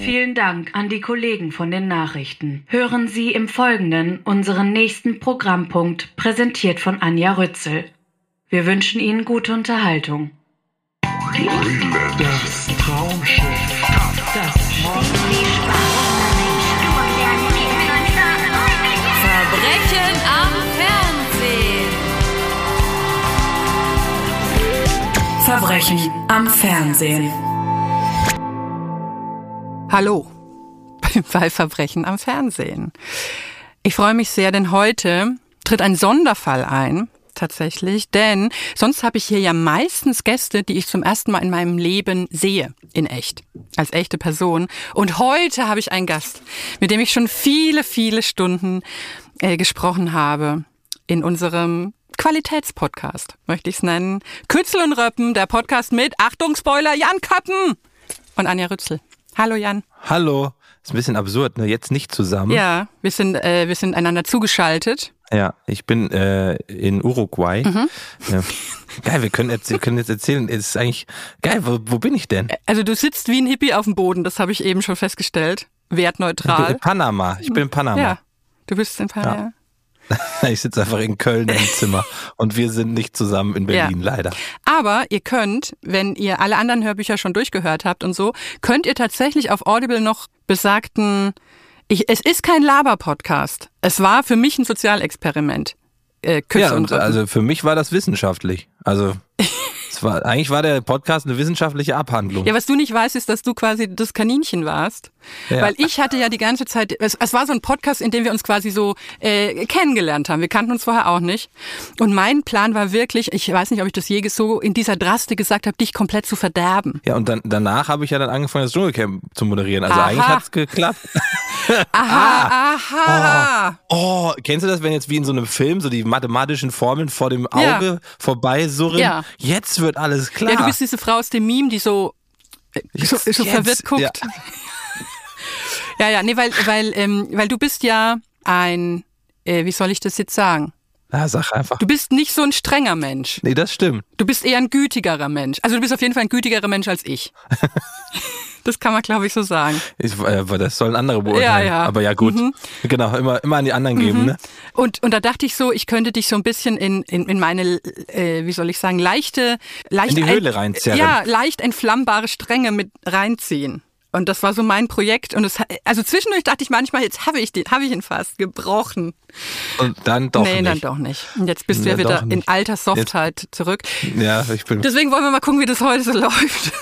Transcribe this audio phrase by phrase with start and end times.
[0.00, 2.64] Vielen Dank an die Kollegen von den Nachrichten.
[2.68, 7.84] Hören Sie im Folgenden unseren nächsten Programmpunkt, präsentiert von Anja Rützel.
[8.48, 10.30] Wir wünschen Ihnen gute Unterhaltung.
[12.18, 13.44] Das Traumschiff.
[14.34, 14.54] Das
[19.22, 21.90] Verbrechen am Fernsehen.
[25.44, 27.49] Verbrechen am Fernsehen.
[29.90, 30.30] Hallo
[31.32, 32.92] bei Verbrechen am Fernsehen.
[33.82, 35.34] Ich freue mich sehr, denn heute
[35.64, 40.86] tritt ein Sonderfall ein, tatsächlich, denn sonst habe ich hier ja meistens Gäste, die ich
[40.86, 43.42] zum ersten Mal in meinem Leben sehe, in echt,
[43.74, 44.68] als echte Person.
[44.94, 46.40] Und heute habe ich einen Gast,
[46.78, 48.82] mit dem ich schon viele, viele Stunden
[49.40, 50.62] äh, gesprochen habe
[51.08, 54.20] in unserem Qualitätspodcast, möchte ich es nennen.
[54.46, 57.76] Kützel und Röppen, der Podcast mit, Achtung, Spoiler, Jan Köppen
[58.36, 59.00] und Anja Rützel.
[59.36, 59.82] Hallo Jan.
[60.02, 60.52] Hallo.
[60.82, 61.66] Ist ein bisschen absurd, ne?
[61.66, 62.52] Jetzt nicht zusammen.
[62.52, 65.12] Ja, wir sind, äh, wir sind einander zugeschaltet.
[65.32, 67.62] Ja, ich bin äh, in Uruguay.
[67.64, 67.88] Mhm.
[68.28, 68.42] Ja.
[69.04, 71.06] Geil, wir können, jetzt, wir können jetzt erzählen, es ist eigentlich
[71.42, 72.48] geil, wo, wo bin ich denn?
[72.66, 75.68] Also du sitzt wie ein Hippie auf dem Boden, das habe ich eben schon festgestellt.
[75.90, 76.72] Wertneutral.
[76.72, 77.38] In Panama.
[77.40, 78.00] Ich bin in Panama.
[78.00, 78.18] Ja,
[78.66, 79.36] du bist in Panama.
[79.36, 79.52] Ja.
[80.48, 82.04] Ich sitze einfach in Köln im Zimmer
[82.36, 84.16] und wir sind nicht zusammen in Berlin, Ja.
[84.16, 84.30] leider.
[84.64, 88.94] Aber ihr könnt, wenn ihr alle anderen Hörbücher schon durchgehört habt und so, könnt ihr
[88.94, 91.32] tatsächlich auf Audible noch besagten,
[91.88, 93.68] ich, es ist kein Laber-Podcast.
[93.80, 95.76] Es war für mich ein Sozialexperiment.
[96.22, 98.68] Äh, Küsse Ja, und und also für mich war das wissenschaftlich.
[98.84, 99.14] Also
[100.02, 102.46] war, eigentlich war der Podcast eine wissenschaftliche Abhandlung.
[102.46, 105.10] Ja, was du nicht weißt, ist, dass du quasi das Kaninchen warst.
[105.50, 105.62] Ja.
[105.62, 108.24] Weil ich hatte ja die ganze Zeit, es, es war so ein Podcast, in dem
[108.24, 110.40] wir uns quasi so äh, kennengelernt haben.
[110.40, 111.50] Wir kannten uns vorher auch nicht.
[111.98, 114.96] Und mein Plan war wirklich, ich weiß nicht, ob ich das je so in dieser
[114.96, 117.00] Drastik gesagt habe, dich komplett zu verderben.
[117.04, 119.84] Ja, und dann, danach habe ich ja dann angefangen, das Dschungelcamp zu moderieren.
[119.84, 120.06] Also Aha.
[120.06, 121.00] eigentlich hat's geklappt.
[121.92, 123.78] Aha, aha.
[123.88, 127.08] Oh, kennst du das, wenn jetzt wie in so einem Film so die mathematischen Formeln
[127.08, 127.76] vor dem Ja.
[127.76, 128.98] Auge vorbei surren?
[128.98, 129.22] Ja.
[129.38, 130.52] Jetzt wird alles klar.
[130.52, 132.14] Ja, du bist diese Frau aus dem Meme, die so,
[132.74, 134.00] äh, so, so Jetzt, verwirrt guckt.
[134.00, 134.10] ja.
[135.98, 139.04] Ja, ja, nee, weil, weil, ähm, weil du bist ja ein,
[139.44, 140.72] äh, wie soll ich das jetzt sagen?
[141.12, 141.78] Ja, sag einfach.
[141.78, 143.40] Du bist nicht so ein strenger Mensch.
[143.42, 144.04] Nee, das stimmt.
[144.16, 145.58] Du bist eher ein gütigerer Mensch.
[145.62, 147.32] Also du bist auf jeden Fall ein gütigerer Mensch als ich.
[148.64, 149.80] das kann man, glaube ich, so sagen.
[149.98, 151.44] Ich, äh, das sollen andere beurteilen.
[151.44, 151.82] Ja, ja.
[151.84, 152.34] Aber ja, gut.
[152.34, 152.54] Mhm.
[152.82, 154.36] Genau, immer, immer an die anderen geben, ne?
[154.72, 157.38] Und, und da dachte ich so, ich könnte dich so ein bisschen in, in, in
[157.38, 160.98] meine, äh, wie soll ich sagen, leichte, leicht In die Höhle reinzerren.
[160.98, 163.82] Ja, leicht entflammbare Stränge mit reinziehen.
[164.12, 165.34] Und das war so mein Projekt.
[165.34, 168.38] Und es, also zwischendurch dachte ich manchmal, jetzt habe ich den, habe ich ihn fast
[168.38, 169.14] gebrochen.
[169.78, 170.66] Und dann doch nee, nicht.
[170.66, 171.26] dann doch nicht.
[171.38, 173.82] Und jetzt bist du Ja, wieder in alter Softheit zurück.
[174.16, 176.72] Ja, ich bin Deswegen wollen wir mal gucken, wie das heute so läuft.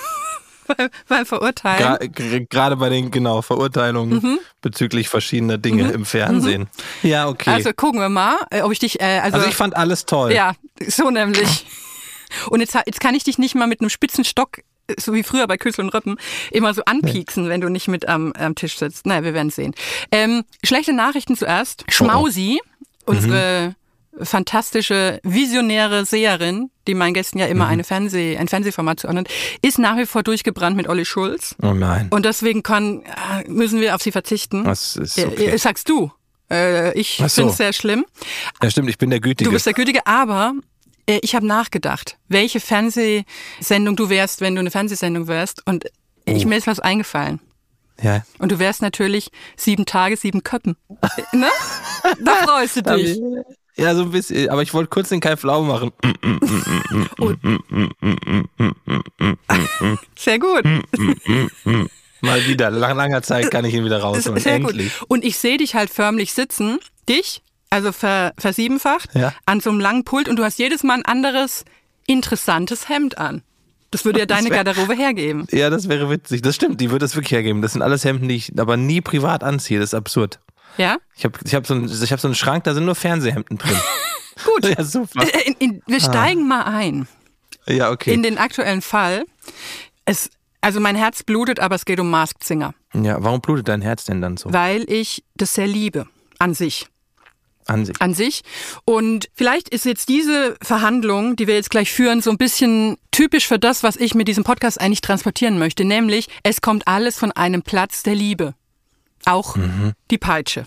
[0.77, 1.97] Beim- Beim Verurteilen.
[2.11, 6.69] gra- gerade bei den genau Verurteilungen bezüglich verschiedener Dinge im Fernsehen.
[7.03, 7.51] Ja, okay.
[7.51, 7.57] Mhm.
[7.57, 10.33] Also gucken wir mal, äh, ob ich dich, äh, also, also ich fand alles toll.
[10.33, 10.53] ja,
[10.87, 11.67] so nämlich.
[12.51, 15.23] Und jetzt, jetzt kann ich dich nicht mal mit einem spitzen Stock, äh, so wie
[15.23, 16.19] früher bei Küssel und Rippen,
[16.51, 19.07] immer so anpieksen, wenn du nicht mit am, am Tisch sitzt.
[19.07, 19.75] Naja, wir werden sehen.
[20.13, 21.85] Ähm, schlechte Nachrichten zuerst.
[21.89, 22.61] Schmausi,
[23.07, 23.75] unsere
[24.21, 29.29] fantastische, visionäre Seherin, die meinen Gästen ja immer eine Fernseh, ein Fernsehformat zuordnet,
[29.63, 31.55] ist nach wie vor durchgebrannt mit Olli Schulz.
[31.63, 32.09] Oh nein.
[32.11, 34.65] Und deswegen kann, äh, müssen wir auf sie verzichten.
[34.65, 35.47] Das ist Äh, okay.
[35.47, 36.11] äh, sagst du.
[36.95, 37.29] Ich so.
[37.29, 38.07] finde es sehr schlimm.
[38.63, 39.51] Ja, stimmt, ich bin der Gütige.
[39.51, 40.55] Du bist der Gütige, aber
[41.07, 45.63] ich habe nachgedacht, welche Fernsehsendung du wärst, wenn du eine Fernsehsendung wärst.
[45.67, 45.85] Und
[46.25, 46.49] ich, Oh.
[46.49, 47.41] mir ist was eingefallen.
[48.03, 48.23] ja.
[48.39, 50.77] Und du wärst natürlich sieben Tage, sieben Köppen.
[51.33, 51.49] Ne?
[52.25, 53.19] Da freust du dich.
[53.79, 54.49] Ja, so ein bisschen.
[54.51, 55.93] Aber ich wollte kurz den Kai Flau machen.
[60.17, 60.65] Sehr gut.
[62.21, 62.71] Mal wieder.
[62.71, 64.41] Nach langer Zeit kann ich ihn wieder rausholen.
[64.41, 64.99] Sehr Endlich.
[64.99, 65.09] gut.
[65.11, 66.79] Und ich sehe dich halt förmlich sitzen,
[67.09, 69.33] dich, also ver, versiebenfacht, Ja.
[69.47, 71.65] an so einem langen Pult und du hast jedes Mal ein anderes
[72.07, 73.43] interessantes Hemd an.
[73.91, 75.47] Das würde ja deine wär- Garderobe hergeben.
[75.51, 76.43] Ja, das wäre witzig.
[76.43, 77.63] Das stimmt, die würde es wirklich hergeben.
[77.63, 79.79] Das sind alles Hemden, die ich aber nie privat anziehe.
[79.81, 80.41] Das ist absurd.
[80.79, 80.99] Ja?
[81.17, 83.77] Ich habe ich hab so, ich hab so einen Schrank, da sind nur Fernsehhemden drin.
[84.45, 84.65] Gut.
[84.67, 85.23] ja, super.
[85.23, 87.09] Äh, In, in, wir steigen mal ein
[87.67, 88.15] Ja, okay.
[88.15, 89.25] in den aktuellen Fall.
[90.05, 90.31] Es,
[90.61, 94.05] also mein Herz blutet, aber es geht um Masked Singer, ja, warum blutet dein Herz
[94.05, 94.53] denn dann so?
[94.53, 96.07] weil ich das sehr liebe
[96.39, 96.87] an sich.
[97.67, 98.01] An sich.
[98.01, 98.41] an sich.
[98.87, 103.47] Und vielleicht ist jetzt diese Verhandlung, die wir jetzt gleich führen, so ein bisschen typisch
[103.47, 105.85] für das, was ich mit diesem Podcast eigentlich transportieren möchte.
[105.85, 108.55] Nämlich, es kommt alles von einem Platz der Liebe.
[109.29, 109.57] Auch
[110.11, 110.67] die Peitsche.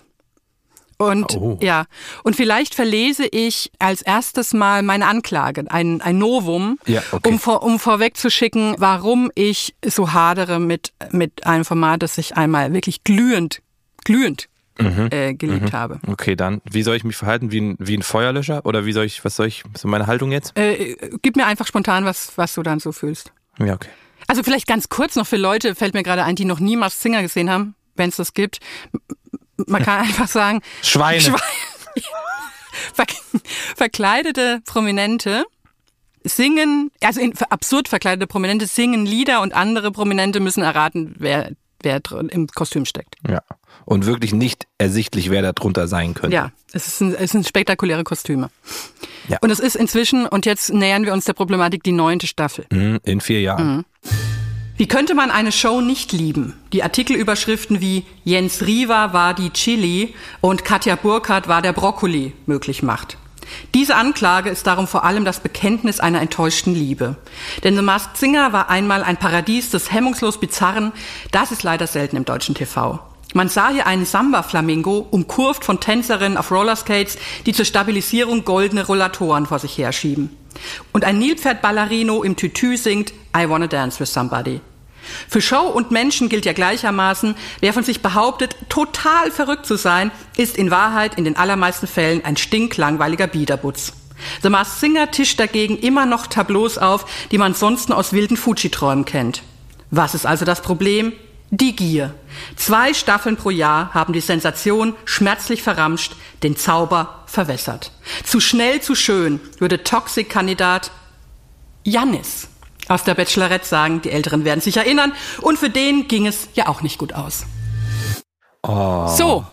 [0.98, 1.58] Und Oh.
[1.62, 1.86] ja,
[2.24, 7.28] und vielleicht verlese ich als erstes mal meine Anklage, ein, ein Novum, Ja, okay.
[7.28, 12.72] um, vor, um vorwegzuschicken, warum ich so hadere mit, mit einem Format, das ich einmal
[12.74, 13.62] wirklich glühend,
[14.04, 14.48] glühend
[14.80, 15.10] Mhm.
[15.12, 16.00] äh, geliebt habe.
[16.08, 17.52] Okay, dann, wie soll ich mich verhalten?
[17.52, 18.66] Wie ein, wie ein Feuerlöscher?
[18.66, 20.58] Oder wie soll ich, was soll ich, ist meine Haltung jetzt?
[20.58, 23.32] Äh, gib mir einfach spontan, was, was du dann so fühlst.
[23.60, 23.90] Ja, okay.
[24.28, 27.00] Also vielleicht ganz kurz noch für Leute, fällt mir gerade ein, die noch nie Mars
[27.02, 28.60] Singer gesehen haben, wenn es das gibt.
[29.68, 31.22] Man kann einfach sagen, Schweine.
[31.22, 31.42] Schweine.
[32.94, 33.06] Ver
[33.76, 35.46] verkleidete Prominente
[36.24, 41.52] singen, also in, absurd verkleidete Prominente singen Lieder und andere Prominente müssen erraten, wer,
[41.82, 43.16] wer drin im Kostüm steckt.
[43.28, 43.42] Ja.
[43.86, 46.36] Und wirklich nicht ersichtlich, wer da drunter sein könnte.
[46.36, 48.50] Ja, es, ist ein, es sind spektakuläre Kostüme.
[49.28, 49.38] Ja.
[49.42, 52.66] Und es ist inzwischen, und jetzt nähern wir uns der Problematik, die neunte Staffel.
[52.72, 53.86] Mhm, In vier Jahren.
[54.82, 56.56] Wie könnte man eine Show nicht lieben?
[56.74, 62.82] Die Artikelüberschriften wie Jens Riva war die Chili und Katja Burkhardt war der Brokkoli möglich
[62.82, 63.16] macht.
[63.76, 67.16] Diese Anklage ist darum vor allem das Bekenntnis einer enttäuschten Liebe.
[67.64, 70.94] Denn The Masked Singer war einmal ein Paradies des hemmungslos Bizarren.
[71.32, 73.00] Das ist leider selten im deutschen TV.
[73.36, 79.46] Man sah hier einen Samba-Flamingo, umkurvt von Tänzerinnen auf Rollerskates, die zur Stabilisierung goldene Rollatoren
[79.46, 80.36] vor sich herschieben.
[80.92, 84.60] Und ein Nilpferd-Ballerino im Tütü singt I Wanna Dance with Somebody.
[85.28, 90.12] Für Show und Menschen gilt ja gleichermaßen, wer von sich behauptet, total verrückt zu sein,
[90.38, 93.94] ist in Wahrheit in den allermeisten Fällen ein stinklangweiliger Biederbutz.
[94.44, 99.06] The Masked Singer tischt dagegen immer noch Tableaus auf, die man sonst aus wilden Fuji-Träumen
[99.06, 99.44] kennt.
[99.90, 101.14] Was ist also das Problem?
[101.50, 102.16] Die Gier.
[102.56, 107.92] Zwei Staffeln pro Jahr haben die Sensation schmerzlich verramscht, den Zauber verwässert.
[108.24, 110.92] Zu schnell, zu schön, würde Toxic-Kandidat
[111.84, 112.51] Jannis
[112.88, 116.68] aus der Bachelorette sagen, die Älteren werden sich erinnern, und für den ging es ja
[116.68, 117.46] auch nicht gut aus.
[118.64, 119.46] Oh, So,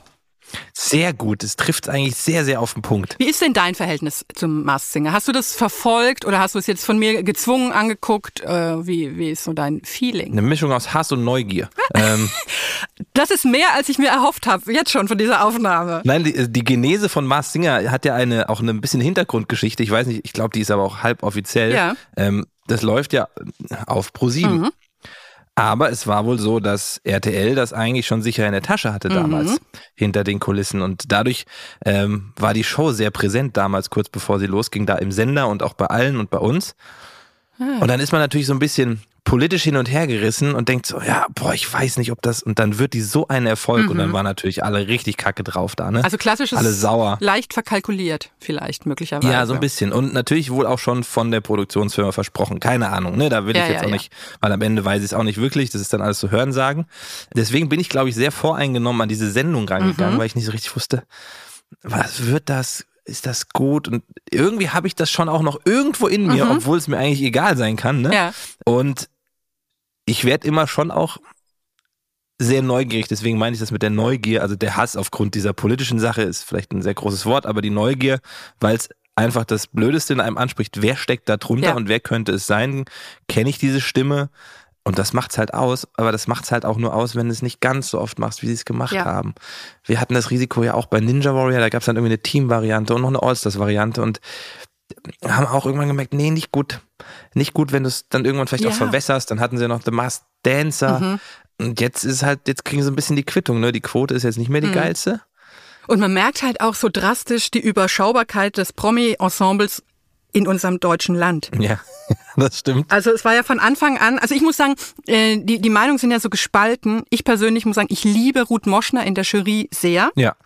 [0.73, 1.45] sehr gut.
[1.45, 3.17] Es trifft eigentlich sehr, sehr auf den Punkt.
[3.19, 5.13] wie ist denn dein Verhältnis zum Mars Singer?
[5.13, 8.41] Hast du das verfolgt oder hast du es jetzt von mir gezwungen angeguckt?
[8.41, 10.33] Äh, wie, wie ist so dein Feeling?
[10.33, 11.69] Eine Mischung aus Hass und Neugier.
[11.95, 12.31] ähm,
[13.13, 16.01] Das ist mehr, als ich mir erhofft habe, jetzt schon von dieser Aufnahme.
[16.05, 19.83] nein, die, die Genese von Mars Singer hat ja eine auch eine ein bisschen Hintergrundgeschichte.
[19.83, 21.75] Ich weiß nicht, ich glaube, die ist aber auch halb offiziell.
[21.75, 21.95] Ja.
[22.17, 23.29] Ähm, das läuft ja
[23.87, 24.47] auf Pro7.
[24.49, 24.71] Mhm.
[25.55, 29.09] Aber es war wohl so, dass RTL das eigentlich schon sicher in der Tasche hatte
[29.09, 29.59] damals, Mhm.
[29.97, 30.83] hinter den Kulissen.
[30.83, 31.47] Und dadurch
[31.85, 35.65] ähm, war die Show sehr präsent damals, kurz bevor sie losging, da im Sender und
[35.65, 36.77] auch bei allen und bei uns.
[37.59, 37.79] Ah.
[37.81, 40.87] Und dann ist man natürlich so ein bisschen politisch hin und her gerissen und denkt
[40.87, 43.91] so, ja, boah, ich weiß nicht, ob das, und dann wird die so ein Erfolg
[43.91, 45.99] und dann waren natürlich alle richtig kacke drauf da, ne?
[45.99, 46.05] Mhm.
[46.05, 47.19] Also klassisches, Alle sauer.
[47.21, 49.31] leicht verkalkuliert vielleicht möglicherweise.
[49.33, 49.93] Ja, so ein bisschen.
[49.93, 52.59] Und natürlich wohl auch schon von der Produktionsfirma versprochen.
[52.59, 53.29] Keine Ahnung, ne?
[53.29, 53.97] Da will Ja, ich jetzt ja, auch ja.
[53.97, 55.69] nicht, weil am Ende weiß ich es auch nicht wirklich.
[55.71, 56.87] Das ist dann alles zu hören sagen.
[57.35, 60.19] Deswegen bin ich, glaube ich, sehr voreingenommen an diese Sendung rangegangen, Mhm.
[60.19, 61.03] weil ich nicht so richtig wusste,
[61.83, 62.87] was wird das?
[63.05, 63.89] Ist das gut?
[63.89, 67.23] Und irgendwie habe ich das schon auch noch irgendwo in mir, obwohl es mir eigentlich
[67.23, 68.09] egal sein kann, ne?
[68.09, 68.15] Mhm.
[68.15, 68.33] Ja.
[68.65, 69.09] Und
[70.09, 71.19] ich werde immer schon auch
[72.41, 75.99] sehr neugierig, deswegen meine ich das mit der Neugier, also der Hass aufgrund dieser politischen
[75.99, 78.21] Sache ist vielleicht ein sehr großes Wort, aber die Neugier,
[78.61, 81.75] weil es einfach das Blödeste in einem anspricht, wer steckt da drunter Ja.
[81.75, 82.85] und wer könnte es sein,
[83.29, 84.31] kenne ich diese Stimme
[84.85, 87.43] und das macht's halt aus, aber das macht's halt auch nur aus, wenn du es
[87.43, 89.05] nicht ganz so oft machst, wie sie es gemacht Ja.
[89.05, 89.35] haben.
[89.85, 92.95] Wir hatten das Risiko ja auch bei Ninja Warrior, da gab's dann irgendwie eine Team-Variante
[92.95, 94.21] und noch eine All-Stars-Variante und
[95.25, 96.81] haben auch irgendwann gemerkt, nee, nicht gut.
[97.35, 98.71] Nicht gut, wenn du es dann irgendwann vielleicht Ja.
[98.71, 99.31] auch verwässerst.
[99.31, 101.01] Dann hatten sie noch The Masked Dancer.
[101.01, 101.21] Mhm.
[101.61, 103.73] Und jetzt ist halt, jetzt kriegen sie ein bisschen die Quittung, ne?
[103.73, 104.53] Die Quote ist jetzt nicht Mhm.
[104.53, 105.21] mehr die geilste.
[105.87, 109.83] Und man merkt halt auch so drastisch die Überschaubarkeit des Promi-Ensembles
[110.33, 111.51] in unserem deutschen Land.
[111.59, 111.81] Ja,
[112.37, 112.93] das stimmt.
[112.93, 114.75] Also es war ja von Anfang an, also ich muss sagen,
[115.07, 117.03] äh, die, die Meinungen sind ja so gespalten.
[117.09, 120.37] Ich persönlich muss sagen, ich liebe Ruth Moschner in der Jury sehr, Ja.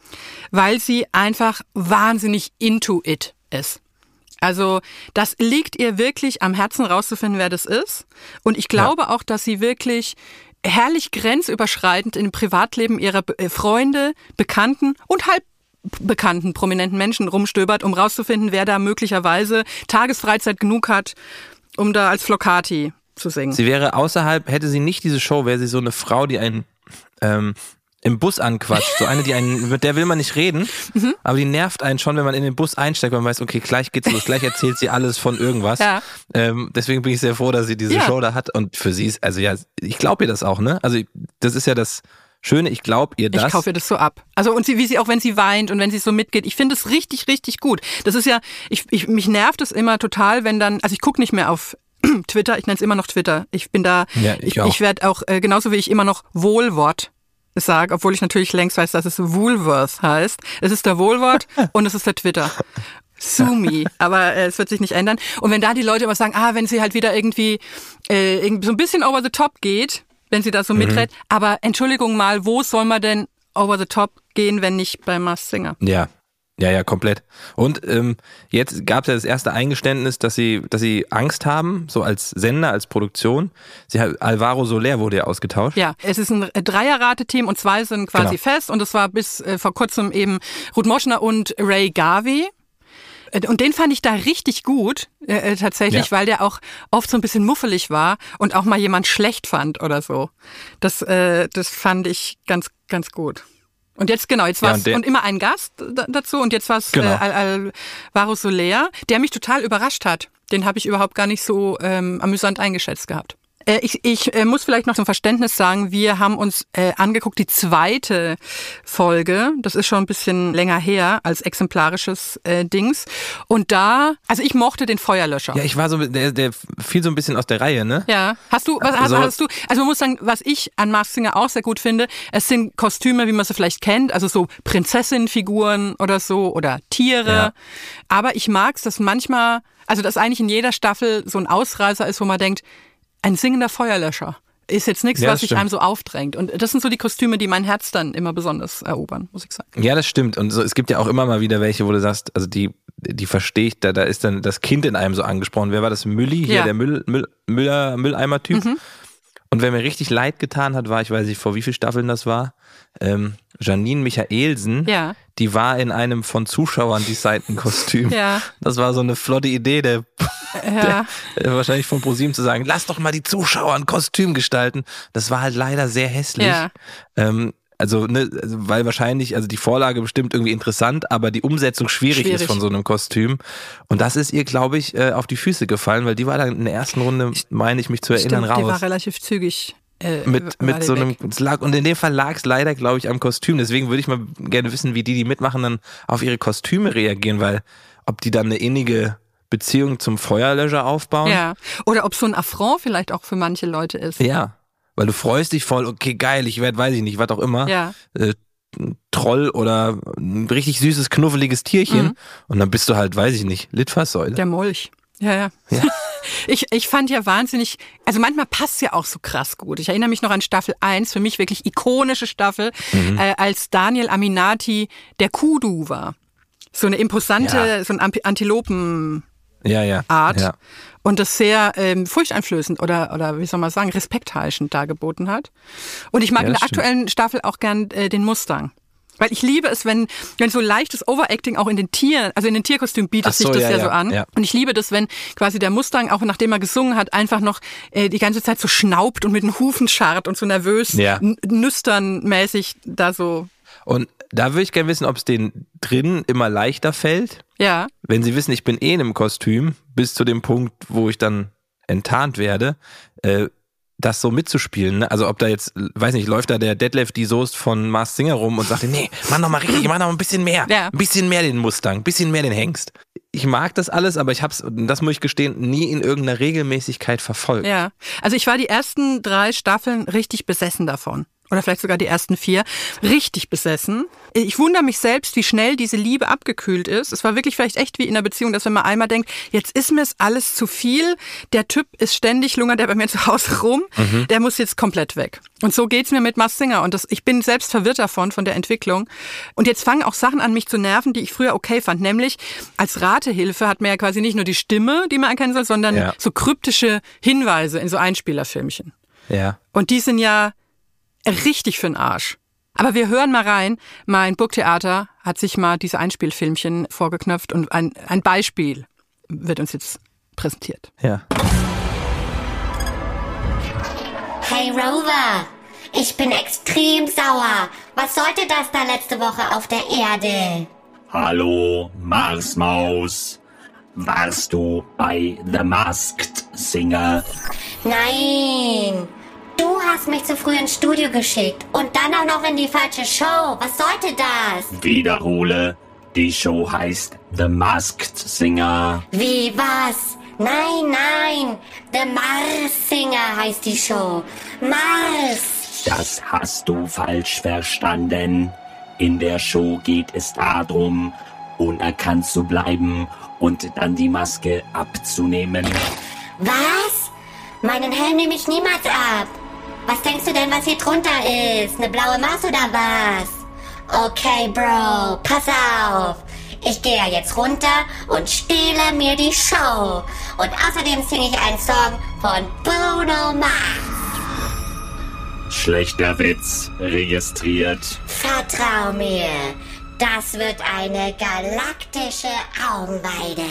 [0.53, 3.81] weil sie einfach wahnsinnig into it ist.
[4.43, 4.81] Also
[5.15, 8.07] das liegt ihr wirklich am Herzen rauszufinden, wer das ist.
[8.43, 10.15] Und ich glaube auch, dass sie wirklich
[10.65, 15.45] herrlich grenzüberschreitend im Privatleben ihrer äh, Freunde, Bekannten und halb
[16.01, 21.15] bekannten prominenten Menschen rumstöbert, um rauszufinden, wer da möglicherweise Tagesfreizeit genug hat,
[21.77, 23.53] um da als Flocati zu singen.
[23.53, 26.65] Sie wäre außerhalb, hätte sie nicht diese Show, wäre sie so eine Frau, die einen
[27.21, 27.55] ähm,
[28.05, 28.99] im Bus anquatscht.
[28.99, 31.15] So eine, die einen, mit der will man nicht reden, Mhm.
[31.23, 33.61] aber die nervt einen schon, wenn man in den Bus einsteigt, weil man weiß, okay,
[33.61, 35.79] gleich geht's los, gleich erzählt sie alles von irgendwas.
[35.79, 36.03] Ja.
[36.35, 38.01] Ähm, deswegen bin ich sehr froh, dass sie diese Ja.
[38.03, 38.53] Show da hat.
[38.55, 40.79] Und für sie ist, also ja, ich glaube ihr das auch, ne?
[40.83, 40.99] Also
[41.41, 42.03] das ist ja das
[42.45, 43.45] Schöne, ich glaube ihr das.
[43.47, 44.25] Ich kaufe ihr das so ab.
[44.35, 46.57] Also und sie, wie sie auch wenn sie weint und wenn sie so mitgeht, ich
[46.57, 47.81] finde es richtig, richtig gut.
[48.03, 51.21] Das ist ja, ich, ich mich nervt es immer total, wenn dann, also ich gucke
[51.21, 51.77] nicht mehr auf
[52.27, 53.47] Twitter, ich nenne es immer noch Twitter.
[53.53, 56.25] Ich bin da, Ja, ich ich, ich werde auch äh, genauso wie ich immer noch
[56.33, 57.13] Wohlwort
[57.55, 60.41] sage, obwohl ich natürlich längst weiß, dass es Woolworth heißt.
[60.61, 62.51] Es ist der Wohlwort und es ist der Twitter.
[63.19, 65.19] Sumi, aber äh, es wird sich nicht ändern.
[65.41, 67.61] Und wenn da die Leute immer sagen, ah, wenn sie halt wieder irgendwie,
[68.09, 72.17] äh, so ein bisschen over the top geht, wenn sie da so miträt, aber Entschuldigung
[72.17, 75.77] mal, wo soll man denn over the top gehen, wenn nicht bei Mars Singer?
[75.81, 76.09] Ja.
[76.63, 77.25] Ja, ja, komplett.
[77.57, 78.17] Und ähm,
[78.51, 82.31] jetzt gab es ja das erste Eingeständnis, dass sie, dass sie Angst haben, so als
[82.31, 83.51] Sender, als Produktion.
[83.89, 85.77] Sie, Alvaro Soler wurde ja ausgetauscht.
[85.77, 88.43] Ja, es ist ein Dreierrate-Team und zwei sind quasi Genau.
[88.55, 90.39] fest und es war bis äh, vor kurzem eben
[90.77, 92.47] Ruth Moschner und Ray Garvey.
[93.33, 96.17] Äh, Und den fand ich da richtig gut, äh, äh, tatsächlich, Ja.
[96.17, 96.61] weil der auch
[96.93, 100.31] oft so ein bisschen muffelig war und auch mal jemand schlecht fand oder so.
[100.79, 103.43] Das, äh, das fand ich ganz, ganz gut.
[103.97, 106.39] Und jetzt, genau, jetzt Ja, war und es der- und immer ein Gast da, dazu
[106.41, 107.11] und jetzt war es Genau.
[107.11, 107.73] äh, Al
[108.15, 110.29] Alvaro Soler, der mich total überrascht hat.
[110.51, 113.37] Den habe ich überhaupt gar nicht so ähm, amüsant eingeschätzt gehabt.
[113.67, 117.39] Äh, Ich, ich äh, muss vielleicht noch zum Verständnis sagen, wir haben uns äh, angeguckt
[117.39, 118.37] die zweite
[118.85, 119.53] Folge.
[119.61, 123.05] Das ist schon ein bisschen länger her als exemplarisches äh, Dings.
[123.49, 125.57] Und da, also ich mochte den Feuerlöscher.
[125.57, 128.05] Ja, ich war so, der, der fiel so ein bisschen aus der Reihe, ne?
[128.09, 128.37] Ja.
[128.51, 131.13] Hast du, was hast, Also- hast du, also man muss sagen, was ich an Mars
[131.13, 134.47] Singer auch sehr gut finde, es sind Kostüme, wie man sie vielleicht kennt, also so
[134.65, 137.33] Prinzessinfiguren oder so oder Tiere.
[137.33, 137.53] Ja.
[138.09, 142.21] Aber ich mag's, dass manchmal, also dass eigentlich in jeder Staffel so ein Ausreißer ist,
[142.21, 142.63] wo man denkt,
[143.23, 144.37] ein singender Feuerlöscher
[144.69, 146.37] ist jetzt nichts, Ja, was sich einem so aufdrängt.
[146.37, 149.53] Und das sind so die Kostüme, die mein Herz dann immer besonders erobern, muss ich
[149.53, 149.83] sagen.
[149.83, 150.39] Ja, das stimmt.
[150.39, 152.71] Und so, es gibt ja auch immer mal wieder welche, wo du sagst, also die,
[152.97, 155.73] die verstehe ich, da, da ist dann das Kind in einem so angesprochen.
[155.73, 156.05] Wer war das?
[156.05, 156.61] Mülli, hier Ja.
[156.63, 156.65] Mhm.
[156.67, 158.65] der Müll, Müll, Müller, Mülleimer-Typ.
[159.51, 162.09] Und wer mir richtig leid getan hat, war, ich weiß nicht, vor wie vielen Staffeln
[162.09, 162.55] das war,
[163.01, 164.87] ähm, Janine Michaelsen.
[164.89, 165.15] Ja.
[165.39, 168.11] Die war in einem von Zuschauern designten Kostüm.
[168.11, 168.43] Ja.
[168.61, 170.05] Das war so eine flotte Idee, der,
[170.67, 171.07] Ja.
[171.37, 174.85] äh, wahrscheinlich von ProSieben zu sagen, lass doch mal die Zuschauer ein Kostüm gestalten.
[175.15, 176.47] Das war halt leider sehr hässlich.
[176.47, 176.71] Ja.
[177.17, 181.89] Ähm, also, ne, also, weil wahrscheinlich, also die Vorlage bestimmt irgendwie interessant, aber die Umsetzung
[181.89, 182.35] schwierig, Schwierig.
[182.43, 183.39] ist von so einem Kostüm.
[183.89, 186.51] Und das ist ihr, glaube ich, äh, auf die Füße gefallen, weil die war dann
[186.55, 188.83] in der ersten Runde, meine ich mich zu erinnern, Stimmt, die war raus.
[188.83, 189.75] relativ zügig.
[190.03, 193.09] Äh, Mit, mit so einem, lag, und in dem Fall lag es leider, glaube ich,
[193.09, 193.59] am Kostüm.
[193.59, 197.41] Deswegen würde ich mal gerne wissen, wie die, die mitmachen, dann auf ihre Kostüme reagieren,
[197.41, 197.63] weil
[198.07, 199.17] ob die dann eine innige
[199.51, 201.31] Beziehung zum Feuerlöscher aufbauen.
[201.31, 201.55] Ja.
[201.87, 204.19] Oder ob so ein Affront vielleicht auch für manche Leute ist.
[204.21, 204.57] Ja.
[204.97, 207.69] Weil du freust dich voll, okay, geil, ich werde, weiß ich nicht, was auch immer.
[207.69, 207.95] Ja.
[208.15, 208.35] Äh,
[208.79, 212.07] ein Troll oder ein richtig süßes, knuffeliges Tierchen.
[212.07, 212.17] Mhm.
[212.49, 214.35] Und dann bist du halt, weiß ich nicht, Litfaßsäule.
[214.35, 214.91] Der Molch.
[215.19, 215.51] Ja, ja.
[216.47, 219.81] Ich, ich fand ja wahnsinnig, also manchmal passt ja auch so krass gut.
[219.81, 223.19] Ich erinnere mich noch an Staffel 1, für mich wirklich ikonische Staffel, Mhm.
[223.19, 224.89] äh, als Daniel Aminati
[225.21, 226.15] der Kudu war.
[226.73, 227.85] So eine imposante, Ja.
[227.85, 229.23] so ein Antilopenart.
[229.65, 230.03] ja, ja.
[230.09, 230.55] Ja.
[231.05, 235.51] Und das sehr ähm, furchteinflößend oder, oder wie soll man sagen, respektheischend dargeboten hat.
[236.13, 236.79] Und ich mag Ja, in der stimmt.
[236.79, 238.71] aktuellen Staffel auch gern äh, den Mustang.
[239.19, 240.07] Weil ich liebe es, wenn,
[240.39, 243.53] wenn so leichtes Overacting auch in den Tieren, also in den Tierkostümen bietet so, sich
[243.53, 244.11] das ja, ja, so an.
[244.11, 244.25] ja.
[244.35, 247.61] Und ich liebe das, wenn quasi der Mustang, auch nachdem er gesungen hat, einfach noch
[247.91, 251.19] äh, die ganze Zeit so schnaubt und mit den Hufen scharrt und so nervös, Ja.
[251.19, 253.49] n- nüsternmäßig da so,
[253.85, 257.87] Und da würde ich gerne wissen, ob es denen drin immer leichter fällt, ja.
[258.03, 261.19] wenn sie wissen, ich bin eh in einem Kostüm, bis zu dem Punkt, wo ich
[261.19, 261.51] dann
[261.87, 262.77] enttarnt werde,
[263.23, 263.49] äh,
[264.05, 265.01] das so mitzuspielen.
[265.01, 265.11] Ne?
[265.11, 268.35] Also ob da jetzt, weiß nicht, läuft da der Detlef die Soest von Mars Singer
[268.35, 270.67] rum und sagt, nee, mach noch mal richtig, mach noch ein bisschen mehr.
[270.69, 270.87] Ja.
[270.87, 272.93] Ein bisschen mehr den Mustang, ein bisschen mehr den Hengst.
[273.31, 277.23] Ich mag das alles, aber ich hab's, das muss ich gestehen, nie in irgendeiner Regelmäßigkeit
[277.23, 277.67] verfolgt.
[277.67, 281.25] Ja, also ich war die ersten drei Staffeln richtig besessen davon.
[281.51, 282.65] Oder vielleicht sogar die ersten vier.
[283.03, 284.07] Richtig besessen.
[284.33, 287.13] Ich wundere mich selbst, wie schnell diese Liebe abgekühlt ist.
[287.13, 289.77] Es war wirklich vielleicht echt wie in einer Beziehung, dass wenn man einmal denkt, jetzt
[289.77, 291.15] ist mir es alles zu viel.
[291.53, 293.83] Der Typ ist ständig, lungert der bei mir zu Hause rum.
[294.31, 295.41] Der muss jetzt komplett weg.
[295.61, 296.81] Und so geht's mir mit Mars Singer.
[296.83, 299.07] Und das, ich bin selbst verwirrt davon, von der Entwicklung.
[299.55, 302.01] Und jetzt fangen auch Sachen an, mich zu nerven, die ich früher okay fand.
[302.01, 302.39] Nämlich
[302.79, 305.97] als Ratehilfe hat man ja quasi nicht nur die Stimme, die man erkennen soll, sondern
[305.97, 306.15] Ja.
[306.17, 308.95] so kryptische Hinweise in so Einspielerfilmchen.
[309.29, 309.59] Ja.
[309.73, 310.53] Und die sind ja
[311.27, 312.39] richtig für den Arsch.
[312.75, 313.77] Aber wir hören mal rein.
[314.07, 318.87] Mein Burgtheater hat sich mal diese Einspielfilmchen vorgeknöpft und ein, ein Beispiel
[319.29, 320.01] wird uns jetzt
[320.37, 320.93] präsentiert.
[321.01, 321.23] Ja.
[324.49, 325.47] Hey Rover,
[325.95, 327.69] ich bin extrem sauer.
[327.95, 330.67] Was sollte das da letzte Woche auf der Erde?
[331.11, 333.39] Hallo, Marsmaus.
[333.95, 337.23] Warst du bei The Masked Singer?
[337.85, 339.07] Nein,
[339.57, 343.05] du hast mich zu früh ins Studio geschickt und dann auch noch in die falsche
[343.05, 343.59] Show.
[343.59, 344.83] Was sollte das?
[344.83, 345.77] Wiederhole,
[346.15, 349.03] die Show heißt The Masked Singer.
[349.11, 350.19] Wie was?
[350.39, 351.57] Nein, nein,
[351.93, 354.23] The Mars Singer heißt die Show.
[354.61, 355.85] Mars.
[355.85, 358.51] Das hast du falsch verstanden.
[358.99, 361.13] In der Show geht es darum,
[361.59, 363.09] unerkannt zu bleiben
[363.41, 365.67] und dann die Maske abzunehmen.
[366.39, 367.11] Was?
[367.63, 369.29] Meinen Helm nehme ich niemals ab.
[369.87, 371.11] Was denkst du denn, was hier drunter
[371.65, 371.79] ist?
[371.79, 373.29] Eine blaue Maus oder was?
[374.07, 376.17] Okay, Bro, pass auf.
[376.65, 380.03] Ich gehe ja jetzt runter und stehle mir die Show.
[380.39, 383.93] Und außerdem singe ich einen Song von Bruno Mars.
[385.51, 387.85] Schlechter Witz registriert.
[388.07, 389.29] Vertrau mir,
[389.99, 392.33] das wird eine galaktische
[392.73, 393.45] Augenweide.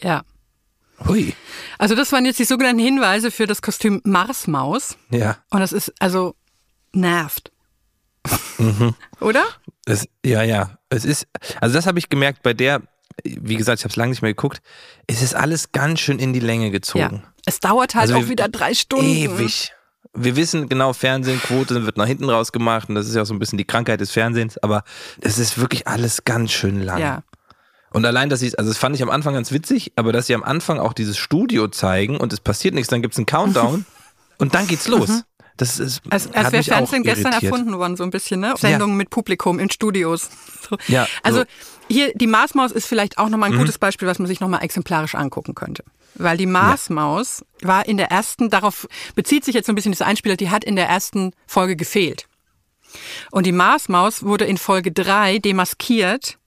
[0.00, 0.22] Ja.
[1.06, 1.34] Hui.
[1.78, 4.96] Also das waren jetzt die sogenannten Hinweise für das Kostüm Marsmaus.
[5.10, 5.36] Ja.
[5.50, 6.34] Und das ist also
[6.92, 7.52] nervt.
[9.20, 9.44] Oder?
[9.86, 10.78] Es, ja, ja.
[10.90, 11.26] Es ist,
[11.60, 12.82] also das habe ich gemerkt bei der,
[13.24, 14.60] wie gesagt, ich habe es lange nicht mehr geguckt,
[15.06, 17.22] es ist alles ganz schön in die Länge gezogen.
[17.24, 17.32] Ja.
[17.46, 19.06] Es dauert halt Also auch wir- wieder drei Stunden.
[19.06, 19.72] Ewig.
[20.14, 23.38] Wir wissen genau, Fernsehquote wird nach hinten rausgemacht und das ist ja auch so ein
[23.38, 24.82] bisschen die Krankheit des Fernsehens, aber
[25.20, 26.98] es ist wirklich alles ganz schön lang.
[26.98, 27.22] Ja.
[27.90, 30.34] Und allein, dass sie also das fand ich am Anfang ganz witzig, aber dass sie
[30.34, 33.84] am Anfang auch dieses Studio zeigen und es passiert nichts, dann gibt es einen Countdown
[34.38, 35.24] und dann geht's los.
[35.56, 38.54] Das ist Als, als wäre Fernsehen gestern erfunden worden, so ein bisschen, ne?
[38.56, 40.28] Sendungen mit Publikum in Studios.
[40.68, 40.76] So.
[40.86, 41.44] Ja, Also so.
[41.88, 43.60] hier, die Marsmaus ist vielleicht auch nochmal ein Mhm.
[43.60, 45.82] gutes Beispiel, was man sich nochmal exemplarisch angucken könnte.
[46.14, 50.06] Weil die Marsmaus war in der ersten, darauf bezieht sich jetzt so ein bisschen dieser
[50.06, 52.26] Einspieler, die hat in der ersten Folge gefehlt.
[53.32, 56.38] Und die Marsmaus wurde in Folge drei demaskiert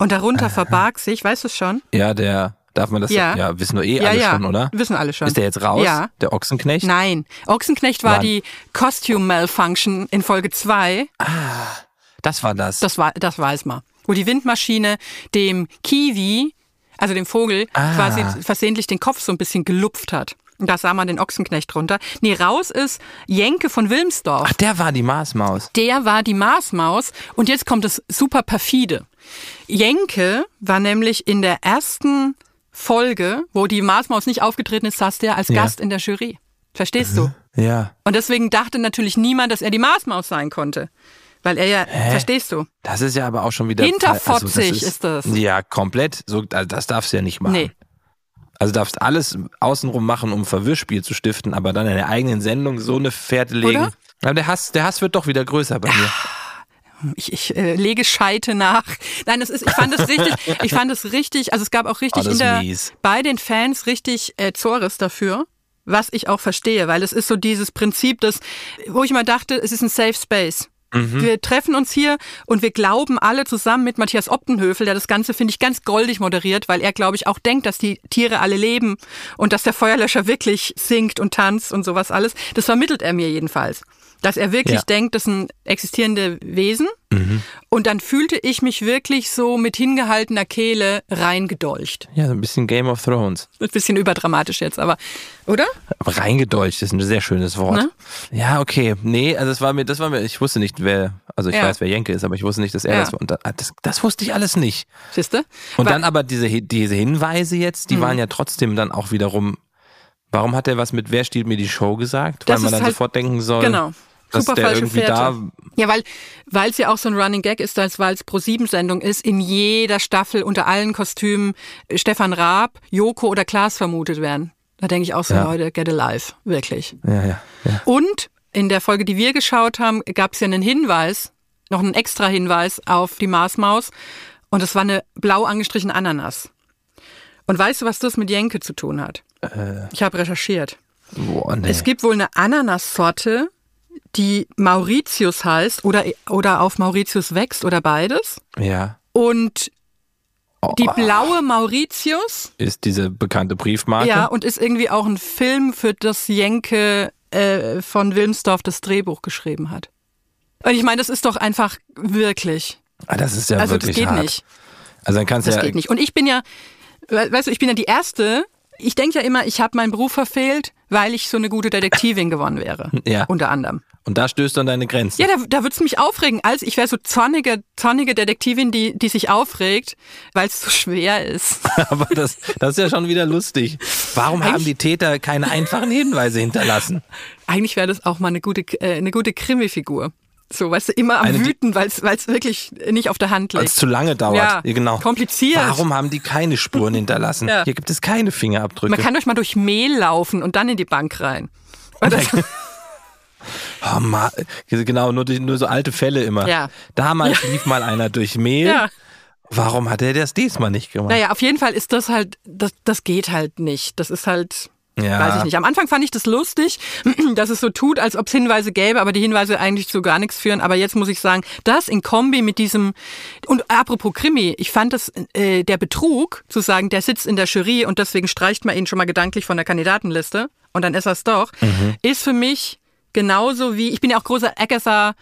[0.00, 1.80] und darunter verbarg sich, weißt du es schon?
[1.94, 3.36] Ja, der darf man das Ja.
[3.36, 4.70] ja, wissen wir eh Ja, alle ja, schon, oder?
[4.72, 5.28] wissen alle schon.
[5.28, 5.84] Ist der jetzt raus?
[5.84, 6.08] Ja.
[6.20, 6.84] Der Ochsenknecht?
[6.86, 8.22] Nein, Ochsenknecht war Wann?
[8.22, 8.42] die
[8.72, 11.06] Costume Malfunction in Folge zwei.
[12.22, 12.80] Das war das.
[12.80, 13.80] Das, war, das weiß man.
[14.06, 14.96] Wo die Windmaschine
[15.34, 16.54] dem Kiwi,
[16.98, 17.94] also dem Vogel, Ah.
[17.94, 20.36] quasi versehentlich den Kopf so ein bisschen gelupft hat.
[20.58, 21.98] Und da sah man den Ochsenknecht drunter.
[22.20, 24.48] Nee, raus ist Jenke von Wilmsdorf.
[24.50, 25.70] Ach, der war die Marsmaus.
[25.74, 27.12] Der war die Marsmaus.
[27.34, 29.06] Und jetzt kommt es super perfide.
[29.66, 32.34] Jenke war nämlich in der ersten
[32.70, 35.62] Folge, wo die Marsmaus nicht aufgetreten ist, saß der als Ja.
[35.62, 36.38] Gast in der Jury.
[36.74, 37.30] Verstehst du?
[37.56, 37.92] Ja.
[38.04, 40.88] Und deswegen dachte natürlich niemand, dass er die Marsmaus sein konnte.
[41.42, 42.66] Weil er ja, verstehst du?
[42.82, 43.84] Das ist ja aber auch schon wieder.
[43.84, 45.24] Hinterfotzig also ist das.
[45.26, 46.22] Ja, komplett.
[46.26, 47.54] So, also das darfst du ja nicht machen.
[47.54, 47.70] Nee.
[48.58, 52.78] Also darfst alles außenrum machen, um Verwirrspiel zu stiften, aber dann in der eigenen Sendung
[52.78, 53.80] so eine Fährte legen.
[53.80, 53.92] Oder?
[54.22, 56.12] Aber der Hass, der Hass wird doch wieder größer bei mir.
[57.16, 58.84] Ich, ich äh, lege Scheite nach.
[59.26, 62.00] Nein, es ist, ich fand es richtig, ich fand es richtig, also es gab auch
[62.00, 62.62] richtig das in der,
[63.02, 65.46] bei den Fans richtig äh, Zores dafür,
[65.84, 68.40] was ich auch verstehe, weil es ist so dieses Prinzip, das,
[68.86, 70.68] wo ich mal dachte, es ist ein Safe Space.
[70.92, 71.22] Mhm.
[71.22, 75.34] Wir treffen uns hier und wir glauben alle zusammen mit Matthias Optenhöfel, der das Ganze,
[75.34, 78.56] finde ich, ganz goldig moderiert, weil er, glaube ich, auch denkt, dass die Tiere alle
[78.56, 78.96] leben
[79.36, 82.34] und dass der Feuerlöscher wirklich singt und tanzt und sowas alles.
[82.54, 83.82] Das vermittelt er mir jedenfalls.
[84.22, 84.80] Dass er wirklich Ja.
[84.82, 84.86] Mhm.
[84.86, 86.88] denkt, das sind existierende Wesen.
[87.70, 92.08] Und dann fühlte ich mich wirklich so mit hingehaltener Kehle reingedolcht.
[92.14, 93.48] Ja, so ein bisschen Game of Thrones.
[93.60, 94.96] Ein bisschen überdramatisch jetzt, aber,
[95.46, 95.66] oder?
[95.98, 97.76] Aber reingedeutscht ist ein sehr schönes Wort.
[97.76, 97.90] Ne?
[98.30, 98.94] Ja, okay.
[99.02, 101.62] Nee, also das war mir, das war mir, ich wusste nicht, wer, also ich Ja.
[101.64, 103.00] weiß, wer Jenke ist, aber ich wusste nicht, dass er Ja.
[103.00, 103.20] das war.
[103.20, 104.86] Und da, das, das wusste ich alles nicht.
[105.10, 105.44] Siehste?
[105.78, 108.00] Und Wa- dann aber diese, diese Hinweise jetzt, die Mhm.
[108.02, 109.56] waren ja trotzdem dann auch wiederum,
[110.30, 112.48] warum hat er was mit Wer stiehlt mir die Show gesagt?
[112.48, 113.92] Das Weil man dann halt- sofort denken soll, Genau.
[114.30, 115.12] Dass Super der falsche irgendwie Fährte.
[115.12, 115.34] da,
[115.76, 116.02] Ja, weil
[116.46, 119.00] weil es ja auch so ein Running Gag ist, als weil es Pro 7 Sendung
[119.00, 121.54] ist, in jeder Staffel unter allen Kostümen
[121.88, 124.52] äh, Stefan Raab, Joko oder Klaas vermutet werden.
[124.78, 125.44] Da denke ich auch so, Ja.
[125.44, 126.96] Leute, get alive, wirklich.
[127.06, 127.80] ja, ja, ja.
[127.84, 131.32] Und in der Folge, die wir geschaut haben, gab es ja einen Hinweis,
[131.68, 133.90] noch einen extra Hinweis auf die Marsmaus.
[134.52, 136.50] Und es war eine blau angestrichene Ananas.
[137.46, 139.22] Und weißt du, was das mit Jenke zu tun hat?
[139.92, 140.76] Ich habe recherchiert.
[141.12, 141.68] Boah, nee.
[141.68, 143.48] Es gibt wohl eine Ananassorte,
[144.16, 148.40] die Mauritius heißt oder, oder auf Mauritius wächst oder beides.
[148.58, 148.96] ja.
[149.12, 149.70] Und
[150.62, 154.08] Oh, die blaue Mauritius, ist diese bekannte Briefmarke.
[154.08, 159.22] ja, und ist irgendwie auch ein Film, für das Jenke äh, von Wilmsdorf das Drehbuch
[159.22, 159.88] geschrieben hat.
[160.62, 162.78] Und ich meine, das ist doch einfach wirklich.
[163.06, 164.20] Ah, das ist ja also das wirklich geht hart.
[164.22, 164.44] nicht.
[165.02, 165.88] Also dann kannst du Das ja, geht nicht.
[165.88, 166.42] Und ich bin ja,
[167.08, 168.44] we- weißt du, ich bin ja die Erste.
[168.76, 172.28] Ich denke ja immer, ich habe meinen Beruf verfehlt, weil ich so eine gute Detektivin
[172.30, 172.90] geworden wäre.
[173.06, 173.24] Ja.
[173.24, 173.80] Unter anderem.
[174.04, 175.20] Und da stößt du an deine Grenzen.
[175.20, 176.40] Ja, da, da würde es mich aufregen.
[176.42, 179.94] Als ich wäre so zornige, zornige Detektivin, die, die sich aufregt,
[180.32, 181.60] weil es so schwer ist.
[181.90, 183.78] Aber das, das ist ja schon wieder lustig.
[184.14, 187.02] Warum haben Eigentlich- die Täter keine einfachen Hinweise hinterlassen?
[187.46, 190.12] Eigentlich wäre das auch mal eine gute, äh, eine gute Krimi-Figur.
[190.52, 193.60] So, weißt du, immer am Eine, Wüten, weil es wirklich nicht auf der Hand Weil
[193.60, 193.70] liegt.
[193.72, 194.36] es zu lange dauert.
[194.36, 194.98] Ja, genau.
[194.98, 195.60] kompliziert.
[195.60, 197.48] Warum haben die keine Spuren hinterlassen?
[197.48, 197.62] Ja.
[197.64, 198.90] Hier gibt es keine Fingerabdrücke.
[198.90, 201.48] Man kann euch mal durch Mehl laufen und dann in die Bank rein.
[203.82, 204.30] Oh, ma,
[204.68, 206.48] genau, nur, nur so alte Fälle immer.
[206.48, 206.68] Ja.
[206.94, 208.66] Damals lief mal einer durch Mehl.
[208.68, 208.88] Ja.
[209.48, 211.10] Warum hat er das diesmal nicht gemacht?
[211.10, 213.98] Naja, auf jeden Fall ist das halt, das, das geht halt nicht.
[213.98, 215.18] Das ist halt, Ja.
[215.18, 215.56] weiß ich nicht.
[215.56, 216.78] Am Anfang fand ich das lustig,
[217.34, 220.20] dass es so tut, als ob es Hinweise gäbe, aber die Hinweise eigentlich zu gar
[220.20, 220.60] nichts führen.
[220.60, 222.92] Aber jetzt muss ich sagen, das in Kombi mit diesem,
[223.46, 227.46] und apropos Krimi, ich fand das, äh, der Betrug, zu sagen, der sitzt in der
[227.46, 231.06] Jury und deswegen streicht man ihn schon mal gedanklich von der Kandidatenliste und dann ist
[231.06, 231.96] er es doch, Mhm.
[232.02, 232.78] ist für mich
[233.12, 235.14] genauso wie, ich bin ja auch großer Agatha,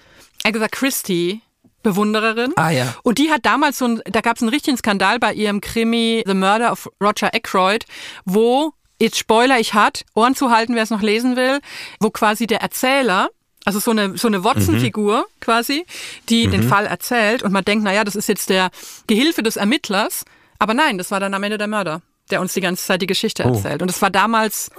[0.45, 1.43] Agatha Christie
[1.83, 2.53] Bewundererin.
[2.57, 2.95] Ah, ja.
[3.03, 6.23] Und die hat damals so ein, da gab es einen richtigen Skandal bei ihrem Krimi
[6.27, 7.85] The Murder of Roger Ackroyd,
[8.25, 11.61] wo, jetzt Spoiler ich hat, Ohren zu halten, wer es noch lesen will,
[12.01, 13.31] wo quasi der Erzähler,
[13.65, 15.87] also so eine, so eine Watson-Figur quasi,
[16.29, 18.71] die den Fall erzählt und man denkt, naja, das ist jetzt der
[19.07, 20.25] Gehilfe des Ermittlers,
[20.59, 23.07] aber nein, das war dann am Ende der Mörder, der uns die ganze Zeit die
[23.07, 23.83] Geschichte erzählt.
[23.83, 24.71] Und es war damals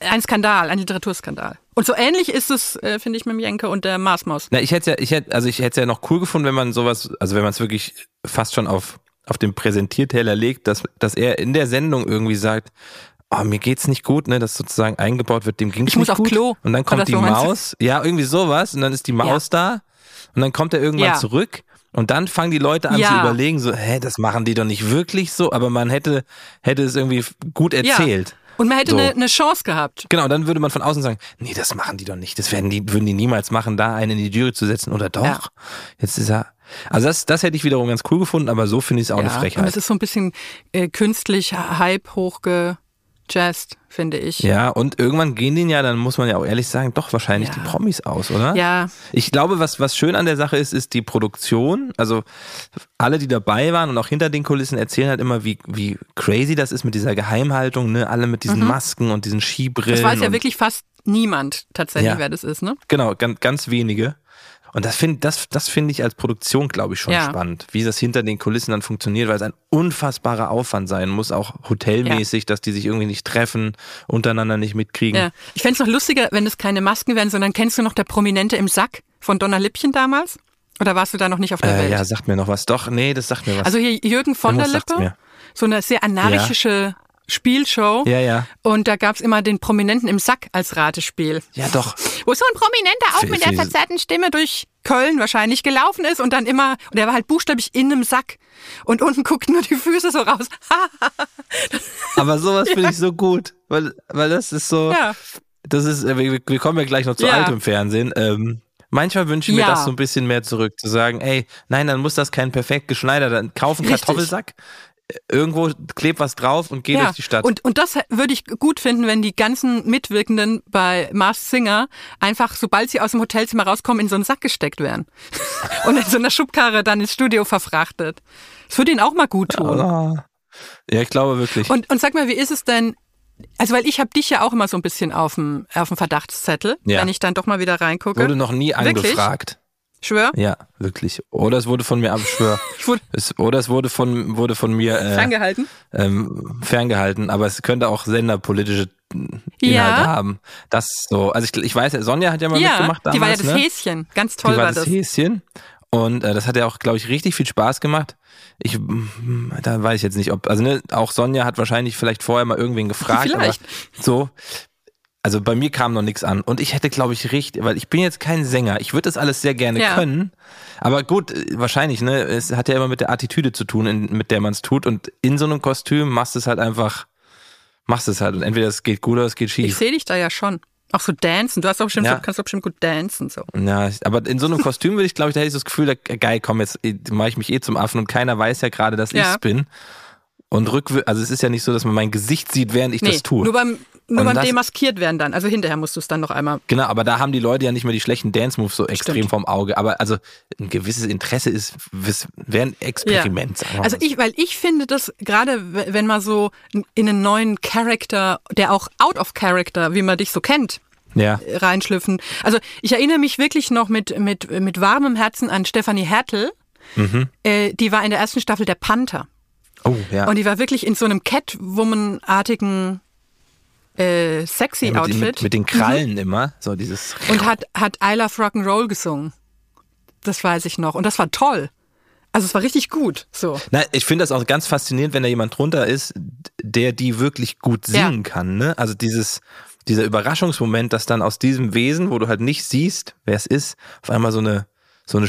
[0.00, 1.58] ein Skandal, ein Literaturskandal.
[1.78, 4.48] Und so ähnlich ist es, äh, finde ich, mit dem Jenke und der Marsmaus.
[4.50, 6.54] Na, ich hätte ja, ich hätte, also ich hätte es ja noch cool gefunden, wenn
[6.54, 7.94] man sowas, also wenn man es wirklich
[8.26, 12.70] fast schon auf, auf den Präsentierteller legt, dass, dass er in der Sendung irgendwie sagt,
[13.30, 16.10] oh, mir geht's nicht gut, ne, dass sozusagen eingebaut wird, dem ging's Ich nicht muss
[16.10, 16.28] auf gut.
[16.28, 16.54] Klo.
[16.62, 17.20] Und dann kommt die so?
[17.20, 19.82] Maus, ja, irgendwie sowas, und dann ist die Maus da,
[20.34, 21.14] und dann kommt er irgendwann Ja.
[21.14, 21.60] zurück.
[21.92, 23.08] Und dann fangen die Leute an Ja.
[23.08, 26.24] zu überlegen, so, hä, das machen die doch nicht wirklich so, aber man hätte,
[26.62, 28.36] hätte es irgendwie gut erzählt.
[28.56, 28.62] Ja.
[28.62, 28.96] Und man hätte So.
[28.98, 30.06] eine, eine Chance gehabt.
[30.08, 32.38] Genau, dann würde man von außen sagen, nee, das machen die doch nicht.
[32.38, 34.92] Das werden die, würden die niemals machen, da einen in die Jury zu setzen.
[34.92, 35.24] Oder doch?
[35.24, 35.40] Ja.
[36.00, 36.46] Jetzt ist er.
[36.90, 39.18] Also das, das hätte ich wiederum ganz cool gefunden, aber so finde ich es auch
[39.18, 39.76] eine Und es Frechheit.
[39.76, 40.32] ist so ein bisschen
[40.72, 42.08] äh, künstlich Hype
[43.28, 44.40] hochgejazzt, finde ich.
[44.40, 47.48] Ja, und irgendwann gehen den ja, dann muss man ja auch ehrlich sagen, doch wahrscheinlich
[47.50, 47.54] Ja.
[47.56, 48.54] die Promis aus, oder?
[48.54, 48.88] Ja.
[49.12, 51.92] Ich glaube, was, was schön an der Sache ist, ist die Produktion.
[51.96, 52.22] Also
[52.98, 56.54] alle, die dabei waren und auch hinter den Kulissen erzählen halt immer, wie, wie crazy
[56.54, 58.08] das ist mit dieser Geheimhaltung, ne?
[58.08, 59.98] Alle mit diesen Masken und diesen Skibrillen.
[59.98, 60.02] Mhm.
[60.02, 62.18] Das weiß ja wirklich fast niemand tatsächlich, Ja.
[62.18, 62.76] wer das ist, ne?
[62.88, 64.16] Genau, ganz, ganz wenige.
[64.72, 67.24] Und das finde das, das finde ich als Produktion, glaube ich, schon Ja.
[67.30, 71.32] spannend, wie das hinter den Kulissen dann funktioniert, weil es ein unfassbarer Aufwand sein muss,
[71.32, 73.72] auch hotelmäßig, dass die sich irgendwie nicht treffen,
[74.06, 75.20] untereinander nicht mitkriegen.
[75.20, 75.30] Ja.
[75.54, 78.04] Ich fände es noch lustiger, wenn es keine Masken wären, sondern kennst du noch der
[78.04, 80.38] Prominente im Sack von Donna Lippchen damals?
[80.78, 81.90] Oder warst du da noch nicht auf der Äh, Welt?
[81.92, 82.66] ja, sagt mir noch was.
[82.66, 83.64] Doch, nee, das sagt mir was.
[83.64, 85.14] Also hier Jürgen von der Lippe,
[85.54, 86.94] so eine sehr anarchische
[87.28, 88.04] Spielshow.
[88.06, 88.46] Ja, ja.
[88.62, 91.42] Und da gab's immer den Prominenten im Sack als Ratespiel.
[91.54, 91.94] ja, doch.
[92.26, 96.32] Wo so ein Prominenter auch mit der verzerrten Stimme durch Köln wahrscheinlich gelaufen ist und
[96.32, 98.38] dann immer, und er war halt buchstäblich in einem Sack.
[98.84, 100.46] Und unten guckten nur die Füße so raus.
[102.16, 105.14] Aber sowas finde ich so gut, weil, weil das ist so, ja.
[105.62, 107.34] das ist, äh, wir, wir kommen ja gleich noch zu Ja.
[107.34, 108.12] altem Fernsehen.
[108.16, 108.60] Ähm,
[108.90, 109.70] manchmal wünsche ich mir Ja.
[109.70, 112.88] das so ein bisschen mehr zurück, zu sagen, ey, nein, dann muss das kein perfekt
[112.88, 114.06] geschneiderter, kauf einen Richtig.
[114.06, 114.54] Kartoffelsack,
[115.30, 117.04] irgendwo klebt was drauf und geh ja.
[117.04, 117.44] durch die Stadt.
[117.44, 121.88] Und, und das würde ich gut finden, wenn die ganzen Mitwirkenden bei Mars Singer
[122.18, 125.06] einfach, sobald sie aus dem Hotelzimmer rauskommen, in so einen Sack gesteckt werden.
[125.86, 128.22] und in so einer Schubkarre dann ins Studio verfrachtet.
[128.68, 129.80] Das würde ihnen auch mal gut tun.
[129.80, 130.26] Ah.
[130.90, 131.70] Ja, ich glaube wirklich.
[131.70, 132.96] Und, und sag mal, wie ist es denn?
[133.58, 135.98] Also, weil ich habe dich ja auch immer so ein bisschen auf dem, auf dem
[135.98, 137.00] Verdachtszettel, Ja.
[137.00, 138.20] wenn ich dann doch mal wieder reingucke.
[138.20, 139.14] wurde noch nie Wirklich?
[140.02, 140.30] Schwör?
[140.36, 141.22] Ja, wirklich.
[141.30, 142.60] Oder es wurde von mir abschwör.
[143.12, 145.66] Es, oder es wurde von, wurde von mir äh, ferngehalten.
[145.92, 149.32] ähm, ferngehalten, aber es könnte auch senderpolitische Inhalte
[149.62, 150.06] Ja.
[150.06, 150.38] haben.
[150.70, 151.32] Das so.
[151.32, 153.14] Also ich, ich weiß, Sonja hat ja mal Ja, mitgemacht damals.
[153.16, 153.54] die war ja das ne?
[153.54, 154.08] Häschen.
[154.14, 154.92] Ganz toll die war, war das, das.
[154.92, 155.42] Häschen.
[155.90, 158.16] Und äh, das hat ja auch, glaube ich, richtig viel Spaß gemacht.
[158.58, 158.78] Ich,
[159.62, 162.58] da weiß ich jetzt nicht, ob, also ne, auch Sonja hat wahrscheinlich vielleicht vorher mal
[162.58, 163.22] irgendwen gefragt.
[163.30, 163.62] Vielleicht.
[163.94, 164.30] Aber so.
[165.26, 166.40] Also bei mir kam noch nichts an.
[166.40, 168.80] Und ich hätte, glaube ich, richtig, weil ich bin jetzt kein Sänger.
[168.80, 169.96] Ich würde das alles sehr gerne Ja.
[169.96, 170.30] können.
[170.78, 172.22] Aber gut, äh, wahrscheinlich, ne?
[172.22, 174.86] Es hat ja immer mit der Attitüde zu tun, in, mit der man es tut.
[174.86, 177.08] Und in so einem Kostüm machst du es halt einfach,
[177.86, 178.36] machst es halt.
[178.36, 179.76] Und entweder es geht gut oder es geht Ich schief.
[179.76, 180.60] sehe dich da ja schon.
[180.92, 181.60] Auch so dancen.
[181.60, 182.20] Du hast auch bestimmt, Ja.
[182.20, 183.28] kannst auch bestimmt gut dancen.
[183.28, 183.42] So.
[183.58, 185.58] Ja, ich- aber in so einem Kostüm würde ich, glaube ich, da hätte ich so
[185.58, 186.78] das Gefühl, da, geil, komm, jetzt
[187.10, 189.22] mache ich mich eh zum Affen und keiner weiß ja gerade, dass Ja.
[189.32, 189.66] ich's bin.
[190.48, 193.02] Und rückwür also es ist ja nicht so, dass man mein Gesicht sieht, während ich
[193.02, 193.42] Nee, das tue.
[193.42, 195.34] nur beim, nur beim Demaskiert werden dann.
[195.34, 196.60] Also hinterher musst du es dann noch einmal.
[196.68, 199.30] Genau, aber da haben die Leute ja nicht mehr die schlechten Dance-Moves so extrem Stimmt.
[199.30, 199.76] vom Auge.
[199.76, 200.16] Aber also
[200.60, 203.60] ein gewisses Interesse ist, wäre ein Experiment.
[203.72, 206.52] wir Also ich, weil ich finde das gerade, wenn man so
[206.94, 210.80] in einen neuen Charakter, der auch out of character, wie man dich so kennt,
[211.16, 212.20] ja, reinschlüpfen.
[212.42, 216.52] Also ich erinnere mich wirklich noch mit, mit, mit warmem Herzen an Stefanie Hertel.
[216.94, 217.28] Mhm.
[217.42, 219.26] Äh, die war in der ersten Staffel der Panther.
[219.82, 220.28] oh ja.
[220.28, 223.00] Und die war wirklich in so einem Catwoman-artigen
[223.98, 225.20] äh, sexy Ja, mit, Outfit.
[225.20, 227.14] mit, mit den Krallen immer, so dieses.
[227.28, 229.32] und hat, hat I Love Rock'n'Roll gesungen.
[230.22, 230.94] Das weiß ich noch.
[230.94, 231.70] Und das war toll.
[232.32, 233.26] Also es war richtig gut.
[233.32, 233.58] So.
[233.70, 236.12] Na, ich finde das auch ganz faszinierend, wenn da jemand drunter ist,
[236.62, 238.08] der die wirklich gut Ja.
[238.08, 238.58] singen kann.
[238.58, 238.76] Ne?
[238.76, 239.40] Also dieses,
[239.88, 243.76] dieser Überraschungsmoment, dass dann aus diesem Wesen, wo du halt nicht siehst, wer es ist,
[244.02, 244.66] auf einmal so eine
[245.08, 245.28] so eine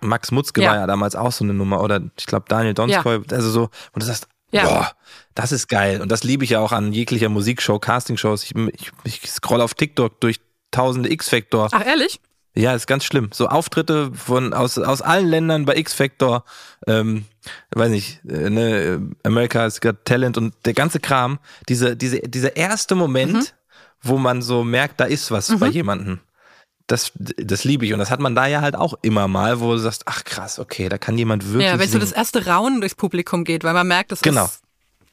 [0.00, 0.70] Max Mutzke Ja.
[0.70, 4.02] war ja damals auch so eine Nummer oder ich glaube Daniel Donskoy, also so und
[4.02, 4.64] du sagst, Ja.
[4.64, 4.92] boah,
[5.34, 8.44] das ist geil und das liebe ich ja auch an jeglicher Musikshow, Castingshows.
[8.44, 11.68] Ich, ich, ich scroll auf TikTok durch tausende X-Factor.
[11.72, 12.20] Ach, ehrlich?
[12.54, 13.30] Ja, ist ganz schlimm.
[13.32, 16.44] So Auftritte von aus, aus allen Ländern bei X-Factor,
[16.86, 17.24] ähm,
[17.74, 21.38] weiß nicht, äh, ne, America's Got Talent und der ganze Kram,
[21.70, 23.46] diese, diese, dieser erste Moment, Mhm.
[24.02, 26.20] wo man so merkt, da ist was bei jemandem.
[26.88, 27.92] Das, das liebe ich.
[27.92, 30.58] Und das hat man da ja halt auch immer mal, wo du sagst, ach krass,
[30.58, 31.66] okay, da kann jemand wirklich.
[31.70, 34.44] Ja, wenn so das erste Raunen durchs Publikum geht, weil man merkt, das Genau.
[34.46, 34.60] ist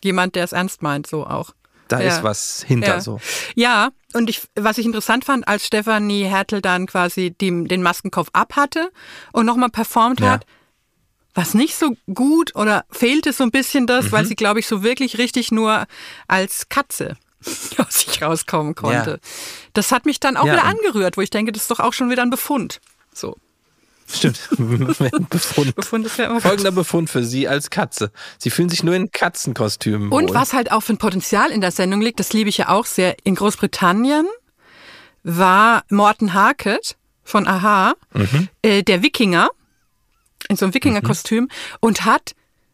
[0.04, 1.52] jemand, der es ernst meint, so auch.
[1.88, 2.08] da ja.
[2.16, 3.00] ist was hinter Ja.
[3.02, 3.20] so.
[3.56, 8.30] Ja, und ich, was ich interessant fand, als Stefanie Hertel dann quasi die, den Maskenkopf
[8.34, 8.92] ab hatte
[9.34, 10.32] und nochmal performt Ja.
[10.34, 10.46] hat,
[11.34, 14.12] was nicht so gut oder fehlte so ein bisschen das, Mhm.
[14.12, 15.86] weil sie, glaube ich, so wirklich richtig nur
[16.28, 17.16] als Katze
[17.78, 19.12] aus sich rauskommen konnte.
[19.12, 19.30] Ja.
[19.74, 21.94] Das hat mich dann auch Ja, wieder angerührt, wo ich denke, das ist doch auch
[21.94, 22.80] schon wieder ein Befund.
[23.14, 23.36] So,
[24.12, 24.40] Stimmt.
[25.30, 25.76] Befund.
[25.76, 26.42] Befund ist ja immer.
[26.42, 28.12] Folgender Befund für Sie als Katze.
[28.40, 30.36] Sie fühlen sich nur in Katzenkostümen Und wohl.
[30.36, 32.88] was halt auch für ein Potenzial in der Sendung liegt, das liebe ich ja auch
[32.88, 33.16] sehr.
[33.24, 34.26] In Großbritannien
[35.24, 37.94] war Morten Harket von Aha,
[38.64, 39.50] äh, der Wikinger,
[40.48, 41.48] in so einem Wikinger-Kostüm
[41.80, 42.32] und hat,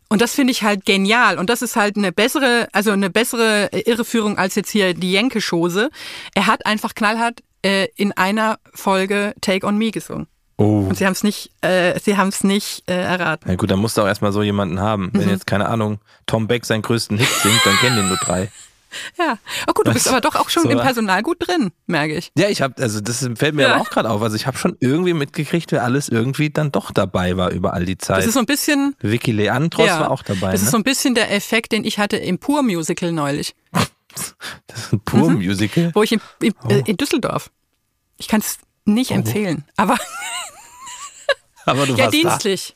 [0.09, 3.69] und das finde ich halt genial, und das ist halt eine bessere, also eine bessere
[3.85, 5.89] Irreführung als jetzt hier die Jenke-Schose.
[6.33, 10.27] Er hat einfach knallhart äh, in einer Folge Take on Me gesungen.
[10.57, 10.85] Oh.
[10.87, 13.45] Und sie haben es nicht, äh, sie haben es nicht äh, erraten.
[13.47, 15.05] Na gut, dann musst du auch erstmal so jemanden haben.
[15.05, 15.19] Mhm.
[15.19, 18.49] Wenn jetzt, keine Ahnung, Tom Beck seinen größten Hit singt, dann kennen den nur drei.
[19.17, 19.37] Ja.
[19.67, 20.79] Oh gut, du bist aber doch auch schon So, im?
[20.79, 22.31] Personal gut drin, merke ich.
[22.37, 23.73] Ja, ich habe, also das fällt mir Ja.
[23.75, 24.21] aber auch gerade auf.
[24.21, 27.85] Also ich habe schon irgendwie mitgekriegt, wer alles irgendwie dann doch dabei war über all
[27.85, 28.17] die Zeit.
[28.19, 30.51] Das ist so ein bisschen, Vicky Leandros war auch dabei.
[30.51, 30.65] Das ne?
[30.65, 33.55] ist so ein bisschen der Effekt, den ich hatte im Pur-Musical neulich,
[34.67, 35.91] das ist ein pur Musical.
[35.93, 36.69] wo ich in, in, Oh.
[36.69, 37.51] äh, in Düsseldorf.
[38.17, 39.97] Ich kann es nicht empfehlen, aber
[41.65, 42.75] Aber du ja, warst dienstlich.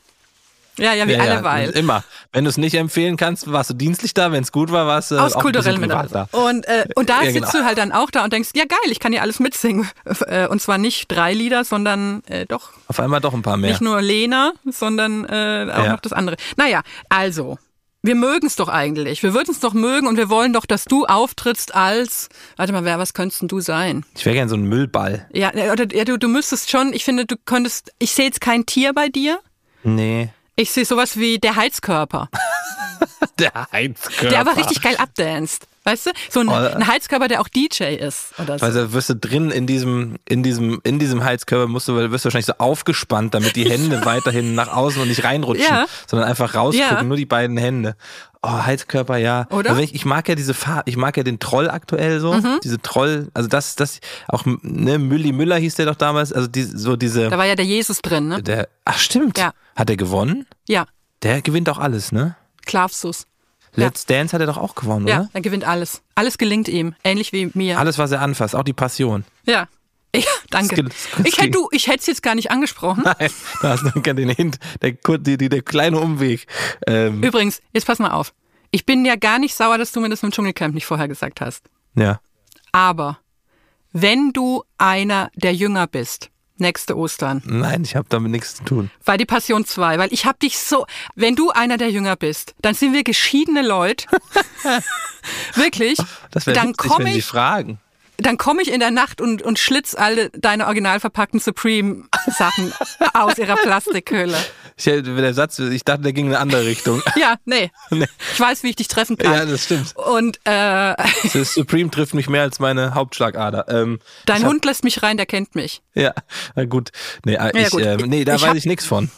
[0.80, 1.12] Ja, ja, wie.
[1.12, 1.70] Ja, alle Weil.
[1.70, 2.02] Ja, immer.
[2.32, 4.32] Wenn du es nicht empfehlen kannst, warst du dienstlich da.
[4.32, 6.28] Wenn es gut war, warst du Aus kulturellem da.
[6.32, 7.62] Und, äh, und da Ja, sitzt genau.
[7.62, 9.88] du halt dann auch da und denkst, ja geil, ich kann hier alles mitsingen.
[10.26, 13.70] Äh, Und zwar nicht drei Lieder, sondern äh, doch Auf einmal doch ein paar mehr.
[13.70, 16.36] nicht nur Lena, sondern äh, auch noch das andere.
[16.56, 17.58] Naja, also,
[18.02, 19.22] wir mögen es doch eigentlich.
[19.22, 22.84] Wir würden es doch mögen und wir wollen doch, dass du auftrittst als, warte mal,
[22.84, 24.06] wer, was könntest denn du sein?
[24.16, 25.26] Ich wäre gern so ein Müllball.
[25.32, 28.64] Ja, oder ja, du, du müsstest schon, ich finde, du könntest, ich sehe jetzt kein
[28.64, 29.38] Tier bei dir.
[29.82, 30.30] Nee.
[30.60, 32.28] Ich sehe sowas wie der Heizkörper,
[33.38, 34.28] Der Heizkörper.
[34.28, 35.66] der aber richtig geil abdanced.
[35.84, 36.10] Weißt du?
[36.28, 38.66] So ein, Oh, ein Heizkörper, der auch DJ ist oder so.
[38.66, 42.26] Also wirst du drin in diesem, in diesem, in diesem Heizkörper musst du, wirst du
[42.26, 45.86] wahrscheinlich so aufgespannt, damit die Hände weiterhin nach außen und nicht reinrutschen, Ja.
[46.06, 47.02] sondern einfach rausgucken, Ja.
[47.02, 47.96] nur die beiden Hände.
[48.42, 49.46] Oh, Heizkörper, ja.
[49.50, 49.70] Oder?
[49.70, 52.58] Also ich, ich mag ja diese Farbe, ich mag ja den Troll aktuell so, Mhm.
[52.64, 56.62] diese Troll, also das, das, auch, ne, Mülli Müller hieß der doch damals, also die,
[56.62, 58.42] so diese, Da war ja der Jesus drin, ne?
[58.42, 59.36] der, ach stimmt.
[59.36, 59.52] Ja.
[59.76, 60.46] Hat er gewonnen?
[60.66, 60.86] Ja,
[61.22, 62.34] Der gewinnt auch alles, ne?
[62.64, 63.26] Klavsus.
[63.74, 65.30] Let's Dance hat er doch auch gewonnen, Ja, oder?
[65.34, 66.00] er gewinnt alles.
[66.14, 67.78] Alles gelingt ihm, ähnlich wie mir.
[67.78, 69.24] Alles, was er anfasst, auch die Passion.
[69.44, 69.68] Ja.
[70.14, 70.88] Ja, danke.
[71.24, 73.04] Ich hätte du, ich hätte es jetzt gar nicht angesprochen.
[73.04, 73.30] Nein,
[73.62, 76.46] da hast du den Hint, der, die, die, der kleine Umweg.
[76.86, 78.34] Ähm, Übrigens, jetzt pass mal auf.
[78.72, 81.40] Ich bin ja gar nicht sauer, dass du mir das im Dschungelcamp nicht vorher gesagt
[81.40, 81.64] hast.
[81.94, 82.20] ja.
[82.72, 83.18] Aber
[83.92, 88.90] wenn du einer der Jünger bist, nächste Ostern, Nein, ich habe damit nichts zu tun.
[89.04, 92.54] weil die Passion 2, weil ich hab dich so, wenn du einer der Jünger bist,
[92.62, 94.06] dann sind wir geschiedene Leute.
[95.54, 95.98] Wirklich.
[96.30, 97.80] Das wäre dann komme ich, fragen.
[98.22, 102.72] Dann komme ich in der Nacht und, und schlitz alle deine original verpackten Supreme-Sachen
[103.14, 104.36] aus ihrer Plastikhülle.
[104.76, 107.02] Ich, der Satz, ich dachte, der ging in eine andere Richtung.
[107.16, 107.70] Ja, nee.
[107.90, 108.06] Nee.
[108.32, 109.32] Ich weiß, wie ich dich treffen kann.
[109.32, 109.94] ja, das stimmt.
[109.96, 110.94] Und äh,
[111.32, 113.66] Das Supreme trifft mich mehr als meine Hauptschlagader.
[113.68, 115.82] Ähm, dein hab- Hund lässt mich rein, der kennt mich.
[115.94, 116.14] Ja,
[116.54, 116.90] na gut.
[117.24, 117.82] Nee, äh, Ja, ich, gut.
[117.84, 119.10] ähm, nee da Ich weiß hab- ich nichts von.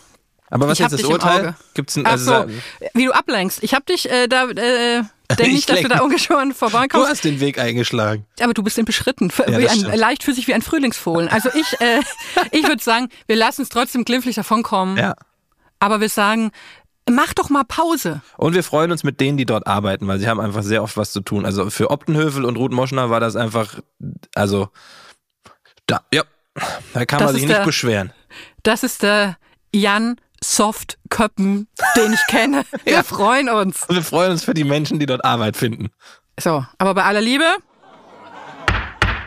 [0.52, 1.54] Aber was ist das Urteil?
[1.74, 2.46] Gibt's ein, Ach also so, sa-
[2.94, 3.62] wie du ablenkst.
[3.62, 5.02] Ich hab dich äh, da, äh,
[5.36, 7.08] denk Ich nicht, dass du da ungeschoren du vorbeikommst.
[7.10, 8.26] hast den Weg eingeschlagen.
[8.40, 11.28] Aber du bist ihn beschritten, Ja, ein, leicht für sich wie ein Frühlingsfohlen.
[11.28, 12.00] Also ich, äh,
[12.52, 14.98] ich würde sagen, wir lassen es trotzdem glimpflich davonkommen.
[14.98, 15.14] Ja.
[15.78, 16.50] Aber wir sagen,
[17.10, 18.20] mach doch mal Pause.
[18.36, 20.96] Und wir freuen uns mit denen, die dort arbeiten, weil sie haben einfach sehr oft
[20.98, 21.46] was zu tun.
[21.46, 23.80] Also für Optenhövel und Ruth Moschner war das einfach,
[24.34, 24.68] also,
[25.86, 26.22] da, ja,
[26.92, 28.12] da kann Das man sich nicht beschweren.
[28.62, 29.36] Das ist der
[29.74, 32.64] Jan Softköppen, den ich kenne.
[32.84, 33.02] Wir Ja.
[33.02, 33.84] freuen uns.
[33.88, 35.90] Und wir freuen uns für die Menschen, die dort Arbeit finden.
[36.38, 37.44] So, aber bei aller Liebe,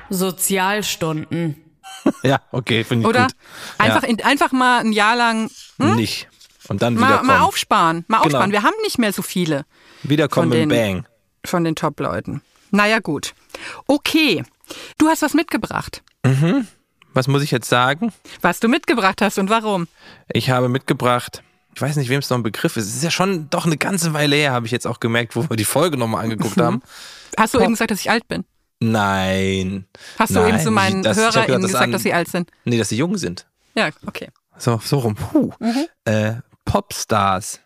[0.09, 1.61] Sozialstunden.
[2.21, 3.23] Ja, okay, finde ich oder?
[3.23, 3.31] gut.
[3.79, 5.49] Einfach, ja, in, einfach mal ein Jahr lang
[5.79, 6.27] nicht.
[6.67, 7.27] Und dann mal, wiederkommen.
[7.27, 8.05] mal aufsparen.
[8.07, 8.25] Mal Genau.
[8.27, 8.51] aufsparen.
[8.51, 9.65] Wir haben nicht mehr so viele
[10.03, 11.07] Wiederkommen den- Bang.
[11.45, 12.41] von den Top-Leuten.
[12.69, 13.33] Naja, gut.
[13.87, 14.43] Okay,
[14.99, 16.03] Du hast was mitgebracht.
[17.15, 18.11] Was muss ich jetzt sagen?
[18.41, 19.87] Was du mitgebracht hast und warum?
[20.31, 21.41] Ich habe mitgebracht,
[21.73, 22.87] ich weiß nicht, wem es noch ein Begriff ist.
[22.87, 25.49] Es ist ja schon doch eine ganze Weile her, habe ich jetzt auch gemerkt, wo
[25.49, 26.81] wir die Folge nochmal angeguckt haben.
[27.37, 28.43] Hast du Pop- eben gesagt, dass ich alt bin?
[28.81, 29.85] Nein.
[30.19, 32.51] Hast du Nein, eben zu meinen das- HörerInnen das gesagt, an- dass sie alt sind?
[32.65, 33.47] Nee, dass sie jung sind.
[33.75, 34.29] Ja, okay.
[34.57, 35.15] So, so rum.
[35.15, 35.51] Puh.
[36.05, 37.59] Äh, Popstars.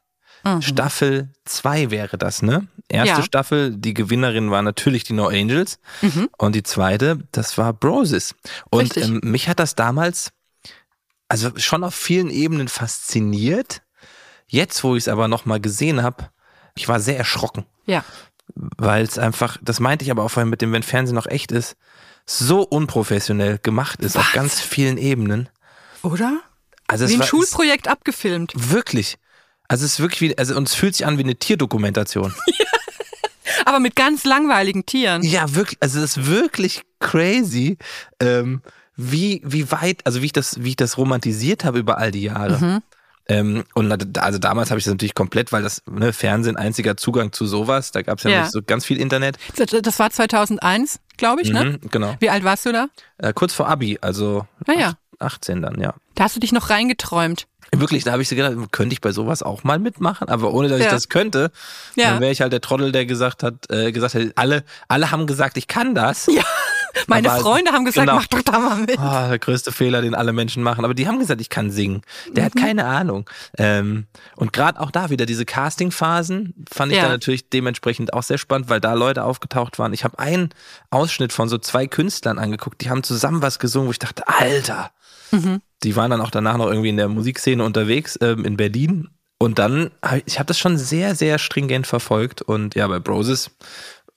[0.44, 0.62] Mhm.
[0.62, 2.68] Staffel 2 wäre das, ne?
[2.88, 3.24] Erste Ja.
[3.24, 5.80] Staffel, die Gewinnerin war natürlich die No Angels.
[6.02, 6.30] Mhm.
[6.38, 8.36] Und die zweite, das war Broses.
[8.70, 10.32] Und ähm, mich hat das damals,
[11.28, 13.82] also schon auf vielen Ebenen fasziniert.
[14.48, 16.30] Jetzt, wo ich es aber nochmal gesehen habe,
[16.76, 17.66] ich war sehr erschrocken.
[17.86, 18.04] Ja.
[18.56, 21.52] Weil es einfach, das meinte ich aber auch vorhin mit dem, wenn Fernsehen noch echt
[21.52, 21.76] ist,
[22.26, 24.34] so unprofessionell gemacht ist auf Was?
[24.34, 25.50] ganz vielen Ebenen.
[26.02, 26.40] Oder?
[26.88, 28.54] Also es Wie ein war, Schulprojekt abgefilmt.
[28.56, 29.18] Wirklich.
[29.70, 32.34] Also es ist wirklich wie, also und es fühlt sich an wie eine Tierdokumentation.
[33.66, 35.24] Aber mit ganz langweiligen Tieren.
[35.24, 37.78] Ja, wirklich, also es ist wirklich crazy,
[38.20, 38.62] ähm,
[38.96, 42.24] wie, wie weit, also wie ich das, wie ich das romantisiert habe über all die
[42.24, 42.58] Jahre.
[42.58, 42.80] Mhm.
[43.28, 47.32] Ähm, und also damals habe ich das natürlich komplett, weil das ne, Fernsehen einziger Zugang
[47.32, 48.42] zu sowas, da gab es ja, Ja.
[48.42, 49.38] nicht so ganz viel Internet.
[49.56, 51.80] Das, war 2001, glaube ich, ne?
[51.84, 52.16] Mhm, genau.
[52.20, 52.88] Wie alt warst du da?
[53.20, 54.94] Äh, kurz vor Abi, also Ah ja.
[55.20, 55.94] ach- 18 dann, ja.
[56.16, 57.46] Da hast du dich noch reingeträumt.
[57.76, 60.68] Wirklich, da habe ich so gedacht, könnte ich bei sowas auch mal mitmachen, aber ohne
[60.70, 60.92] dass ich Ja.
[60.92, 61.52] das könnte,
[61.96, 62.12] Ja.
[62.12, 65.28] dann wäre ich halt der Trottel, der gesagt hat, äh, gesagt hat, alle, alle haben
[65.28, 66.26] gesagt, ich kann das.
[66.28, 66.42] Ja.
[67.08, 68.18] Meine Aber- Freunde haben gesagt, genau.
[68.20, 68.98] mach doch da mal mit.
[69.00, 70.84] Ah, der größte Fehler, den alle Menschen machen.
[70.84, 72.02] Aber die haben gesagt, ich kann singen.
[72.32, 72.46] Der Mhm.
[72.48, 73.30] hat keine Ahnung.
[73.58, 77.04] Ähm, und gerade auch da wieder diese Castingphasen fand ich Ja.
[77.04, 79.94] dann natürlich dementsprechend auch sehr spannend, weil da Leute aufgetaucht waren.
[79.94, 80.50] Ich habe einen
[80.90, 84.92] Ausschnitt von so zwei Künstlern angeguckt, die haben zusammen was gesungen, wo ich dachte, Alter.
[85.32, 85.62] Mhm.
[85.84, 89.10] Die waren dann auch danach noch irgendwie in der Musikszene unterwegs ähm, in Berlin.
[89.38, 89.92] Und dann,
[90.26, 92.42] ich habe das schon sehr, sehr stringent verfolgt.
[92.42, 93.52] Und ja, bei Broses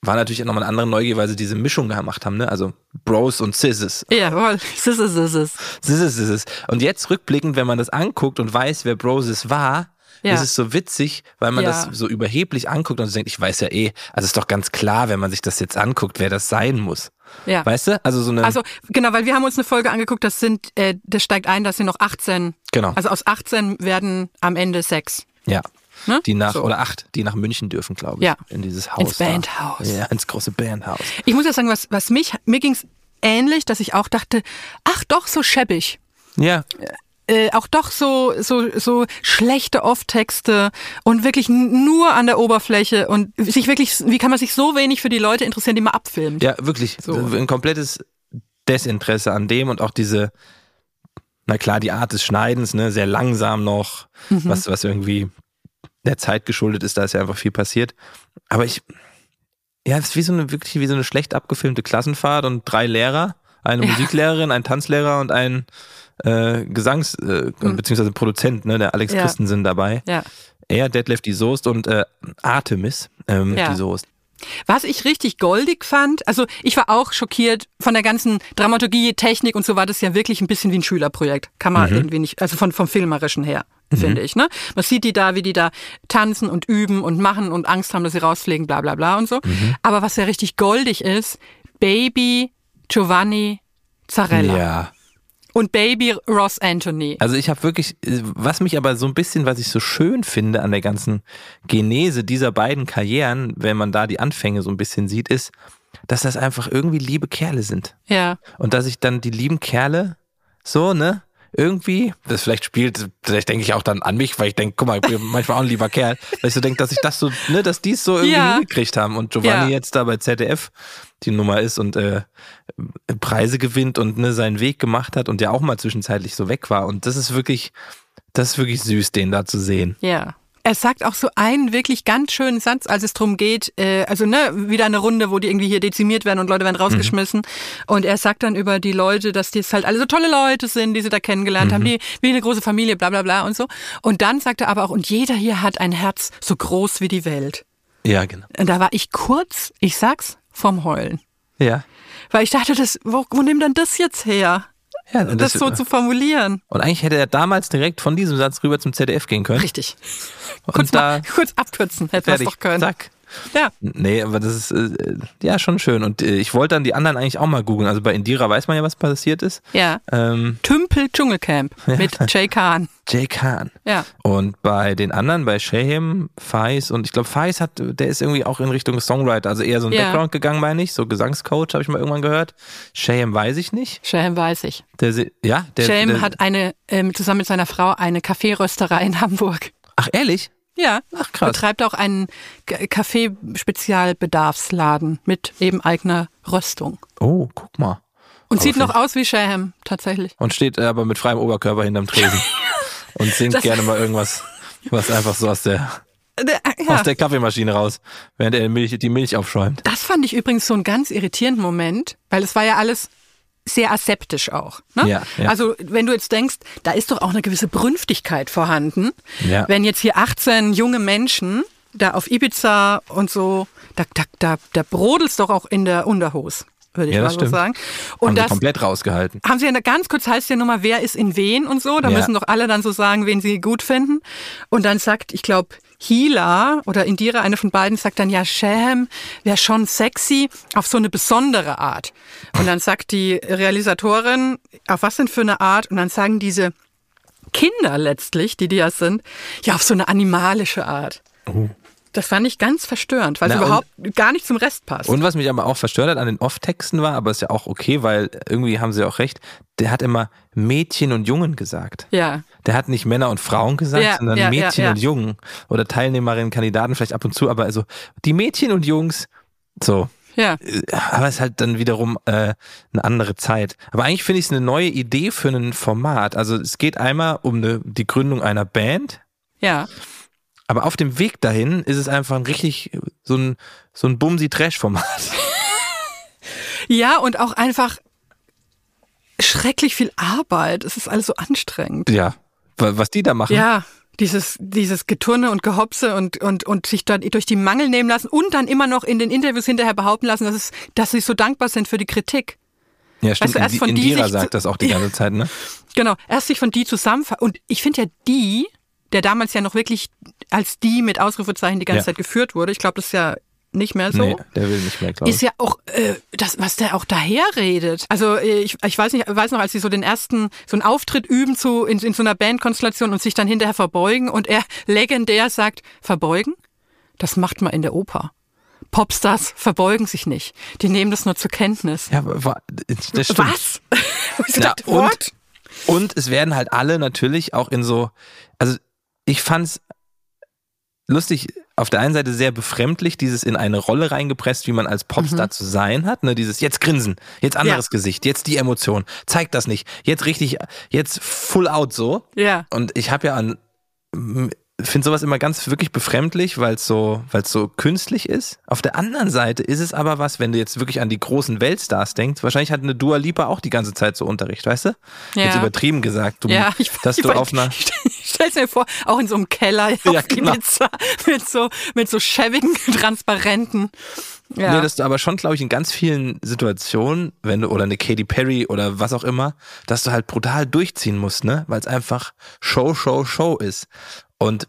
[0.04, 2.48] war natürlich nochmal eine andere Neugier, weil sie diese Mischung gemacht haben, ne?
[2.48, 2.72] Also
[3.04, 4.04] Bros und Sisses.
[4.10, 5.52] Jawohl, sis is, sis is.
[5.80, 6.44] Das ist es, das ist es.
[6.66, 10.34] Und jetzt rückblickend, wenn man das anguckt und weiß, wer Broses war, Ja.
[10.34, 11.70] ist es so witzig, weil man Ja.
[11.70, 15.08] das so überheblich anguckt und denkt, ich weiß ja eh, also ist doch ganz klar,
[15.08, 17.10] wenn man sich das jetzt anguckt, wer das sein muss.
[17.46, 17.64] Ja.
[17.64, 18.04] Weißt du?
[18.04, 18.44] Also so eine.
[18.44, 21.64] Also genau, weil wir haben uns eine Folge angeguckt, das sind, äh, das steigt ein,
[21.64, 22.54] dass sind noch 18.
[22.72, 22.92] Genau.
[22.94, 25.24] Also aus 18 werden am Ende sechs.
[25.46, 25.60] ja.
[26.06, 26.20] Ne?
[26.26, 26.64] Die nach, So.
[26.64, 28.24] oder acht, die nach München dürfen, glaube ich.
[28.24, 28.36] Ja.
[28.48, 29.10] In dieses Haus.
[29.10, 29.24] Ins da.
[29.26, 29.88] Bandhaus.
[29.88, 30.98] Ja, ins große Bandhaus.
[31.26, 32.86] Ich muss ja sagen, was, was mich, mir ging's
[33.20, 34.42] ähnlich, dass ich auch dachte,
[34.82, 36.00] ach doch, so schäbig.
[36.36, 36.64] Ja.
[37.32, 40.70] Äh, auch doch so, so, so schlechte Off-Texte
[41.02, 45.00] und wirklich nur an der Oberfläche und sich wirklich, wie kann man sich so wenig
[45.00, 46.42] für die Leute interessieren, die man abfilmt?
[46.42, 46.98] Ja, wirklich.
[47.02, 47.14] So.
[47.14, 48.00] Ein komplettes
[48.68, 50.30] Desinteresse an dem und auch diese,
[51.46, 54.42] na klar, die Art des Schneidens, ne, sehr langsam noch, Mhm.
[54.44, 55.30] was, was irgendwie
[56.04, 57.94] der Zeit geschuldet ist, da ist ja einfach viel passiert.
[58.50, 58.82] Aber ich,
[59.86, 62.86] ja, es ist wie so eine, wirklich wie so eine schlecht abgefilmte Klassenfahrt und drei
[62.86, 65.64] Lehrer, eine Musiklehrerin, ein Tanzlehrer und ein
[66.24, 69.18] äh, Gesangs- äh, beziehungsweise Produzent, ne, der Alex Mhm.
[69.18, 69.24] Ja.
[69.24, 70.02] Christensen dabei.
[70.06, 70.22] Ja.
[70.68, 72.04] Er, Detlef die Soest und äh,
[72.42, 73.70] Artemis ähm, Ja.
[73.70, 74.06] die Soest.
[74.66, 79.54] Was ich richtig goldig fand, also ich war auch schockiert von der ganzen Dramaturgie, Technik
[79.54, 81.50] und so war das ja wirklich ein bisschen wie ein Schülerprojekt.
[81.60, 84.34] Kann man irgendwie nicht, also von, vom Filmerischen her, finde ich.
[84.34, 84.48] Ne?
[84.74, 85.70] Man sieht die da, wie die da
[86.08, 89.28] tanzen und üben und machen und Angst haben, dass sie rausfliegen, bla bla bla und
[89.28, 89.40] so.
[89.82, 91.38] Aber was ja richtig goldig ist,
[91.78, 92.52] Baby
[92.88, 93.60] Giovanni
[94.08, 94.92] Zarella Ja.
[95.52, 97.16] Und Baby Ross Anthony.
[97.20, 100.24] Also ich habe wirklich, äh, was mich aber so ein bisschen, was ich so schön
[100.24, 101.22] finde an der ganzen
[101.66, 105.52] Genese dieser beiden Karrieren, wenn man da die Anfänge so ein bisschen sieht, ist,
[106.06, 107.96] dass das einfach irgendwie liebe Kerle sind.
[108.06, 108.38] Ja.
[108.58, 110.16] Und dass ich dann die lieben Kerle
[110.64, 111.22] so, ne,
[111.54, 114.88] irgendwie, das vielleicht spielt, vielleicht denke ich auch dann an mich, weil ich denke, guck
[114.88, 117.18] mal, ich bin manchmal auch ein lieber Kerl, weil ich so denke, dass ich das
[117.18, 118.52] so, ne, dass die es so irgendwie Ja.
[118.54, 119.70] hingekriegt haben und Giovanni Ja.
[119.70, 120.70] jetzt da bei ZDF
[121.24, 122.22] die Nummer ist und äh,
[123.20, 126.70] Preise gewinnt und ne, seinen Weg gemacht hat und ja auch mal zwischenzeitlich so weg
[126.70, 126.86] war.
[126.86, 127.72] Und das ist wirklich,
[128.32, 129.96] das ist wirklich süß, den da zu sehen.
[130.00, 130.34] Ja.
[130.64, 134.26] Er sagt auch so einen wirklich ganz schönen Satz, als es drum geht, äh, also
[134.26, 137.42] ne, wieder eine Runde, wo die irgendwie hier dezimiert werden und Leute werden rausgeschmissen.
[137.88, 140.68] Und er sagt dann über die Leute, dass die jetzt halt alle so tolle Leute
[140.68, 143.56] sind, die sie da kennengelernt haben, die wie eine große Familie, bla bla bla und
[143.56, 143.66] so.
[144.02, 147.08] Und dann sagt er aber auch, und jeder hier hat ein Herz so groß wie
[147.08, 147.64] die Welt.
[148.04, 148.46] Ja, genau.
[148.56, 151.20] Und da war ich kurz, ich sag's, vom Heulen.
[151.58, 151.84] Ja.
[152.30, 154.66] Weil ich dachte, das, wo, wo nimmt denn das jetzt her?
[155.12, 156.60] Ja und Das, so zu formulieren.
[156.68, 159.60] und eigentlich hätte er damals direkt von diesem Satz rüber zum ZDF gehen können.
[159.60, 159.96] Richtig.
[160.66, 162.48] Und Kurz, da mal, kurz abkürzen, hätte man fertig.
[162.54, 162.80] doch können.
[162.80, 163.10] Zack.
[163.54, 163.70] Ja.
[163.80, 166.04] Nee, aber das ist äh, ja schon schön.
[166.04, 167.88] Und äh, ich wollte dann die anderen eigentlich auch mal googeln.
[167.88, 169.62] Also bei Indira weiß man ja, was passiert ist.
[169.72, 170.00] Ja.
[170.10, 172.88] Ähm, Tümp Kumpel Dschungelcamp mit Jay Khan.
[173.08, 173.70] Jay Khan.
[173.84, 174.04] Ja.
[174.22, 178.44] Und bei den anderen, bei Shahim, Faiz und ich glaube, Faiz hat, der ist irgendwie
[178.44, 180.04] auch in Richtung Songwriter, also eher so ein Ja.
[180.04, 182.54] Background gegangen, meine ich, so Gesangscoach habe ich mal irgendwann gehört.
[182.92, 184.06] Shahim weiß ich nicht.
[184.06, 184.84] Shaham weiß ich.
[185.00, 185.12] Der,
[185.42, 189.72] ja, der, Shaham der, hat eine, ähm, zusammen mit seiner Frau eine Kaffeerösterei in Hamburg.
[189.96, 190.50] Ach, ehrlich?
[190.76, 191.52] Ja, Ach, krass.
[191.52, 192.26] betreibt auch einen
[192.66, 196.98] Kaffee-Spezialbedarfsladen mit eben eigener Röstung.
[197.20, 198.00] Oh, guck mal.
[198.48, 200.34] Und Aber sieht noch aus wie Shaham, tatsächlich.
[200.38, 202.40] Und steht äh, aber mit freiem Oberkörper hinterm Tresen.
[203.14, 204.44] und singt Das- gerne mal irgendwas,
[204.90, 205.90] was einfach so aus der,
[206.36, 206.44] Äh,
[206.86, 208.00] Ja, aus der Kaffeemaschine raus,
[208.38, 209.80] während er Milch, die Milch aufschäumt.
[209.84, 213.08] das fand ich übrigens so einen ganz irritierenden Moment, weil es war ja alles
[213.64, 214.80] sehr aseptisch auch.
[214.94, 215.08] Ne?
[215.08, 215.48] Ja, ja.
[215.48, 219.12] Also wenn du jetzt denkst, da ist doch auch eine gewisse Brünftigkeit vorhanden.
[219.48, 219.68] Ja.
[219.68, 224.82] Wenn jetzt hier 18 junge Menschen da auf Ibiza und so, da, da, da, da
[224.82, 227.74] brodelt's doch auch in der Unterhose, würde ich Ja, mal so sagen.
[227.74, 229.40] Haben Und sie das komplett rausgehalten.
[229.46, 232.00] haben sie ja ganz kurz heißt ja nochmal, wer ist in wen und so.
[232.00, 232.18] Da Ja.
[232.18, 234.20] müssen doch alle dann so sagen, wen sie gut finden.
[234.68, 235.70] Und dann sagt, ich glaube,
[236.00, 239.08] Hila oder Indira, eine von beiden, sagt dann, ja, Sham
[239.44, 242.12] wäre schon sexy auf so eine besondere Art.
[242.58, 245.90] Und dann sagt die Realisatorin, auf was denn für eine Art?
[245.90, 246.72] Und dann sagen diese
[247.52, 249.22] Kinder letztlich, die die ja sind,
[249.64, 251.22] ja, auf so eine animalische Art.
[252.12, 255.08] Das fand ich ganz verstörend, weil es überhaupt gar nicht zum Rest passt.
[255.08, 257.66] Und was mich aber auch verstört hat an den Off-Texten war, aber ist ja auch
[257.66, 259.40] okay, weil irgendwie haben sie auch recht,
[259.78, 262.06] der hat immer Mädchen und Jungen gesagt.
[262.10, 262.42] ja.
[262.66, 265.36] Der hat nicht Männer und Frauen gesagt, Ja, sondern ja, Mädchen ja, und Jungen.
[265.68, 267.84] Oder Teilnehmerinnen, Kandidaten vielleicht ab und zu, aber also
[268.24, 269.26] die Mädchen und Jungs,
[269.82, 270.08] so.
[270.36, 270.56] Ja.
[271.10, 272.54] Aber es ist halt dann wiederum äh,
[272.92, 273.76] eine andere Zeit.
[273.90, 276.36] Aber eigentlich finde ich es eine neue Idee für ein Format.
[276.36, 279.20] Also es geht einmal um eine, die Gründung einer Band,
[279.58, 279.88] Ja.
[280.66, 282.90] Aber auf dem Weg dahin ist es einfach ein richtig
[283.22, 283.56] so ein,
[283.92, 285.04] so ein Bumsi-Trash-Format.
[286.88, 287.98] Ja, und auch einfach
[289.40, 290.84] schrecklich viel Arbeit.
[290.84, 292.10] Es ist alles so anstrengend.
[292.10, 292.34] Ja,
[292.76, 293.54] wa- was die da machen.
[293.54, 293.84] Ja,
[294.20, 298.28] dieses, dieses Geturne und Gehopse und, und, und sich da durch die Mangel nehmen lassen
[298.28, 301.34] und dann immer noch in den Interviews hinterher behaupten lassen, dass, es, dass sie so
[301.34, 302.58] dankbar sind für die Kritik.
[303.20, 303.54] Ja, stimmt.
[303.54, 305.48] Weißt du, erst von die Indira zu- sagt das auch die ganze Zeit, ne?
[305.94, 307.40] Genau, erst sich von die zusammenfassen.
[307.42, 308.66] Und ich finde ja die,
[309.12, 310.08] der damals ja noch wirklich
[310.50, 312.04] als die mit Ausrufezeichen die ganze Ja.
[312.06, 313.36] Zeit geführt wurde, ich glaube, das ist ja
[313.74, 314.18] nicht mehr so.
[314.22, 315.36] Nee, der will nicht mehr, glaube ich.
[315.36, 318.04] ist ja auch äh, das, was der auch daher redet.
[318.10, 320.82] Also äh, ich, ich weiß nicht, weiß noch, als sie so den ersten so einen
[320.82, 324.62] Auftritt üben zu in, in so einer Bandkonstellation und sich dann hinterher verbeugen und er
[324.86, 326.54] legendär sagt, verbeugen,
[327.16, 328.32] das macht man in der Oper.
[328.90, 330.54] Popstars verbeugen sich nicht.
[330.82, 332.10] Die nehmen das nur zur Kenntnis.
[332.10, 332.22] Ja,
[333.14, 333.38] das stimmt.
[333.38, 333.80] Was?
[334.48, 335.32] ich Ja, dachte, und,
[335.86, 338.10] und es werden halt alle natürlich auch in so,
[338.58, 338.76] also
[339.24, 339.80] ich fand's
[341.08, 345.04] lustig, auf der einen Seite sehr befremdlich, dieses in eine Rolle reingepresst, wie man als
[345.04, 347.94] Popstar zu sein hat, ne, dieses jetzt grinsen, jetzt anderes Mhm.
[347.94, 347.98] Ja.
[347.98, 350.58] Gesicht, jetzt die Emotion, zeigt das nicht, jetzt richtig,
[350.90, 352.26] jetzt full out so.
[352.34, 352.66] Ja.
[352.70, 353.58] Und ich habe ja an,
[354.80, 358.58] finde sowas immer ganz wirklich befremdlich, weil es so, weil es so künstlich ist.
[358.66, 361.60] Auf der anderen Seite ist es aber was, wenn du jetzt wirklich an die großen
[361.60, 364.88] Weltstars denkst, wahrscheinlich hat eine Dua Lipa auch die ganze Zeit so Unterricht, weißt du?
[365.34, 365.44] Ja.
[365.44, 368.68] Jetzt übertrieben gesagt, du, Ja, ich, dass ich, du auf einer, ich, ich stell's mir
[368.68, 370.52] vor, auch in so einem Keller Ja, auf genau.
[370.52, 370.88] Ibiza
[371.26, 373.90] mit so mit so schäbigen Transparenten.
[374.56, 374.74] Ja.
[374.74, 377.96] nee, dass du aber schon, glaube ich, in ganz vielen Situationen, wenn du, oder eine
[377.96, 379.54] Katy Perry oder was auch immer,
[379.86, 381.64] dass du halt brutal durchziehen musst, ne?
[381.68, 383.86] Weil es einfach Show, Show, Show ist.
[384.38, 384.68] Und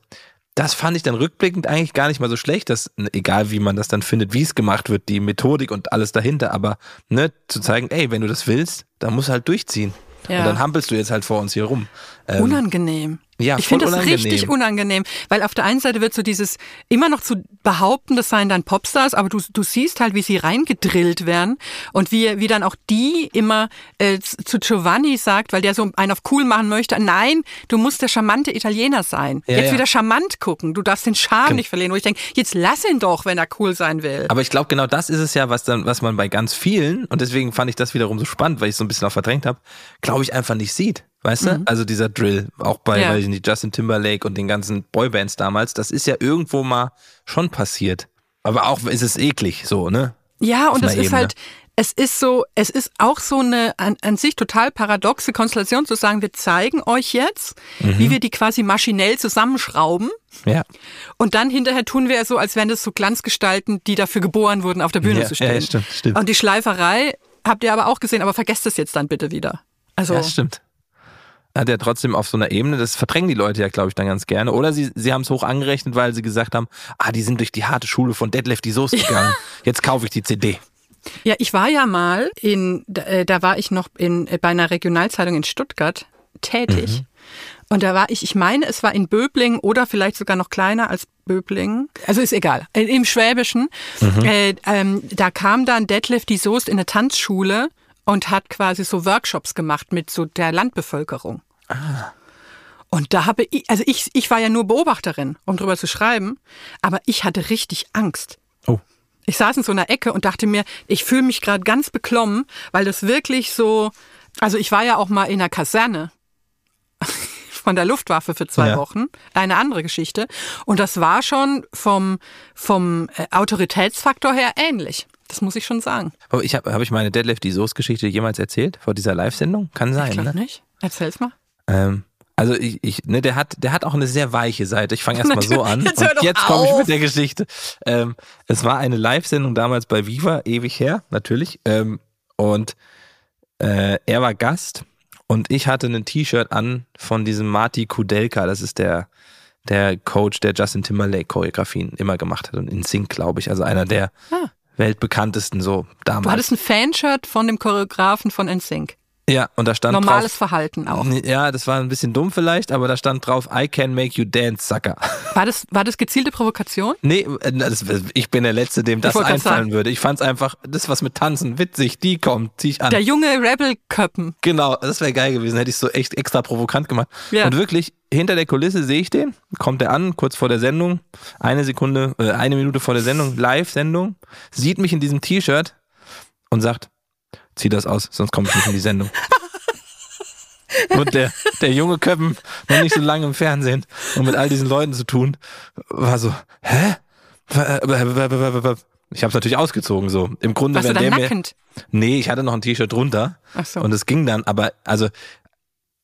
[0.56, 3.76] das fand ich dann rückblickend eigentlich gar nicht mal so schlecht, dass, egal wie man
[3.76, 6.78] das dann findet, wie es gemacht wird, die Methodik und alles dahinter, aber
[7.10, 9.94] ne, zu zeigen, ey, wenn du das willst, dann musst du halt durchziehen.
[10.30, 10.40] Ja.
[10.40, 11.88] Und dann hampelst du jetzt halt vor uns hier rum.
[12.28, 13.20] Ähm, unangenehm.
[13.44, 16.58] Ja, ich finde das richtig unangenehm, weil auf der einen Seite wird so dieses
[16.90, 20.38] immer noch zu behaupten, das seien dann Popstars, aber du, du siehst halt, wie sie
[20.38, 21.58] reingedrillt werden
[21.94, 26.12] und wie, wie dann auch die immer äh, zu Giovanni sagt, weil der so einen
[26.12, 29.44] auf cool machen möchte, nein, du musst der charmante Italiener sein.
[29.48, 29.74] Ja, jetzt ja.
[29.74, 32.86] wieder charmant gucken, du darfst den Charme Gen- nicht verlieren, wo ich denke, jetzt lass
[32.86, 34.26] ihn doch, wenn er cool sein will.
[34.30, 37.06] Aber ich glaube, genau das ist es ja, was dann, was man bei ganz vielen,
[37.06, 39.12] und deswegen fand ich das wiederum so spannend, weil ich es so ein bisschen auch
[39.12, 39.60] verdrängt habe,
[40.02, 41.04] glaube ich, einfach nicht sieht.
[41.24, 41.62] Weißt du?
[41.66, 43.10] Also dieser Drill, auch bei, Ja.
[43.10, 46.92] weiß ich nicht, Justin Timberlake und den ganzen Boybands damals, das ist ja irgendwo mal
[47.26, 48.08] schon passiert.
[48.44, 50.14] Aber auch ist es eklig, so, ne?
[50.40, 51.36] Ja, Auf und es ist halt,
[51.78, 55.96] es ist so, es ist auch so eine an, an sich total paradoxe Konstellation zu
[55.96, 57.98] sagen, wir zeigen euch jetzt, Mhm.
[58.00, 60.10] wie wir die quasi maschinell zusammenschrauben.
[60.46, 60.64] Ja.
[61.18, 64.64] Und dann hinterher tun wir es so, als wären das so Glanzgestalten, die dafür geboren
[64.64, 65.54] wurden, auf der Bühne Ja, zu stehen.
[65.56, 66.20] ja, stimmt, stimmt.
[66.20, 67.14] Und die Schleiferei
[67.48, 69.62] habt ihr aber auch gesehen, aber vergesst es jetzt dann bitte wieder.
[69.96, 70.62] Also, Ja, das stimmt.
[71.56, 74.08] Hat ja trotzdem auf so einer Ebene, das verdrängen die Leute ja, glaube ich, dann
[74.08, 74.52] ganz gerne.
[74.52, 77.52] Oder sie, sie haben es hoch angerechnet, weil sie gesagt haben, ah, die sind durch
[77.52, 79.34] die harte Schule von Deadlift die Soße gegangen.
[79.64, 80.58] Jetzt kaufe ich die CD.
[81.24, 84.50] Ja, ich war ja mal in, da, äh, da war ich noch in, äh, bei
[84.50, 86.08] einer Regionalzeitung in Stuttgart
[86.42, 87.02] tätig.
[87.02, 87.06] Mhm.
[87.70, 90.90] Und da war ich, ich meine, es war in Böblingen oder vielleicht sogar noch kleiner
[90.90, 91.90] als Böblingen.
[92.08, 92.68] Also ist egal.
[92.74, 93.70] Äh, Im Schwäbischen.
[94.02, 94.26] Mhm.
[94.26, 97.70] Äh, ähm, da kam dann Detlef die Soest in eine Tanzschule
[98.06, 101.42] und hat quasi so Workshops gemacht mit so der Landbevölkerung.
[102.90, 106.38] Und da habe ich, also ich, ich war ja nur Beobachterin, um drüber zu schreiben,
[106.82, 108.38] aber ich hatte richtig Angst.
[108.68, 108.80] Oh.
[109.26, 112.46] Ich saß in so einer Ecke und dachte mir, ich fühle mich gerade ganz beklommen,
[112.72, 113.92] weil das wirklich so,
[114.40, 116.12] also ich war ja auch mal in einer Kaserne
[117.50, 118.78] von der Luftwaffe für zwei Ja.
[118.78, 120.28] Wochen, eine andere Geschichte.
[120.66, 122.20] Und das war schon vom,
[122.54, 125.08] vom äh, Autoritätsfaktor her ähnlich.
[125.34, 126.14] Das muss ich schon sagen.
[126.30, 129.72] Aber ich habe hab ich meine Deadlift die Soße-Geschichte jemals erzählt vor dieser Live-Sendung?
[129.74, 130.42] Kann sein, Ich glaube ne?
[130.42, 130.62] nicht.
[130.80, 131.32] Erzähl's mal.
[131.66, 132.04] Ähm,
[132.36, 134.94] also ich, ich ne, der hat, der hat auch eine sehr weiche Seite.
[134.94, 135.82] Ich fange erst mal so an.
[135.86, 137.48] Jetzt und jetzt komme ich mit der Geschichte.
[137.88, 138.16] Ähm,
[138.48, 141.60] es war eine Live-Sendung damals bei Viva, ewig her, natürlich.
[141.66, 142.00] Ähm,
[142.36, 142.76] und
[143.58, 144.86] äh, er war Gast
[145.26, 148.46] und ich hatte ein T-Shirt an von diesem Marty Kudelka.
[148.46, 149.08] Das ist der,
[149.68, 153.50] der Coach, der Justin Timberlake Choreografien immer gemacht hat und in Sync, glaube ich.
[153.50, 154.50] Also einer der Ah.
[154.78, 156.24] Weltbekanntesten so damals.
[156.24, 158.98] Du hattest ein Fanshirt von dem Choreografen von NSYNC.
[159.30, 161.06] Ja, und da stand Normales drauf, Verhalten auch.
[161.24, 164.26] Ja, das war ein bisschen dumm vielleicht, aber da stand drauf, I can make you
[164.26, 164.98] dance, Sucker.
[165.34, 166.94] War das, war das gezielte Provokation?
[167.02, 169.72] Nee, äh, das, ich bin der Letzte, dem das einfallen sagen.
[169.72, 169.90] würde.
[169.90, 172.92] Ich fand's einfach, das was mit Tanzen, witzig, die kommt, zieh ich an.
[172.92, 174.36] Der junge Rebel-Köppen.
[174.42, 177.08] Genau, das wäre geil gewesen, hätte ich so echt extra provokant gemacht.
[177.32, 177.46] Ja.
[177.46, 181.00] Und wirklich, hinter der Kulisse sehe ich den, kommt er an, kurz vor der Sendung,
[181.40, 184.16] eine Sekunde, äh, eine Minute vor der Sendung, Live-Sendung,
[184.52, 185.76] sieht mich in diesem T-Shirt
[186.52, 186.90] und sagt,
[187.56, 189.10] zieh das aus, sonst komme ich nicht in die Sendung.
[190.90, 191.32] Und der,
[191.62, 192.38] der junge Köppen,
[192.68, 193.86] noch nicht so lange im Fernsehen
[194.16, 195.38] und mit all diesen Leuten zu tun,
[195.90, 196.96] war so, hä?
[199.12, 200.32] Ich habe es natürlich ausgezogen so.
[200.40, 201.56] Im Grunde, Warst dann der mir, nackend?
[201.92, 203.38] Nee, ich hatte noch ein T-Shirt drunter.
[203.54, 203.82] Ach so.
[203.82, 205.10] Und es ging dann, aber also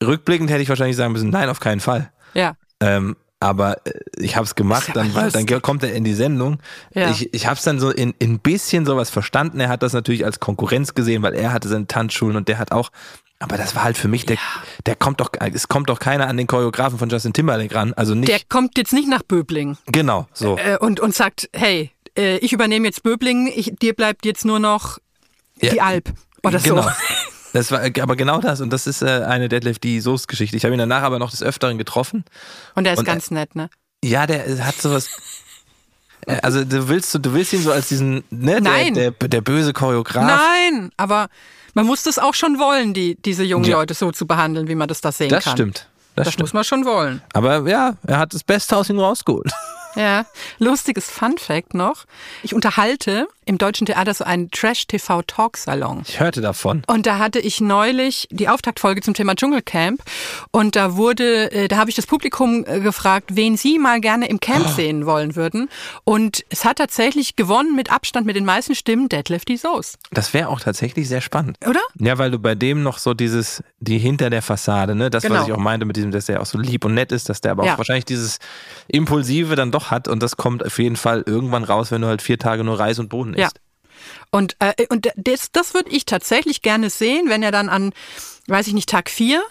[0.04, 2.12] rückblickend hätte ich wahrscheinlich sagen müssen, nein, auf keinen Fall.
[2.34, 2.56] Ja.
[2.80, 6.14] Ähm, aber äh, ich habe es gemacht, ja dann, weil, dann kommt er in die
[6.14, 6.60] Sendung.
[6.94, 7.10] Ja.
[7.10, 9.60] Ich, ich habe es dann so in in ein bisschen sowas verstanden.
[9.60, 12.72] Er hat das natürlich als Konkurrenz gesehen, weil er hatte seine Tanzschulen und der hat
[12.72, 12.90] auch.
[13.42, 14.38] Aber das war halt für mich, der,
[14.86, 17.94] der kommt doch, es kommt doch keiner an den Choreografen von Justin Timberlake ran.
[17.94, 20.58] Also nicht, Der kommt jetzt nicht nach Böbling genau, so.
[20.58, 24.60] äh, und, und sagt, hey, äh, ich übernehme jetzt Böbling, ich, dir bleibt jetzt nur
[24.60, 24.98] noch
[25.62, 26.12] Ja, die Alp.
[26.44, 26.82] Oder genau.
[26.82, 26.90] so.
[27.54, 30.56] Das war aber genau das und das ist äh, eine Deadlift die Soße Geschichte.
[30.58, 32.24] Ich habe ihn danach aber noch des Öfteren getroffen.
[32.76, 33.70] Und der ist Und, äh, ganz nett, ne?
[34.04, 35.10] Ja, der hat sowas.
[36.28, 38.94] Äh, Also du willst du willst ihn so als diesen ne Nein.
[38.94, 40.26] Der, der, der böse Choreograf.
[40.26, 41.28] Nein, aber
[41.74, 43.78] man muss das auch schon wollen, die, diese jungen Ja.
[43.78, 45.54] Leute so zu behandeln, wie man das da sehen Das kann.
[45.54, 45.88] stimmt.
[46.16, 46.42] Das, Das stimmt.
[46.44, 47.22] muss man schon wollen.
[47.34, 49.52] Aber ja, er hat das Beste aus ihm rausgeholt.
[49.96, 50.26] Ja,
[50.60, 52.06] lustiges Fun Fact noch.
[52.44, 56.04] Ich unterhalte im Deutschen Theater so einen Trash-TV-Talk-Salon.
[56.08, 56.84] Ich hörte davon.
[56.86, 60.02] Und da hatte ich neulich die Auftaktfolge zum Thema Dschungelcamp
[60.52, 64.30] und da wurde, äh, da habe ich das Publikum äh, gefragt, wen sie mal gerne
[64.30, 64.70] im Camp Ah.
[64.74, 65.68] sehen wollen würden.
[66.04, 69.98] Und es hat tatsächlich gewonnen mit Abstand mit den meisten Stimmen Deadlift die Soße.
[70.12, 71.58] Das wäre auch tatsächlich sehr spannend.
[71.68, 71.80] Oder?
[72.00, 75.30] Ja, weil du bei dem noch so dieses, die hinter der Fassade, ne, das, was
[75.32, 75.46] Genau.
[75.48, 77.54] ich auch meinte mit diesem, dass der auch so lieb und nett ist, dass der
[77.54, 77.74] aber Ja.
[77.74, 78.38] auch wahrscheinlich dieses
[78.88, 82.22] Impulsive dann doch hat und das kommt auf jeden Fall irgendwann raus, wenn du halt
[82.22, 83.48] vier Tage nur Reis und Bohnen Ja.
[83.48, 83.60] isst.
[84.32, 87.94] Und, äh, und das, das würde ich tatsächlich gerne sehen, wenn er dann an,
[88.48, 89.42] weiß ich nicht, Tag vier,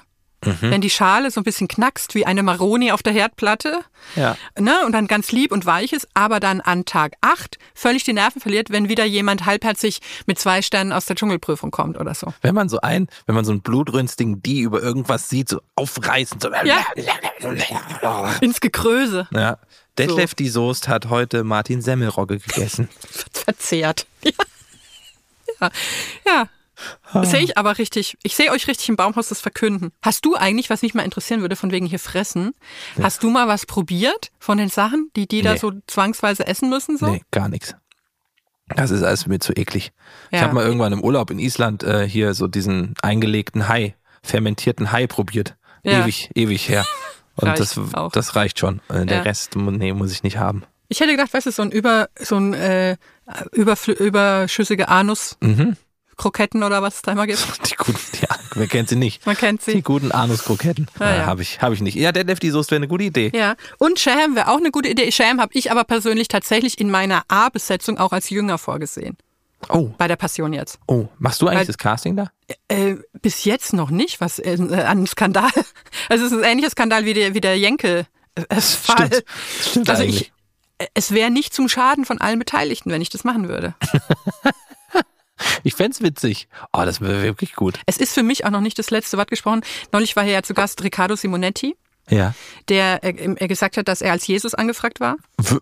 [0.44, 0.70] Mhm.
[0.70, 3.80] wenn die Schale so ein bisschen knackst wie eine Maroni auf der Herdplatte,
[4.14, 4.36] Ja.
[4.56, 8.12] ne, und dann ganz lieb und weich ist, aber dann an Tag acht völlig die
[8.12, 12.32] Nerven verliert, wenn wieder jemand halbherzig mit zwei Sternen aus der Dschungelprüfung kommt oder so.
[12.40, 16.38] Wenn man so ein, wenn man so einen blutrünstigen Die über irgendwas sieht, so aufreißen,
[16.40, 16.50] so.
[16.64, 16.86] Ja.
[18.40, 19.58] Ins Gekröse Ja.
[19.98, 22.88] Detlef die Soest hat heute Martin Semmelrogge gegessen.
[23.32, 24.06] verzehrt.
[25.60, 25.70] Ja.
[26.26, 26.48] Ja.
[27.14, 27.24] ja.
[27.24, 28.16] Sehe ich aber richtig.
[28.22, 29.90] Ich sehe euch richtig im Baumhaus das verkünden.
[30.02, 32.52] Hast du eigentlich, was mich mal interessieren würde, von wegen hier fressen,
[33.02, 35.58] hast du mal was probiert von den Sachen, die die da Nee.
[35.58, 36.96] so zwangsweise essen müssen?
[36.96, 37.06] So?
[37.06, 37.74] Nee, gar nichts.
[38.68, 39.90] Das ist alles mir zu eklig.
[40.30, 40.42] Ich Ja.
[40.44, 45.08] habe mal irgendwann im Urlaub in Island äh, hier so diesen eingelegten Hai, fermentierten Hai
[45.08, 45.56] probiert.
[45.82, 46.02] Ja.
[46.04, 46.84] Ewig, ewig her.
[47.40, 48.12] Und Reicht das, auch.
[48.12, 48.80] das reicht schon.
[48.88, 49.22] Äh, Der Ja.
[49.22, 50.64] Rest, nee, muss ich nicht haben.
[50.88, 52.96] Ich hätte gedacht, weißt du, so ein über so ein äh,
[53.54, 55.76] überflü- überschüssige Anus Mhm.
[56.16, 57.38] Kroketten oder was es da immer gibt.
[57.70, 59.24] Die guten, ja, wer kennt sie nicht?
[59.24, 59.82] Man kennt Die sie.
[59.82, 60.88] guten Anuskroketten.
[60.98, 61.26] Ja, äh, ja.
[61.26, 61.94] Habe ich, hab ich nicht.
[61.94, 63.30] Ja, der die Soße wäre eine gute Idee.
[63.34, 65.12] Ja, und Sham wäre auch eine gute Idee.
[65.12, 69.16] Sham habe ich aber persönlich tatsächlich in meiner A-Besetzung auch als Jünger vorgesehen.
[69.68, 70.78] Oh, Bei der Passion jetzt.
[70.86, 71.08] oh.
[71.18, 72.30] Machst du eigentlich Weil- das Casting da?
[72.68, 74.56] Äh, bis jetzt noch nicht, was äh,
[74.86, 75.50] an Skandal.
[76.08, 78.06] Also es ist ein ähnlicher Skandal wie der, wie der Jenkel.
[78.36, 79.06] äh, Fall.
[79.08, 79.24] Stimmt.
[79.60, 80.20] Stimmt Also eigentlich.
[80.20, 80.32] ich,
[80.78, 83.74] äh, es wäre nicht zum Schaden von allen Beteiligten, wenn ich das machen würde.
[85.62, 86.48] Ich fänd's witzig.
[86.72, 87.78] Oh, das wäre wirklich gut.
[87.86, 89.62] Es ist für mich auch noch nicht das letzte Wort gesprochen.
[89.92, 91.76] Neulich war hier ja zu Gast Riccardo Simonetti,
[92.10, 92.34] Ja.
[92.68, 93.12] der äh,
[93.48, 95.16] gesagt hat, dass er als Jesus angefragt war.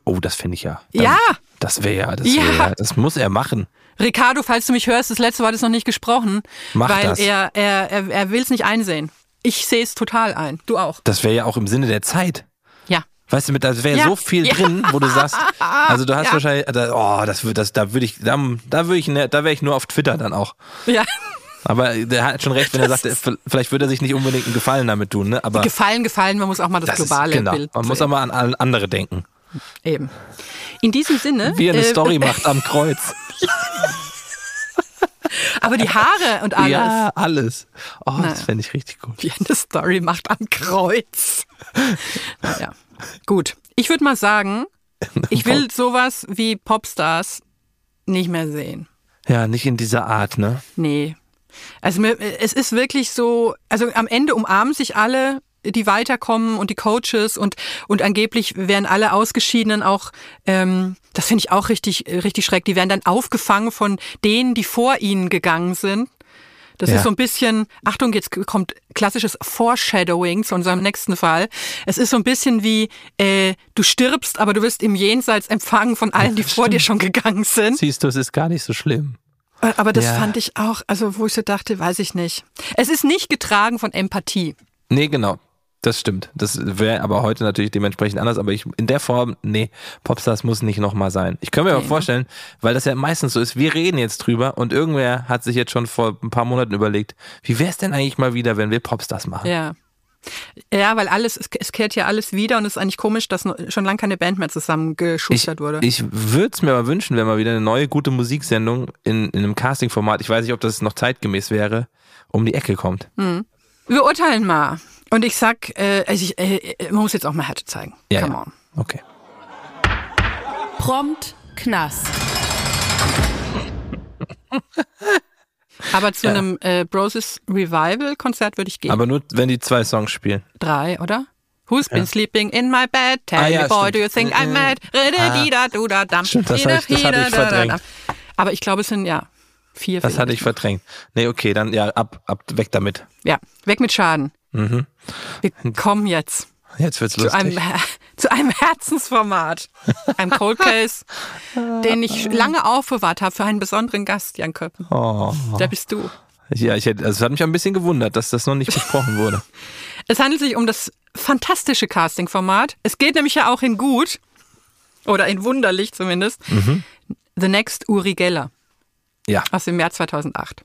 [0.05, 0.81] Oh, das fände ich ja.
[0.93, 1.19] Dann- Ja.
[1.61, 2.43] Das wäre ja, das Ja.
[2.43, 3.67] wäre ja, das muss er machen.
[3.99, 6.43] Ricardo, falls du mich hörst, das letzte Wort ist noch nicht gesprochen,
[6.75, 7.19] Mach weil das.
[7.19, 9.11] er er er, er will es nicht einsehen.
[9.43, 10.61] Ich sehe es total ein.
[10.67, 11.01] Du auch.
[11.05, 12.45] Das wäre ja auch im Sinne der Zeit.
[12.89, 13.05] Ja.
[13.31, 14.05] Weißt du, mit, da wäre Ja.
[14.05, 14.53] so viel Ja.
[14.55, 16.33] drin, wo du sagst, also du hast Ja.
[16.35, 18.37] wahrscheinlich, oh, das, das, da würde ich, da,
[18.69, 20.57] da würde ich, ne- da wäre ich nur auf Twitter dann auch.
[20.87, 21.05] Ja.
[21.69, 23.07] Aber der hat schon recht, wenn er sagt,
[23.47, 25.43] vielleicht würde er sich nicht unbedingt einen Gefallen damit tun, ne?
[25.45, 27.51] Aber Gefallen, gefallen, man muss auch mal das, das ist, globale genau.
[27.53, 29.25] Bild Man muss auch mal an an andere denken.
[29.83, 30.09] Eben.
[30.81, 31.55] In diesem Sinne.
[31.57, 33.15] Wie er eine äh, Story macht am Kreuz.
[35.61, 36.71] Aber die Haare und alles.
[36.71, 37.67] Ja, alles.
[38.05, 38.35] Oh, das Naja.
[38.35, 39.23] fände ich richtig gut.
[39.23, 41.43] Wie eine Story macht am Kreuz.
[42.43, 42.73] naja.
[43.27, 43.57] Gut.
[43.75, 44.67] Ich würde mal sagen,
[45.31, 47.41] ich will sowas wie Popstars
[48.07, 48.89] nicht mehr sehen.
[49.27, 50.63] Ja, nicht in dieser Art, ne?
[50.77, 51.17] Nee.
[51.81, 56.75] Also es ist wirklich so, also am Ende umarmen sich alle, die weiterkommen und die
[56.77, 57.57] Coaches und,
[57.89, 60.13] und angeblich werden alle Ausgeschiedenen auch,
[60.47, 64.65] ähm, das finde ich auch richtig, richtig schreck, die werden dann aufgefangen von denen, die
[64.65, 66.09] vor ihnen gegangen sind.
[66.79, 66.97] Das Ja.
[66.97, 71.49] ist so ein bisschen, Achtung, jetzt kommt klassisches Foreshadowing zu unserem nächsten Fall.
[71.87, 75.97] Es ist so ein bisschen wie, äh, du stirbst, aber du wirst im Jenseits empfangen
[75.97, 77.79] von allen, die vor dir schon gegangen sind.
[77.79, 79.15] Siehst du, es ist gar nicht so schlimm.
[79.61, 80.15] Aber das Ja.
[80.15, 82.45] fand ich auch, also wo ich so dachte, weiß ich nicht.
[82.77, 84.55] Es ist nicht getragen von Empathie.
[84.89, 85.39] Nee, genau.
[85.83, 86.31] Das stimmt.
[86.35, 88.39] Das wäre aber heute natürlich dementsprechend anders.
[88.39, 89.71] Aber ich in der Form, nee,
[90.03, 91.39] Popstars muss nicht nochmal sein.
[91.41, 92.27] Ich kann mir aber vorstellen,
[92.61, 95.71] weil das ja meistens so ist, wir reden jetzt drüber und irgendwer hat sich jetzt
[95.71, 98.81] schon vor ein paar Monaten überlegt, wie wäre es denn eigentlich mal wieder, wenn wir
[98.81, 99.49] Popstars machen?
[99.49, 99.75] Ja.
[100.73, 103.85] Ja, weil alles, es, kehrt ja alles wieder und es ist eigentlich komisch, dass schon
[103.85, 105.81] lange keine Band mehr zusammengeschustert wurde.
[105.83, 109.45] ich würde es mir aber wünschen, wenn mal wieder eine neue gute Musiksendung in, in
[109.45, 111.89] einem Casting-Format, ich weiß nicht, ob das noch zeitgemäß wäre,
[112.29, 113.09] um die Ecke kommt.
[113.17, 114.81] Wir urteilen mal.
[115.11, 117.95] Und ich sag, äh, also ich, äh, man muss jetzt auch mal Härte zeigen.
[118.11, 118.43] Ja, Come ja.
[118.43, 118.53] on.
[118.77, 119.01] Okay.
[120.79, 122.07] Prompt Knast.
[125.93, 128.91] Aber zu einem äh, Broses Revival-Konzert würde ich gehen.
[128.91, 130.43] Aber nur, wenn die zwei Songs spielen.
[130.59, 131.27] Drei, oder?
[131.69, 133.21] Who's been sleeping in my bed?
[133.27, 133.95] Tell Ah, ja, me, boy, stimmt.
[133.97, 134.79] do you think I'm mad?
[136.09, 136.25] Dam.
[136.25, 137.83] Stimmt, das hab ich- das hatte verdrängt.
[138.37, 139.29] Aber ich glaube, es sind ja
[139.75, 140.01] vier.
[140.01, 140.81] Das hatte ich verdrängt.
[141.15, 143.05] Nee, okay, dann ja, ab, ab, weg damit.
[143.25, 144.31] Ja, weg mit Schaden.
[144.53, 144.87] Mhm.
[145.41, 146.49] Wir kommen jetzt
[146.79, 147.73] Jetzt wird's zu einem, lustig.
[148.17, 149.69] zu einem Herzensformat.
[150.17, 151.05] Einem Cold Case,
[151.55, 154.87] den ich lange aufbewahrt habe für einen besonderen Gast, Jan Köppen.
[154.91, 155.35] Oh.
[155.59, 156.11] Der bist du.
[156.55, 159.17] Ja, ich hätte, also es hat mich ein bisschen gewundert, dass das noch nicht besprochen
[159.19, 159.43] wurde.
[160.09, 162.77] Es handelt sich um das fantastische Casting-Format.
[162.85, 164.21] Es geht nämlich ja auch in gut,
[165.05, 166.41] oder in wunderlich zumindest,
[167.35, 168.53] The Next Uri Geller
[169.27, 170.65] Ja, aus dem Jahr 2008.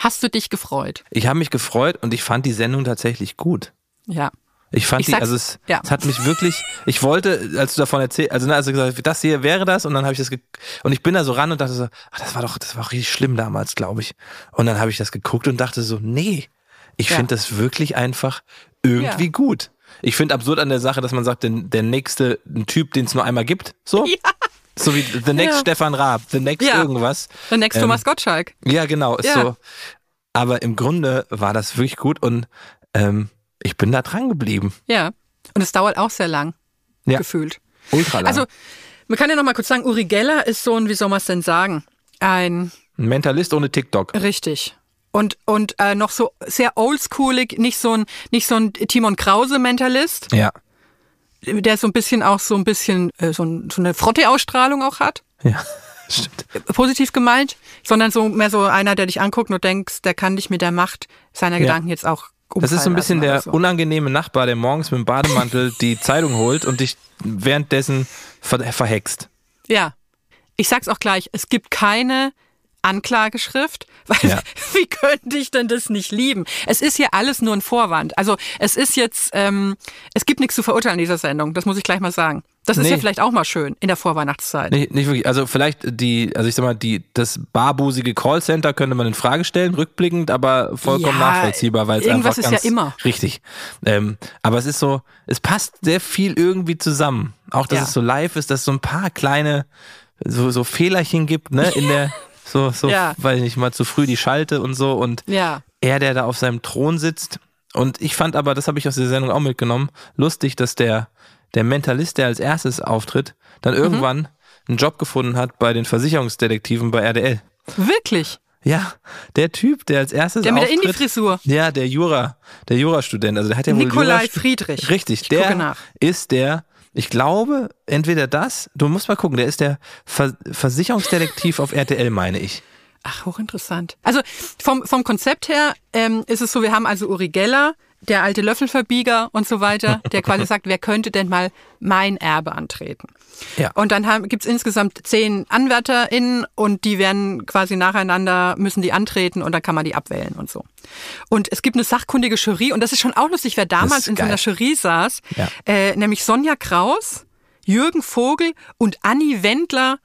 [0.00, 1.04] Hast du dich gefreut?
[1.10, 3.72] ich habe mich gefreut und ich fand die Sendung tatsächlich gut.
[4.06, 4.32] Ja.
[4.72, 5.80] Ich fand Ich die, also es, ja.
[5.82, 6.54] es hat mich wirklich,
[6.86, 9.94] ich wollte, als du davon erzählt, also, ne, also gesagt, das hier wäre das und
[9.94, 10.30] dann habe ich das,
[10.84, 12.84] und ich bin da so ran und dachte so, ach, das war doch, das war
[12.92, 14.12] richtig schlimm damals, glaube ich.
[14.52, 16.48] Und dann habe ich das geguckt und dachte so, nee,
[16.96, 17.16] ich Ja.
[17.16, 18.42] finde das wirklich einfach
[18.82, 19.30] irgendwie Ja.
[19.30, 19.72] gut.
[20.02, 23.06] Ich finde absurd an der Sache, dass man sagt, der, der nächste, ein Typ, den
[23.06, 24.06] es nur einmal gibt, so.
[24.78, 25.60] So wie The Next Ja.
[25.60, 26.80] Stefan Raab, The Next Ja.
[26.80, 27.28] irgendwas.
[27.50, 28.54] The Next Ähm, Thomas Gottschalk.
[28.64, 29.34] Ja, genau, ist Ja.
[29.42, 29.56] so.
[30.32, 32.46] Aber im Grunde war das wirklich gut und
[32.94, 33.28] ähm,
[33.62, 34.72] ich bin da dran geblieben.
[34.86, 35.10] Ja.
[35.54, 36.54] Und es dauert auch sehr lang,
[37.06, 37.18] Ja.
[37.18, 37.60] gefühlt.
[37.92, 38.26] Ultra lang.
[38.28, 38.46] Also,
[39.08, 41.16] man kann ja noch mal kurz sagen, Uri Geller ist so ein, wie soll man
[41.18, 41.84] es denn sagen?
[42.20, 44.14] Ein, Ein Mentalist ohne TikTok.
[44.14, 44.76] richtig.
[45.12, 50.28] Und, und äh, noch so sehr oldschoolig, nicht so ein, nicht so ein Timon Krause-Mentalist,
[50.32, 50.52] Ja.
[51.42, 55.00] der so ein bisschen auch so ein bisschen äh, so, ein, so eine Frotte-Ausstrahlung auch
[55.00, 55.22] hat.
[55.42, 55.64] Ja.
[56.08, 56.44] Stimmt.
[56.66, 60.50] Positiv gemeint, sondern so mehr so einer, der dich anguckt und denkst, der kann dich
[60.50, 61.62] mit der Macht seiner Ja.
[61.62, 63.50] Gedanken jetzt auch umfallen Das ist so ein bisschen der oder so.
[63.52, 68.06] unangenehme Nachbar, der morgens mit dem Bademantel die Zeitung holt und dich währenddessen
[68.40, 69.28] ver verhext.
[69.68, 69.94] Ja.
[70.56, 72.32] Ich sag's auch gleich, es gibt keine
[72.82, 74.40] Anklageschrift, weil Ja.
[74.72, 76.44] wie könnte ich denn das nicht lieben?
[76.66, 78.16] Es ist hier alles nur ein Vorwand.
[78.18, 79.76] Also es ist jetzt, ähm,
[80.14, 82.42] es gibt nichts zu verurteilen in dieser Sendung, das muss ich gleich mal sagen.
[82.70, 82.90] Das ist Nee.
[82.92, 84.70] ja vielleicht auch mal schön in der Vorweihnachtszeit.
[84.72, 85.26] Nicht, nicht wirklich.
[85.26, 89.44] Also vielleicht die, also ich sag mal, die, das barbusige Callcenter könnte man in Frage
[89.44, 92.94] stellen, rückblickend, aber vollkommen Ja, nachvollziehbar, weil es irgendwas einfach ist ja ganz immer.
[93.04, 93.42] richtig.
[93.84, 97.34] Ähm, aber es ist so, es passt sehr viel irgendwie zusammen.
[97.50, 97.84] Auch dass Ja.
[97.84, 99.66] es so live ist, dass es so ein paar kleine
[100.24, 102.12] so, so Fehlerchen gibt, ne, in der
[102.44, 103.14] so, so, Ja.
[103.16, 105.62] weil ich nicht mal zu früh die Schalte und so und Ja.
[105.80, 107.40] er, der da auf seinem Thron sitzt.
[107.72, 111.08] Und ich fand aber, das habe ich aus der Sendung auch mitgenommen, lustig, dass der,
[111.54, 113.80] der Mentalist, der als erstes auftritt, dann Mhm.
[113.82, 114.28] irgendwann
[114.68, 117.40] einen Job gefunden hat bei den Versicherungsdetektiven bei RDL.
[117.76, 118.38] Wirklich?
[118.62, 118.92] Ja,
[119.36, 121.40] der Typ, der als erstes Der mit der auftritt, Indie-Frisur.
[121.44, 122.36] Ja, der Jura,
[122.68, 123.38] der Jurastudent.
[123.38, 124.90] Also der hat ja wohl Nikolai Jura- Friedrich.
[124.90, 129.60] Richtig, Ich der ist der, ich glaube, entweder das, du musst mal gucken, der ist
[129.60, 132.62] der Ver Versicherungsdetektiv auf RTL, meine ich.
[133.02, 133.96] Ach, hochinteressant.
[134.02, 134.20] Also
[134.62, 138.40] vom, vom Konzept her ähm, ist es so, wir haben also Uri Geller, der alte
[138.40, 143.08] Löffelverbieger und so weiter, der quasi sagt, wer könnte denn mal mein Erbe antreten?
[143.56, 143.70] Ja.
[143.74, 149.42] Und dann haben, gibt's insgesamt zehn AnwärterInnen und die werden quasi nacheinander, müssen die antreten
[149.42, 150.64] und dann kann man die abwählen und so.
[151.28, 154.16] Und es gibt eine sachkundige Jury und das ist schon auch lustig, wer damals in
[154.16, 154.36] so einer.
[154.36, 155.48] Jury saß, Ja.
[155.66, 157.24] äh, nämlich Sonja Kraus,
[157.64, 159.98] Jürgen Vogel und Anni Wendler,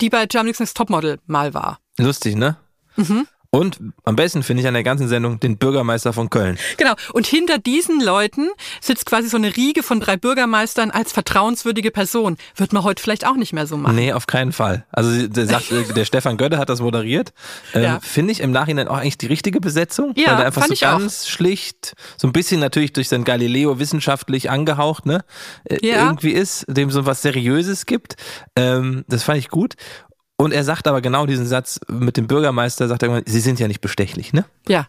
[0.00, 1.78] die bei Germany's Next Topmodel mal war.
[1.98, 2.56] Lustig, ne?
[2.96, 3.26] Mhm.
[3.54, 6.58] Und am besten finde ich an der ganzen Sendung den Bürgermeister von Köln.
[6.76, 6.94] Genau.
[7.12, 8.48] Und hinter diesen Leuten
[8.80, 12.36] sitzt quasi so eine Riege von drei Bürgermeistern als vertrauenswürdige Person.
[12.56, 13.94] Wird man heute vielleicht auch nicht mehr so machen.
[13.94, 14.84] Nee, auf keinen Fall.
[14.90, 17.32] Also der, sagt, der Stefan Götte hat das moderiert.
[17.74, 18.00] Ähm, Ja.
[18.02, 20.14] Finde ich im Nachhinein auch eigentlich die richtige Besetzung.
[20.16, 20.98] Ja, weil der einfach so ich auch.
[20.98, 25.24] ganz schlicht, so ein bisschen natürlich durch sein Galileo wissenschaftlich angehaucht, ne?
[25.64, 26.06] äh, Ja.
[26.06, 28.16] Irgendwie ist, dem so was Seriöses gibt.
[28.56, 29.74] Ähm, das fand ich gut.
[30.36, 33.60] Und er sagt aber genau diesen Satz mit dem Bürgermeister, sagt er irgendwann, Sie sind
[33.60, 34.44] ja nicht bestechlich, ne?
[34.68, 34.88] Ja.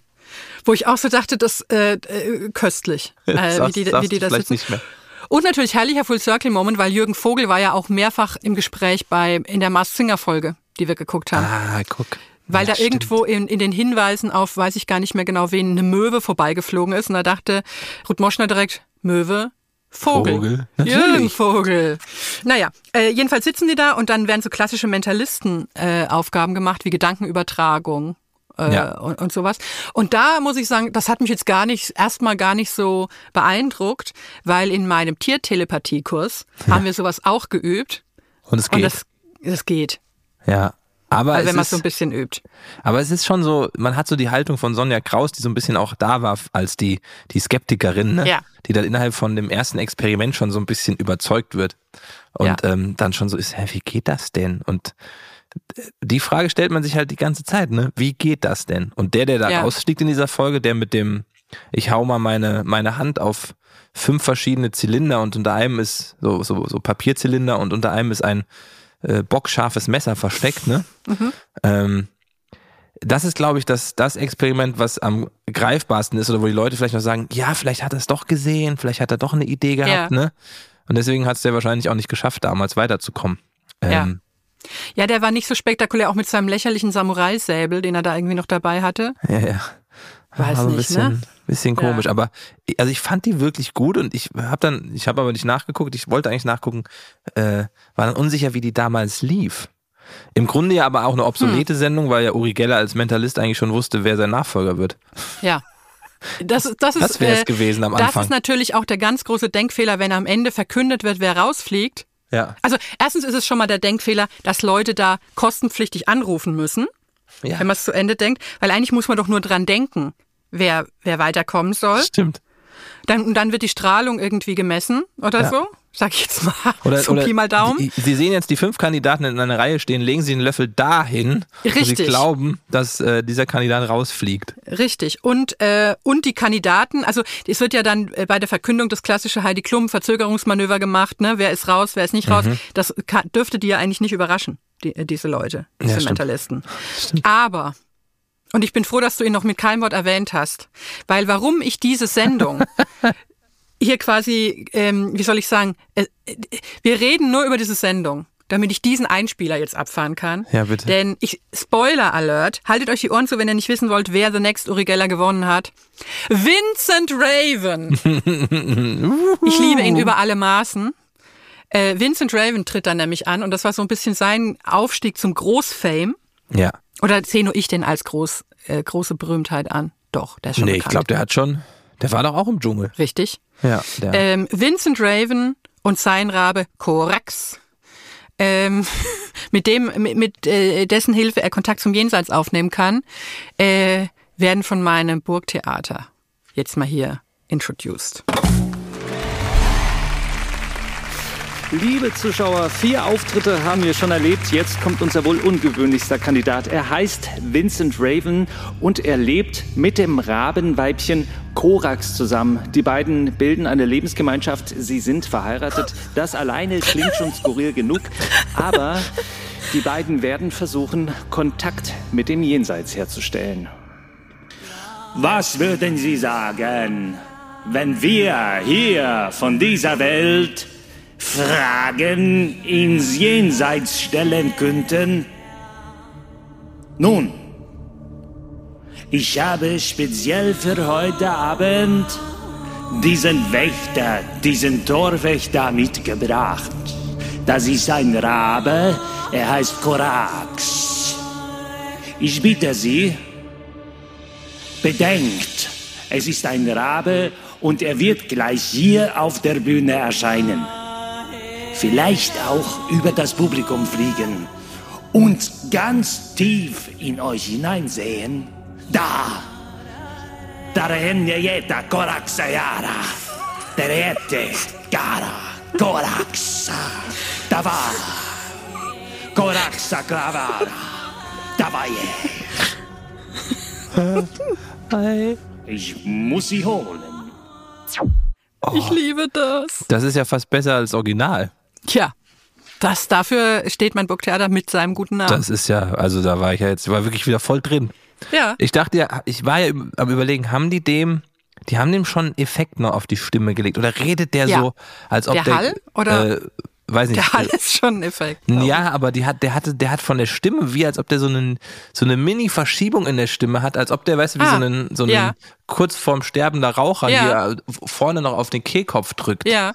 [0.63, 3.33] Wo ich auch so dachte, das äh, äh, köstlich, äh,
[3.67, 4.53] wie die, wie die das sitzen.
[4.53, 4.81] nicht mehr.
[5.29, 9.07] Und natürlich herrlicher Full Circle Moment, weil Jürgen Vogel war ja auch mehrfach im Gespräch
[9.07, 11.45] bei in der Mars Singer Folge, die wir geguckt haben.
[11.45, 12.07] Ah, guck.
[12.47, 15.51] Weil Ja, da irgendwo in, in den Hinweisen auf, weiß ich gar nicht mehr genau
[15.51, 17.09] wen, eine Möwe vorbeigeflogen ist.
[17.09, 17.63] Und da dachte
[18.07, 19.51] Ruth Moschner direkt, Möwe,
[19.95, 20.33] Vogel.
[20.35, 21.33] Vogel, natürlich.
[21.33, 21.97] Vogel.
[22.43, 26.85] Naja, äh, jedenfalls sitzen die da und dann werden so klassische Mentalistenaufgaben äh, Aufgaben gemacht,
[26.85, 28.15] wie Gedankenübertragung.
[28.57, 28.97] Äh, Ja.
[28.99, 29.57] und, und sowas.
[29.93, 33.09] Und da muss ich sagen, das hat mich jetzt gar nicht, erstmal gar nicht so
[33.33, 34.13] beeindruckt,
[34.45, 38.03] weil in meinem Tiertelepathie-Kurs haben wir sowas auch geübt.
[38.43, 38.85] Und es Und geht.
[38.85, 39.01] das,
[39.43, 39.99] das geht.
[40.45, 40.73] ja.
[41.09, 42.41] Aber, Also es wenn man ist, so ein bisschen übt.
[42.83, 45.49] aber es ist schon so, man hat so die Haltung von Sonja Kraus, die so
[45.49, 46.99] ein bisschen auch da war als die,
[47.31, 48.27] die Skeptikerin, ne?
[48.27, 48.41] Ja.
[48.65, 51.77] die dann innerhalb von dem ersten Experiment schon so ein bisschen überzeugt wird.
[52.33, 54.61] Und ähm, dann schon so ist, hä, wie geht das denn?
[54.65, 54.95] Und
[55.77, 57.91] äh, die Frage stellt man sich halt die ganze Zeit, ne?
[57.95, 58.91] Wie geht das denn?
[58.95, 59.61] Und der, der da Ja.
[59.61, 61.23] rausfliegt in dieser Folge, der mit dem,
[61.71, 63.55] ich hau mal meine, meine Hand auf
[63.93, 68.23] fünf verschiedene Zylinder und unter einem ist so, so, so Papierzylinder und unter einem ist
[68.25, 68.43] ein
[69.03, 70.83] äh, bockscharfes Messer versteckt, ne?
[71.63, 72.07] Ähm,
[73.01, 76.77] das ist, glaube ich, das, das Experiment, was am greifbarsten ist oder wo die Leute
[76.77, 79.45] vielleicht noch sagen, ja, vielleicht hat er es doch gesehen, vielleicht hat er doch eine
[79.45, 80.17] Idee gehabt, Ja.
[80.17, 80.31] ne?
[80.87, 83.39] Und deswegen hat es der wahrscheinlich auch nicht geschafft, damals weiterzukommen.
[83.81, 84.21] Ähm,
[84.95, 88.35] Ja, der war nicht so spektakulär, auch mit seinem lächerlichen Samurai-Säbel, den er da irgendwie
[88.35, 89.13] noch dabei hatte.
[89.27, 89.61] ja, ja.
[90.37, 91.21] Weiß Aber ein nicht, bisschen, ne?
[91.47, 91.81] bisschen Ja.
[91.81, 92.07] komisch.
[92.07, 92.29] Aber
[92.77, 95.95] also ich fand die wirklich gut und ich habe dann, ich habe aber nicht nachgeguckt,
[95.95, 96.83] ich wollte eigentlich nachgucken,
[97.35, 97.65] äh,
[97.95, 99.69] war dann unsicher, wie die damals lief.
[100.35, 101.79] Im Grunde ja aber auch eine obsolete Hm.
[101.79, 104.97] Sendung, weil ja Uri Geller als Mentalist eigentlich schon wusste, wer sein Nachfolger wird.
[105.41, 105.63] Ja.
[106.43, 108.23] Das, das ist, Das wär's äh, gewesen am Das Anfang.
[108.23, 112.05] ist natürlich auch der ganz große Denkfehler, wenn am Ende verkündet wird, wer rausfliegt.
[112.31, 112.55] Ja.
[112.61, 116.87] Also erstens ist es schon mal der Denkfehler, dass Leute da kostenpflichtig anrufen müssen,
[117.43, 117.59] ja.
[117.59, 120.13] wenn man es zu Ende denkt, weil eigentlich muss man doch nur dran denken,
[120.57, 122.01] wer, wer weiterkommen soll.
[122.03, 122.41] Stimmt.
[123.07, 125.49] Dann, und dann wird die Strahlung irgendwie gemessen oder Ja.
[125.51, 126.53] so, sag ich jetzt mal.
[126.83, 127.77] Oder, so oder Pi mal Daumen.
[127.77, 130.67] die- Sie sehen jetzt die fünf Kandidaten in einer Reihe stehen, legen Sie den Löffel
[130.67, 132.07] dahin, wo Sie Richtig.
[132.07, 134.55] glauben, dass äh, dieser Kandidat rausfliegt.
[134.67, 135.23] Richtig.
[135.23, 139.03] Und, äh, und die Kandidaten, also es wird ja dann äh, bei der Verkündung das
[139.03, 141.35] klassische Heidi Klum Verzögerungsmanöver gemacht, ne?
[141.37, 142.33] Wer ist raus, wer ist nicht Mhm.
[142.33, 142.45] raus.
[142.73, 146.17] Das kann, dürfte die ja eigentlich nicht überraschen, die, äh, diese Leute, diese Ja, stimmt.
[146.17, 146.63] Mentalisten.
[147.21, 147.75] Aber,
[148.55, 150.69] und ich bin froh, dass du ihn noch mit keinem Wort erwähnt hast,
[151.07, 152.63] weil warum ich diese Sendung
[153.81, 156.05] hier quasi, ähm, wie soll ich sagen, äh,
[156.81, 160.47] wir reden nur über diese Sendung, damit ich diesen Einspieler jetzt abfahren kann.
[160.53, 160.85] Ja, bitte.
[160.85, 164.31] Denn ich, Spoiler Alert, haltet euch die Ohren zu, wenn ihr nicht wissen wollt, wer
[164.31, 165.73] The Next Uri Geller gewonnen hat.
[166.29, 167.91] Vincent Raven.
[169.45, 170.93] ich liebe ihn über alle Maßen.
[171.71, 175.17] Äh, Vincent Raven tritt dann nämlich an und das war so ein bisschen sein Aufstieg
[175.17, 176.13] zum Großfame.
[176.53, 176.71] Ja.
[177.01, 179.91] Oder sehe nur ich den als groß, äh, große Berühmtheit an?
[180.11, 180.91] Doch, der ist schon Nee, ich bekannt.
[180.91, 181.61] glaube, der hat schon,
[182.01, 182.91] der war doch auch im Dschungel.
[182.97, 183.39] Richtig.
[183.61, 184.13] Ja, der.
[184.13, 187.59] Ähm, Vincent Raven und sein Rabe Korax,
[188.39, 188.85] ähm,
[189.51, 193.01] mit dem, mit, mit äh, dessen Hilfe er Kontakt zum Jenseits aufnehmen kann,
[193.57, 196.07] äh, werden von meinem Burgtheater
[196.53, 198.23] jetzt mal hier introduced.
[201.71, 204.51] Liebe Zuschauer, vier Auftritte haben wir schon erlebt.
[204.51, 206.67] Jetzt kommt unser wohl ungewöhnlichster Kandidat.
[206.67, 208.47] Er heißt Vincent Raven
[208.79, 212.59] und er lebt mit dem Rabenweibchen Korax zusammen.
[212.75, 214.69] Die beiden bilden eine Lebensgemeinschaft.
[214.77, 215.93] Sie sind verheiratet.
[216.13, 218.01] Das alleine klingt schon skurril genug.
[218.53, 218.99] Aber
[219.73, 223.67] Die beiden werden versuchen, Kontakt mit dem Jenseits herzustellen.
[225.15, 227.15] Was würden Sie sagen,
[227.65, 230.67] wenn wir hier von dieser Welt
[231.17, 235.25] Fragen ins Jenseits stellen könnten?
[236.97, 237.31] Nun,
[239.11, 242.05] ich habe speziell für heute Abend
[243.03, 246.71] diesen Wächter, diesen Torwächter mitgebracht.
[247.45, 248.99] Das ist ein Rabe,
[249.31, 251.15] er heißt Korax.
[252.19, 253.15] Ich bitte Sie,
[254.81, 255.69] bedenkt,
[256.09, 260.65] es ist ein Rabe und er wird gleich hier auf der Bühne erscheinen.
[261.75, 264.47] Vielleicht auch über das Publikum fliegen
[265.11, 268.47] und ganz tief in euch hineinsehen.
[268.91, 269.43] Da,
[270.73, 273.03] Tarehenieta Koraxayara,
[273.75, 274.51] Terete
[274.89, 275.33] Gara
[275.77, 276.73] Koraxa,
[277.49, 277.91] Tava,
[279.35, 280.67] Koraxa Kravara,
[281.57, 282.07] Tavaye.
[285.65, 287.01] Ich muss sie holen.
[288.73, 289.85] Ich liebe das.
[289.89, 291.51] Das ist ja fast besser als Original.
[291.87, 292.13] Tja,
[292.79, 295.29] das, dafür steht mein Burgtheater mit seinem guten Namen.
[295.29, 297.89] Das ist ja, also da war ich ja jetzt, war wirklich wieder voll drin.
[298.31, 298.55] ja.
[298.57, 301.21] Ich dachte ja, ich war ja am überlegen, haben die dem,
[301.69, 304.59] die haben dem schon einen Effekt noch auf die Stimme gelegt oder redet der Ja.
[304.59, 304.73] so,
[305.09, 306.41] als ob Der der, Hall oder- äh,
[306.87, 308.41] weiß nicht, Der Hall ist schon ein Effekt.
[308.47, 311.19] Ja, aber die hat, der hatte, der hat von der Stimme wie, als ob der
[311.19, 311.57] so einen,
[311.93, 314.55] so eine Mini-Verschiebung in der Stimme hat, als ob der, weißt du, wie Ah, so
[314.57, 315.33] einen, so einen ja.
[315.65, 317.47] kurz vorm sterbender Raucher Ja.
[317.47, 319.47] hier vorne noch auf den Kehlkopf drückt.
[319.49, 319.71] Ja.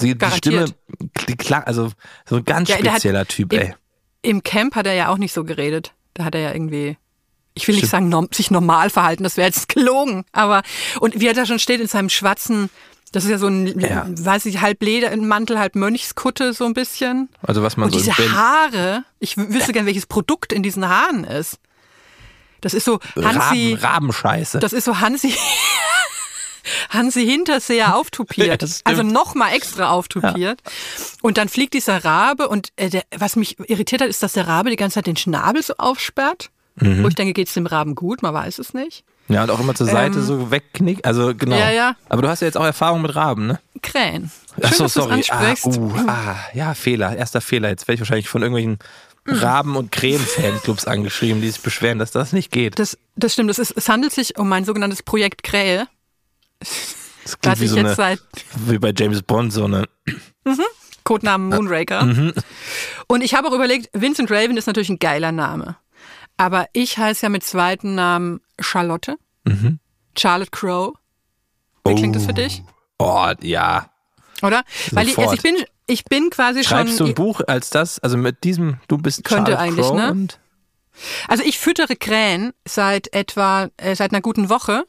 [0.00, 0.68] Die garantiert.
[0.70, 1.90] Stimme, die klang, also
[2.28, 3.74] so ein ganz Ja, der hat- spezieller Typ, im, ey.
[4.22, 5.92] Im Camp hat er ja auch nicht so geredet.
[6.14, 6.96] Da hat er ja irgendwie,
[7.54, 10.24] ich will nicht sagen, norm, sich normal verhalten, das wäre jetzt gelogen.
[10.32, 10.62] Aber,
[11.00, 12.70] und wie er da schon steht in seinem schwarzen,
[13.12, 14.04] das ist ja so ein, Ja.
[14.08, 17.28] weiß ich, halb Ledermantel, halb Mönchskutte, so ein bisschen.
[17.42, 21.24] Also was man Und so diese Haare, ich wüsste gern, welches Produkt in diesen Haaren
[21.24, 21.58] ist.
[22.62, 23.76] Das ist so Hansi, Raben,
[24.10, 24.58] Rabenscheiße.
[24.58, 25.32] das ist so Hansi,
[26.90, 28.62] Hansi Hinterseher auftupiert.
[28.62, 30.60] Ja, also nochmal extra auftupiert.
[31.22, 34.46] Und dann fliegt dieser Rabe und äh, der, was mich irritiert hat, ist, dass der
[34.48, 36.50] Rabe die ganze Zeit den Schnabel so aufsperrt.
[36.76, 37.02] Mhm.
[37.02, 38.22] Wo ich denke, geht's dem Raben gut?
[38.22, 39.04] Man weiß es nicht.
[39.28, 41.04] ja, und auch immer zur Seite so wegknickt.
[41.04, 41.56] Also genau.
[41.56, 41.96] Ähm, Ja, ja.
[42.08, 43.60] Aber du hast ja jetzt auch Erfahrung mit Raben, ne?
[43.82, 44.30] Krähen.
[44.54, 45.24] Schön, Ach so, dass du's sorry.
[45.30, 47.16] Ah, uh, ah, ja, Fehler.
[47.16, 47.70] Erster Fehler.
[47.70, 48.78] Jetzt werde ich wahrscheinlich von irgendwelchen
[49.26, 52.78] Raben- und Krähen-Fanclubs angeschrieben, die sich beschweren, dass das nicht geht.
[52.78, 53.50] Das, das stimmt.
[53.50, 55.88] Das ist, es handelt sich um mein sogenanntes Projekt Krähe.
[56.58, 58.20] Das klingt wie so jetzt eine, seit
[58.66, 59.88] wie bei James Bond, so eine.
[61.04, 62.04] Codenamen Moonraker.
[62.04, 62.32] Mhm.
[63.06, 65.76] Und ich habe auch überlegt, Vincent Raven ist natürlich ein geiler Name.
[66.36, 69.16] Aber ich heiße ja mit zweiten Namen Charlotte.
[70.18, 70.94] Charlotte Crow.
[71.86, 72.62] Wie klingt das für dich?
[72.98, 73.90] Oh, ja.
[74.42, 74.64] Oder?
[74.90, 75.54] Weil ich, also ich bin,
[75.86, 77.06] ich bin quasi Schreibst du schon.
[77.08, 77.98] ein Buch als das?
[78.00, 80.28] Also mit diesem, du bist Könnte Charles eigentlich, Crow ne?
[81.28, 84.84] Also ich füttere Krähen seit etwa, äh, seit einer guten Woche,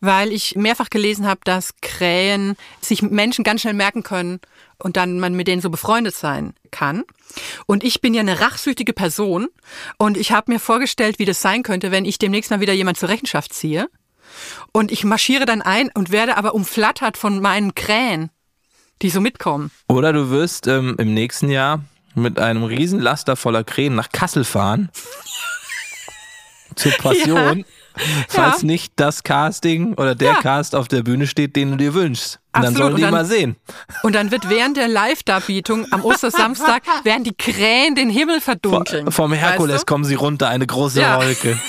[0.00, 4.40] weil ich mehrfach gelesen habe, dass Krähen sich Menschen ganz schnell merken können
[4.78, 7.04] und dann man mit denen so befreundet sein kann.
[7.66, 9.48] Und ich bin ja eine rachsüchtige Person
[9.98, 12.98] und ich habe mir vorgestellt, wie das sein könnte, wenn ich demnächst mal wieder jemand
[12.98, 13.88] zur Rechenschaft ziehe.
[14.72, 18.30] Und ich marschiere dann ein und werde aber umflattert von meinen Krähen,
[19.02, 19.70] die so mitkommen.
[19.88, 24.90] Oder du wirst ähm, im nächsten Jahr mit einem Riesenlaster voller Krähen nach Kassel fahren.
[26.74, 27.64] Zur Passion.
[28.28, 30.40] Falls nicht das Casting oder der Ja.
[30.40, 32.40] Cast auf der Bühne steht, den du dir wünschst.
[32.54, 32.76] Und dann Absolut.
[32.78, 33.56] sollen Und die dann- mal sehen.
[34.02, 39.10] Und dann wird während der Live-Darbietung am Ostersamstag, werden die Krähen den Himmel verdunkeln.
[39.12, 39.86] Vom Herkules Weißt du?
[39.92, 41.18] kommen sie runter, eine große Ja.
[41.18, 41.58] Wolke.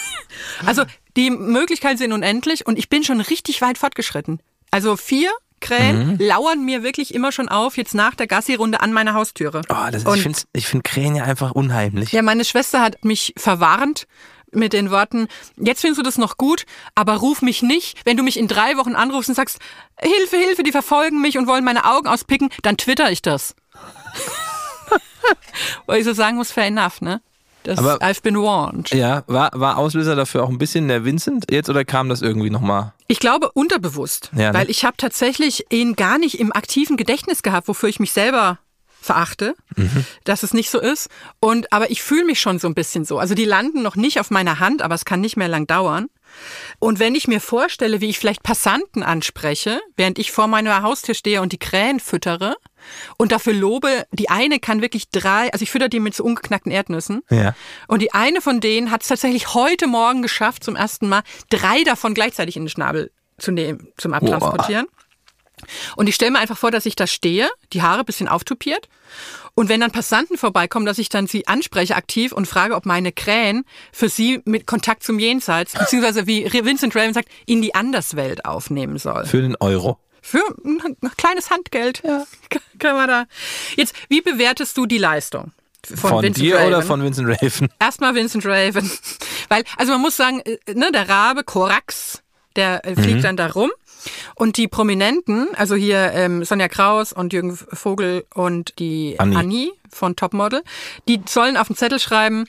[0.65, 0.84] Also
[1.15, 4.39] die Möglichkeiten sind unendlich und ich bin schon richtig weit fortgeschritten.
[4.69, 6.17] Also vier Krähen Mhm.
[6.19, 9.63] lauern mir wirklich immer schon auf, jetzt nach der Gassi-Runde an meiner Haustüre.
[9.69, 12.11] Oh, das ist, Und- ich finde ich find Krähen ja einfach unheimlich.
[12.11, 14.05] Ja, meine Schwester hat mich verwarnt
[14.51, 15.27] mit den Worten,
[15.57, 17.99] jetzt findest du das noch gut, aber ruf mich nicht.
[18.05, 19.59] Wenn du mich in drei Wochen anrufst und sagst,
[19.99, 23.55] Hilfe, Hilfe, die verfolgen mich und wollen meine Augen auspicken, dann twitter ich das.
[25.85, 27.21] Weil ich so sagen muss, fair enough, ne?
[27.63, 28.91] Das, Aber- I've been warned.
[28.91, 32.49] Ja, war, war Auslöser dafür auch ein bisschen der Vincent jetzt oder kam das irgendwie
[32.49, 32.93] nochmal?
[33.07, 34.59] Ich glaube unterbewusst, Ja, ne?
[34.59, 38.59] weil ich habe tatsächlich ihn gar nicht im aktiven Gedächtnis gehabt, wofür ich mich selber
[39.07, 40.05] verachte, Mhm.
[40.23, 41.09] dass es nicht so ist.
[41.39, 43.17] Und aber ich fühle mich schon so ein bisschen so.
[43.19, 46.07] Also die landen noch nicht auf meiner Hand, aber es kann nicht mehr lang dauern.
[46.79, 51.15] Und wenn ich mir vorstelle, wie ich vielleicht Passanten anspreche, während ich vor meiner Haustür
[51.15, 52.55] stehe und die Krähen füttere
[53.17, 56.71] und dafür lobe, die eine kann wirklich drei, also ich fütter die mit so ungeknackten
[56.71, 57.21] Erdnüssen.
[57.31, 57.55] Ja.
[57.87, 61.83] Und die eine von denen hat es tatsächlich heute Morgen geschafft, zum ersten Mal drei
[61.83, 64.87] davon gleichzeitig in den Schnabel zu nehmen, zum Abtransportieren.
[65.95, 68.87] Und ich stelle mir einfach vor, dass ich da stehe, die Haare bisschen auftupiert.
[69.55, 73.11] Und wenn dann Passanten vorbeikommen, dass ich dann sie anspreche aktiv und frage, ob meine
[73.11, 78.45] Krähen für sie mit Kontakt zum Jenseits, beziehungsweise wie Vincent Raven sagt, in die Anderswelt
[78.45, 79.25] aufnehmen soll.
[79.25, 79.97] Für den Euro.
[80.21, 82.03] Für ein kleines Handgeld.
[82.03, 82.25] Ja.
[82.79, 83.25] Kann man da.
[83.75, 85.53] Jetzt, wie bewertest du die Leistung?
[85.95, 86.67] Von, Vincent dir Raven?
[86.67, 87.69] oder von Vincent Raven?
[87.79, 88.91] Erstmal Vincent Raven.
[89.49, 92.21] Weil, also man muss sagen, äh, ne, der Rabe, Korax,
[92.57, 93.71] der äh, fliegt dann da rum.
[94.35, 99.35] Und die Prominenten, also hier ähm, Sonja Kraus und Jürgen Vogel und die Anni.
[99.35, 100.63] Anni, von Topmodel,
[101.07, 102.45] die sollen auf den Zettel schreiben,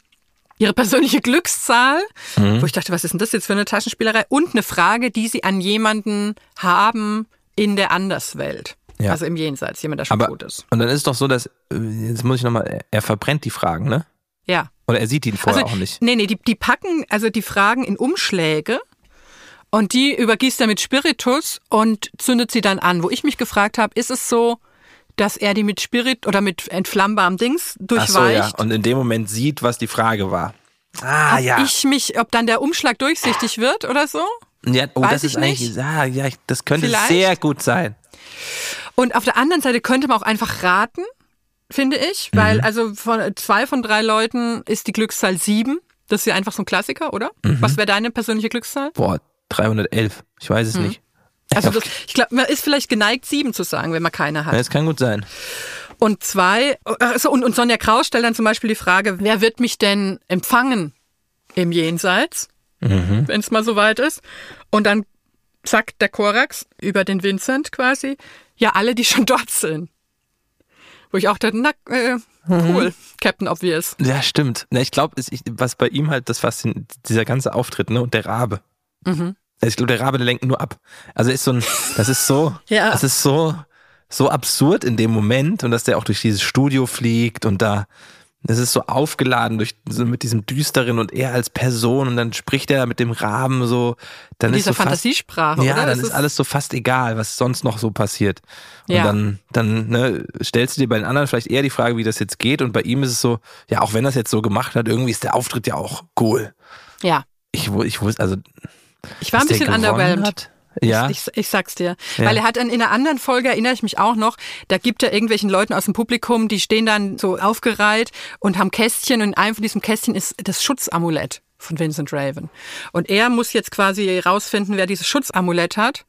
[0.58, 2.00] ihre persönliche Glückszahl,
[2.36, 4.24] wo ich dachte, was ist denn das jetzt für eine Taschenspielerei?
[4.28, 8.76] Und eine Frage, die sie an jemanden haben in der Anderswelt.
[9.00, 9.12] Ja.
[9.12, 10.66] Also im Jenseits, jemand, der schon Aber, tot ist.
[10.70, 11.76] und dann ist es doch so, dass, äh,
[12.08, 14.06] jetzt muss ich nochmal, er verbrennt die Fragen, ne?
[14.44, 14.70] Ja.
[14.88, 16.02] Oder er sieht ihn vorher also, auch nicht.
[16.02, 18.80] Nee, nee, die, die packen also die Fragen in Umschläge
[19.70, 23.02] und die übergießt er mit Spiritus und zündet sie dann an.
[23.02, 24.58] Wo ich mich gefragt habe, ist es so,
[25.16, 28.10] dass er die mit Spirit oder mit entflammbarem Dings Ach durchweicht?
[28.12, 28.50] so, ja.
[28.58, 30.54] Und in dem Moment sieht, was die Frage war.
[31.02, 31.62] Ah, ja.
[31.62, 34.20] ich mich, ob dann der Umschlag durchsichtig wird oder so?
[34.66, 35.78] ja oh, weiß das ich ist eigentlich, nicht.
[35.78, 37.08] ah, ja, ich- das könnte Vielleicht.
[37.08, 37.94] sehr gut sein.
[38.94, 41.04] Und auf der anderen Seite könnte man auch einfach raten,
[41.70, 42.38] finde ich, Mhm.
[42.38, 45.78] weil also von zwei von drei Leuten ist die Glückszahl sieben.
[46.08, 47.30] Das ist ja einfach so ein Klassiker, oder?
[47.44, 47.58] Mhm.
[47.60, 48.90] Was wäre deine persönliche Glückszahl?
[48.94, 50.24] Boah, 311.
[50.40, 50.86] Ich weiß es Mhm.
[50.88, 51.00] nicht.
[51.54, 54.52] Also das, ich glaube, man ist vielleicht geneigt, sieben zu sagen, wenn man keine hat.
[54.52, 55.24] Ja, Das kann gut sein.
[55.98, 59.58] Und zwei, also und, und Sonja Kraus stellt dann zum Beispiel die Frage, wer wird
[59.58, 60.92] mich denn empfangen
[61.54, 62.48] im Jenseits,
[62.80, 64.20] wenn es mal so weit ist?
[64.70, 65.04] Und dann
[65.64, 68.16] sagt der Korax über den Vincent quasi,
[68.56, 69.90] ja, alle, die schon dort sind.
[71.10, 72.18] Wo ich auch dachte, na, äh,
[72.48, 72.92] cool,
[73.22, 73.96] Captain Obvious.
[73.98, 74.66] Ja, stimmt.
[74.70, 75.20] Na, ich glaube,
[75.52, 78.60] was bei ihm halt das Faszin dieser ganze Auftritt, ne, und der Rabe.
[79.06, 79.36] Mhm.
[79.60, 80.78] Also ich glaube, der Rabe, der lenkt nur ab.
[81.14, 81.64] Also ist so ein,
[81.96, 82.90] das ist so, Ja.
[82.90, 83.54] das ist so,
[84.08, 87.86] so absurd in dem Moment und dass der auch durch dieses Studio fliegt und da,
[88.44, 92.32] das ist so aufgeladen durch, so mit diesem Düsteren und er als Person und dann
[92.32, 93.96] spricht er mit dem Raben so,
[94.38, 95.86] dann In ist dieser so fast, Fantasiesprache, ja, oder?
[95.86, 98.40] dann Das ist alles so fast egal, was sonst noch so passiert.
[98.88, 99.02] Und Ja.
[99.04, 102.20] dann, dann ne, stellst du dir bei den anderen vielleicht eher die Frage, wie das
[102.20, 102.62] jetzt geht.
[102.62, 104.86] Und bei ihm ist es so, ja, auch wenn er es jetzt so gemacht hat,
[104.86, 106.54] irgendwie ist der Auftritt ja auch cool.
[107.02, 108.36] Ja, Ich, ich wusste, also.
[109.20, 110.26] Ich war ein bisschen underwhelmed.
[110.26, 111.08] Hat, ja.
[111.10, 111.96] Ich, ich, ich sag's dir.
[112.16, 112.26] Ja.
[112.26, 114.36] Weil er hat in einer anderen Folge, erinnere ich mich auch noch,
[114.68, 118.70] da gibt er irgendwelchen Leuten aus dem Publikum, die stehen dann so aufgereiht und haben
[118.70, 122.48] Kästchen und in einem von diesen Kästchen ist das Schutzamulett von Vincent Raven.
[122.92, 126.04] Und er muss jetzt quasi rausfinden, wer dieses Schutzamulett hat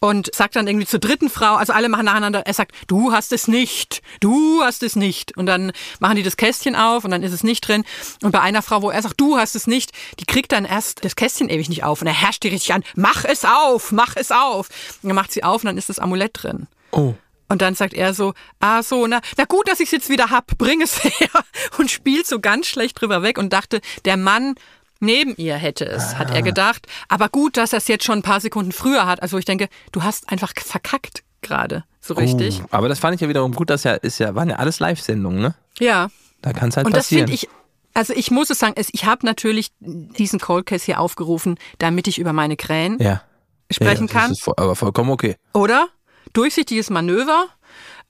[0.00, 3.32] und sagt dann irgendwie zur dritten Frau, also alle machen nacheinander, er sagt, du hast
[3.32, 5.36] es nicht, du hast es nicht.
[5.36, 7.84] Und dann machen die das Kästchen auf und dann ist es nicht drin.
[8.22, 11.04] Und bei einer Frau, wo er sagt, du hast es nicht, die kriegt dann erst
[11.04, 12.00] das Kästchen ewig nicht auf.
[12.00, 14.68] Und er herrscht die richtig an, mach es auf, mach es auf.
[15.02, 16.66] Und dann macht sie auf und dann ist das Amulett drin.
[16.92, 17.14] Oh.
[17.48, 20.30] Und dann sagt er so, ah so, na, na gut, dass ich es jetzt wieder
[20.30, 21.28] hab, bring es her.
[21.78, 24.54] Und spielt so ganz schlecht drüber weg und dachte, der Mann
[25.00, 26.86] neben ihr hätte es, hat er gedacht.
[27.08, 29.22] Aber gut, dass er es jetzt schon ein paar Sekunden früher hat.
[29.22, 32.62] Also ich denke, du hast einfach verkackt gerade, so richtig.
[32.62, 32.68] Oh.
[32.70, 35.40] Aber das fand ich ja wiederum gut, dass ja, ist ja, waren ja alles Live-Sendungen,
[35.40, 35.54] ne?
[35.78, 36.08] Ja.
[36.42, 37.28] Da kann es halt Und das passieren.
[37.28, 37.48] finde ich,
[37.94, 42.18] also ich muss es sagen, ich habe natürlich diesen Cold Case hier aufgerufen, damit ich
[42.18, 43.22] über meine Krähen ja.
[43.70, 44.32] sprechen ja, das kann.
[44.32, 45.36] Ist voll, aber vollkommen okay.
[45.52, 45.88] Oder?
[46.32, 47.46] Durchsichtiges Manöver.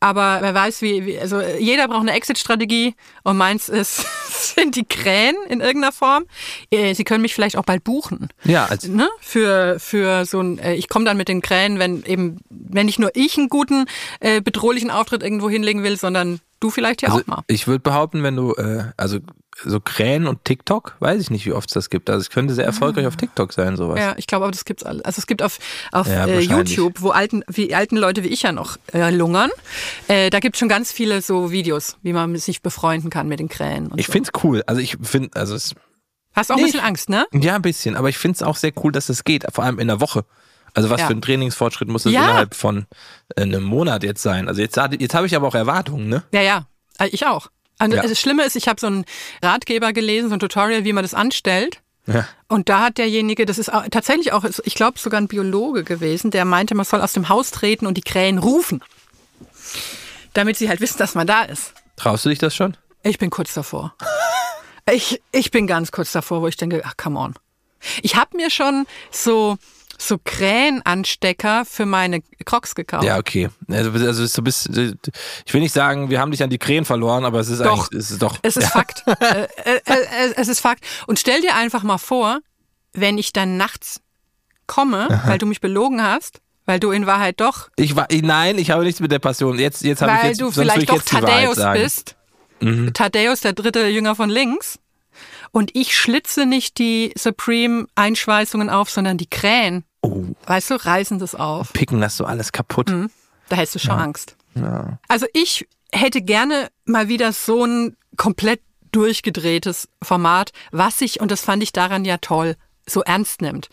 [0.05, 4.05] Aber wer weiß, wie, wie also jeder braucht eine Exit-Strategie und meins ist,
[4.55, 6.25] sind die Krähen in irgendeiner Form.
[6.71, 8.29] Äh, Sie können mich vielleicht auch bald buchen.
[8.45, 9.09] Ja, als, Ne?
[9.23, 12.99] Für, für so ein, äh, ich komme dann mit den Krähen, wenn eben, wenn nicht
[12.99, 13.87] nur ich einen guten,
[14.21, 17.43] äh, bedrohlichen Auftritt irgendwo hinlegen will, sondern du vielleicht ja also auch mal.
[17.47, 19.19] ich würde behaupten, wenn du, äh, also
[19.63, 22.11] so Krähen und TikTok, weiß ich nicht, wie oft es das gibt.
[22.11, 23.99] Also es könnte sehr erfolgreich auf TikTok sein, sowas.
[24.01, 24.03] Ah.
[24.03, 25.05] Ja, ich glaube, aber das gibt's alles.
[25.05, 25.59] Also es gibt auf,
[25.93, 26.41] auf Ja, äh.
[26.41, 29.51] YouTube, wo alten, wie alten Leute wie ich ja noch äh, lungern,
[30.09, 33.49] äh, da gibt's schon ganz viele so Videos, wie man sich befreunden kann mit den
[33.49, 33.93] Krähen.
[33.97, 34.13] Ich so.
[34.13, 34.65] find's cool.
[34.67, 35.75] Also ich finde, also es,
[36.35, 37.27] Hast auch ein Nee, bisschen Angst, ne?
[37.33, 39.87] ja, ein bisschen, aber ich find's auch sehr cool, dass das geht, vor allem in
[39.87, 40.25] der Woche.
[40.75, 41.07] Also was Ja.
[41.07, 42.25] für ein Trainingsfortschritt muss das Ja.
[42.25, 42.87] innerhalb von
[43.37, 44.49] äh, einem Monat jetzt sein?
[44.49, 46.25] Also jetzt, jetzt habe ich aber auch Erwartungen, ne?
[46.33, 46.67] Ja, ja.
[46.99, 47.49] Äh, Ich auch.
[47.79, 48.03] Also Ja.
[48.03, 49.05] Das Schlimme ist, ich habe so einen
[49.43, 51.81] Ratgeber gelesen, so ein Tutorial, wie man das anstellt.
[52.07, 52.29] Ja.
[52.49, 56.45] Und da hat derjenige, das ist tatsächlich auch, ich glaube sogar ein Biologe gewesen, der
[56.45, 58.83] meinte, man soll aus dem Haus treten und die Krähen rufen.
[60.35, 61.73] Damit sie halt wissen, dass man da ist.
[61.97, 62.77] Traust du dich das schon?
[63.03, 63.95] Ich bin kurz davor.
[64.91, 67.35] Ich, ich bin ganz kurz davor, wo ich denke, ach, come on.
[68.03, 69.57] Ich habe mir schon so,
[69.99, 73.05] so Krähenanstecker für meine Crocs gekauft.
[73.05, 73.49] Ja, okay.
[73.69, 77.25] Also, also du bist, ich will nicht sagen, wir haben dich an die Krähen verloren,
[77.25, 77.87] aber es ist Doch.
[77.89, 78.39] eigentlich, es ist doch.
[78.43, 79.05] Es ist Fakt.
[79.07, 80.85] äh, äh, äh, es ist Fakt.
[81.07, 82.41] Und stell dir einfach mal vor,
[82.93, 84.01] wenn ich dann nachts
[84.67, 88.71] komme, weil du mich belogen hast, Weil du in Wahrheit doch, Ich war, nein, ich
[88.71, 89.59] habe nichts mit der Passion.
[89.59, 91.79] Jetzt, jetzt habe ich weil jetzt, du sonst würde vielleicht ich doch Thaddeus sagen.
[91.79, 91.83] Mhm.
[91.83, 92.17] bist.
[92.95, 94.79] Thaddeus, der dritte Jünger von links.
[95.55, 99.85] Und ich schlitze nicht die Supreme-Einschweißungen auf, sondern die Krähen.
[100.03, 101.73] Oh, Weißt du, reißen das auf.
[101.73, 102.91] picken das so alles kaputt.
[102.91, 103.09] Mhm.
[103.49, 104.37] Da hättest du schon Angst.
[105.07, 111.43] Also ich hätte gerne mal wieder so ein komplett durchgedrehtes Format, was sich, und das
[111.43, 112.57] fand ich daran ja toll,
[112.89, 113.69] so ernst nimmt.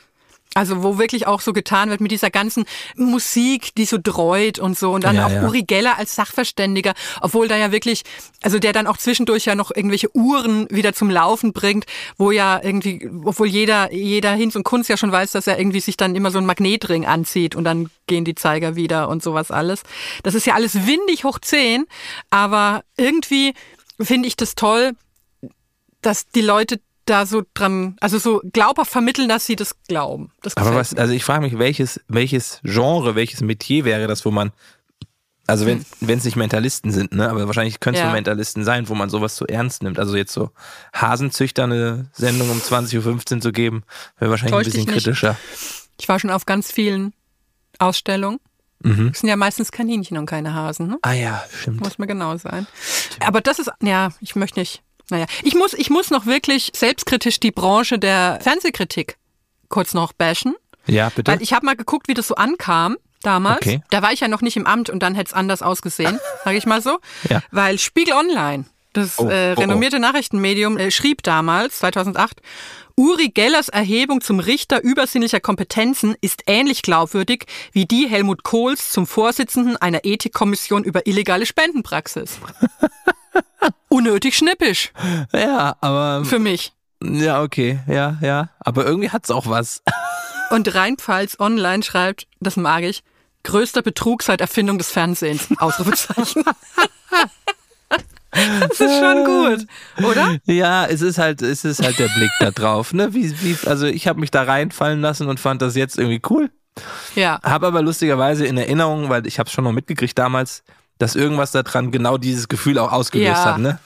[0.54, 4.78] Also wo wirklich auch so getan wird mit dieser ganzen Musik, die so dreut und
[4.78, 4.91] so.
[4.91, 5.43] Und dann Ja, auch ja.
[5.43, 8.04] Uri Geller als Sachverständiger, obwohl da ja wirklich,
[8.41, 11.86] also der dann auch zwischendurch ja noch irgendwelche Uhren wieder zum Laufen bringt,
[12.18, 15.80] wo ja irgendwie, obwohl jeder, jeder Hinz und Kunst ja schon weiß, dass er irgendwie
[15.80, 19.52] sich dann immer so einen Magnetring anzieht und dann gehen die Zeiger wieder und sowas
[19.52, 19.84] alles.
[20.24, 21.86] Das ist ja alles windig hoch 10,
[22.30, 23.54] aber irgendwie
[24.02, 24.91] finde ich das toll,
[26.02, 26.82] dass die Leute
[27.12, 30.32] da so dran, also so glaubhaft vermitteln, dass sie das glauben.
[30.41, 34.32] Das Aber was, also ich frage mich, welches, welches Genre, welches Metier wäre das, wo
[34.32, 34.51] man,
[35.47, 38.05] also wenn wenn es nicht Mentalisten sind, ne, aber wahrscheinlich können es Hm.
[38.05, 38.12] Ja.
[38.12, 39.99] nur Mentalisten sein, wo man sowas so ernst nimmt.
[39.99, 40.51] Also jetzt so
[40.93, 43.84] Hasenzüchter eine Sendung um 20.15 Uhr zu geben,
[44.18, 45.38] wäre wahrscheinlich Täusch ein bisschen kritischer.
[45.99, 47.14] Ich war schon auf ganz vielen
[47.80, 48.39] Ausstellungen.
[48.84, 49.09] Mhm.
[49.12, 50.97] Das sind ja meistens Kaninchen und keine Hasen, ne?
[51.03, 51.82] Ah ja, stimmt.
[51.82, 52.66] Muss mir genau sein.
[53.20, 54.82] Aber das ist, ja, ich möchte nicht.
[55.12, 59.18] Naja, ich muss, ich muss noch wirklich selbstkritisch die Branche der Fernsehkritik
[59.70, 60.55] kurz noch bashen.
[60.88, 61.32] Ja, bitte.
[61.32, 63.57] Weil ich habe mal geguckt, wie das so ankam damals.
[63.57, 63.82] Okay.
[63.89, 66.57] Da war ich ja noch nicht im Amt und dann hätte es anders ausgesehen, sage
[66.57, 66.99] ich mal so.
[67.30, 67.41] Ja.
[67.51, 69.62] Weil Spiegel Online, das Oh, äh, oh, oh.
[69.62, 72.41] renommierte Nachrichtenmedium, äh, schrieb damals, 2008,
[72.95, 79.07] Uri Gellers Erhebung zum Richter übersinnlicher Kompetenzen ist ähnlich glaubwürdig wie die Helmut Kohls zum
[79.07, 82.39] Vorsitzenden einer Ethikkommission über illegale Spendenpraxis.
[83.90, 84.92] Unnötig schnippisch
[85.34, 86.74] ja, aber für mich.
[87.04, 88.50] ja, okay, ja, ja.
[88.60, 89.82] Aber irgendwie hat's auch was.
[90.50, 93.04] Und Rheinpfalz Online schreibt, das mag ich,
[93.44, 95.48] größter Betrug seit Erfindung des Fernsehens.
[95.58, 96.44] Ausrufezeichen.
[98.32, 99.68] das ist schon gut,
[100.06, 100.38] oder?
[100.46, 102.94] Ja, es ist halt, es ist halt der Blick da drauf.
[102.94, 103.14] Ne?
[103.14, 106.50] Wie, wie, also ich habe mich da reinfallen lassen und fand das jetzt irgendwie cool.
[107.16, 107.40] Ja.
[107.44, 110.64] Habe aber lustigerweise in Erinnerung, weil ich habe es schon noch mitgekriegt damals,
[111.02, 113.45] dass irgendwas daran genau dieses Gefühl auch ausgelöst Ja.
[113.45, 113.58] hat.
[113.60, 113.80] Ne?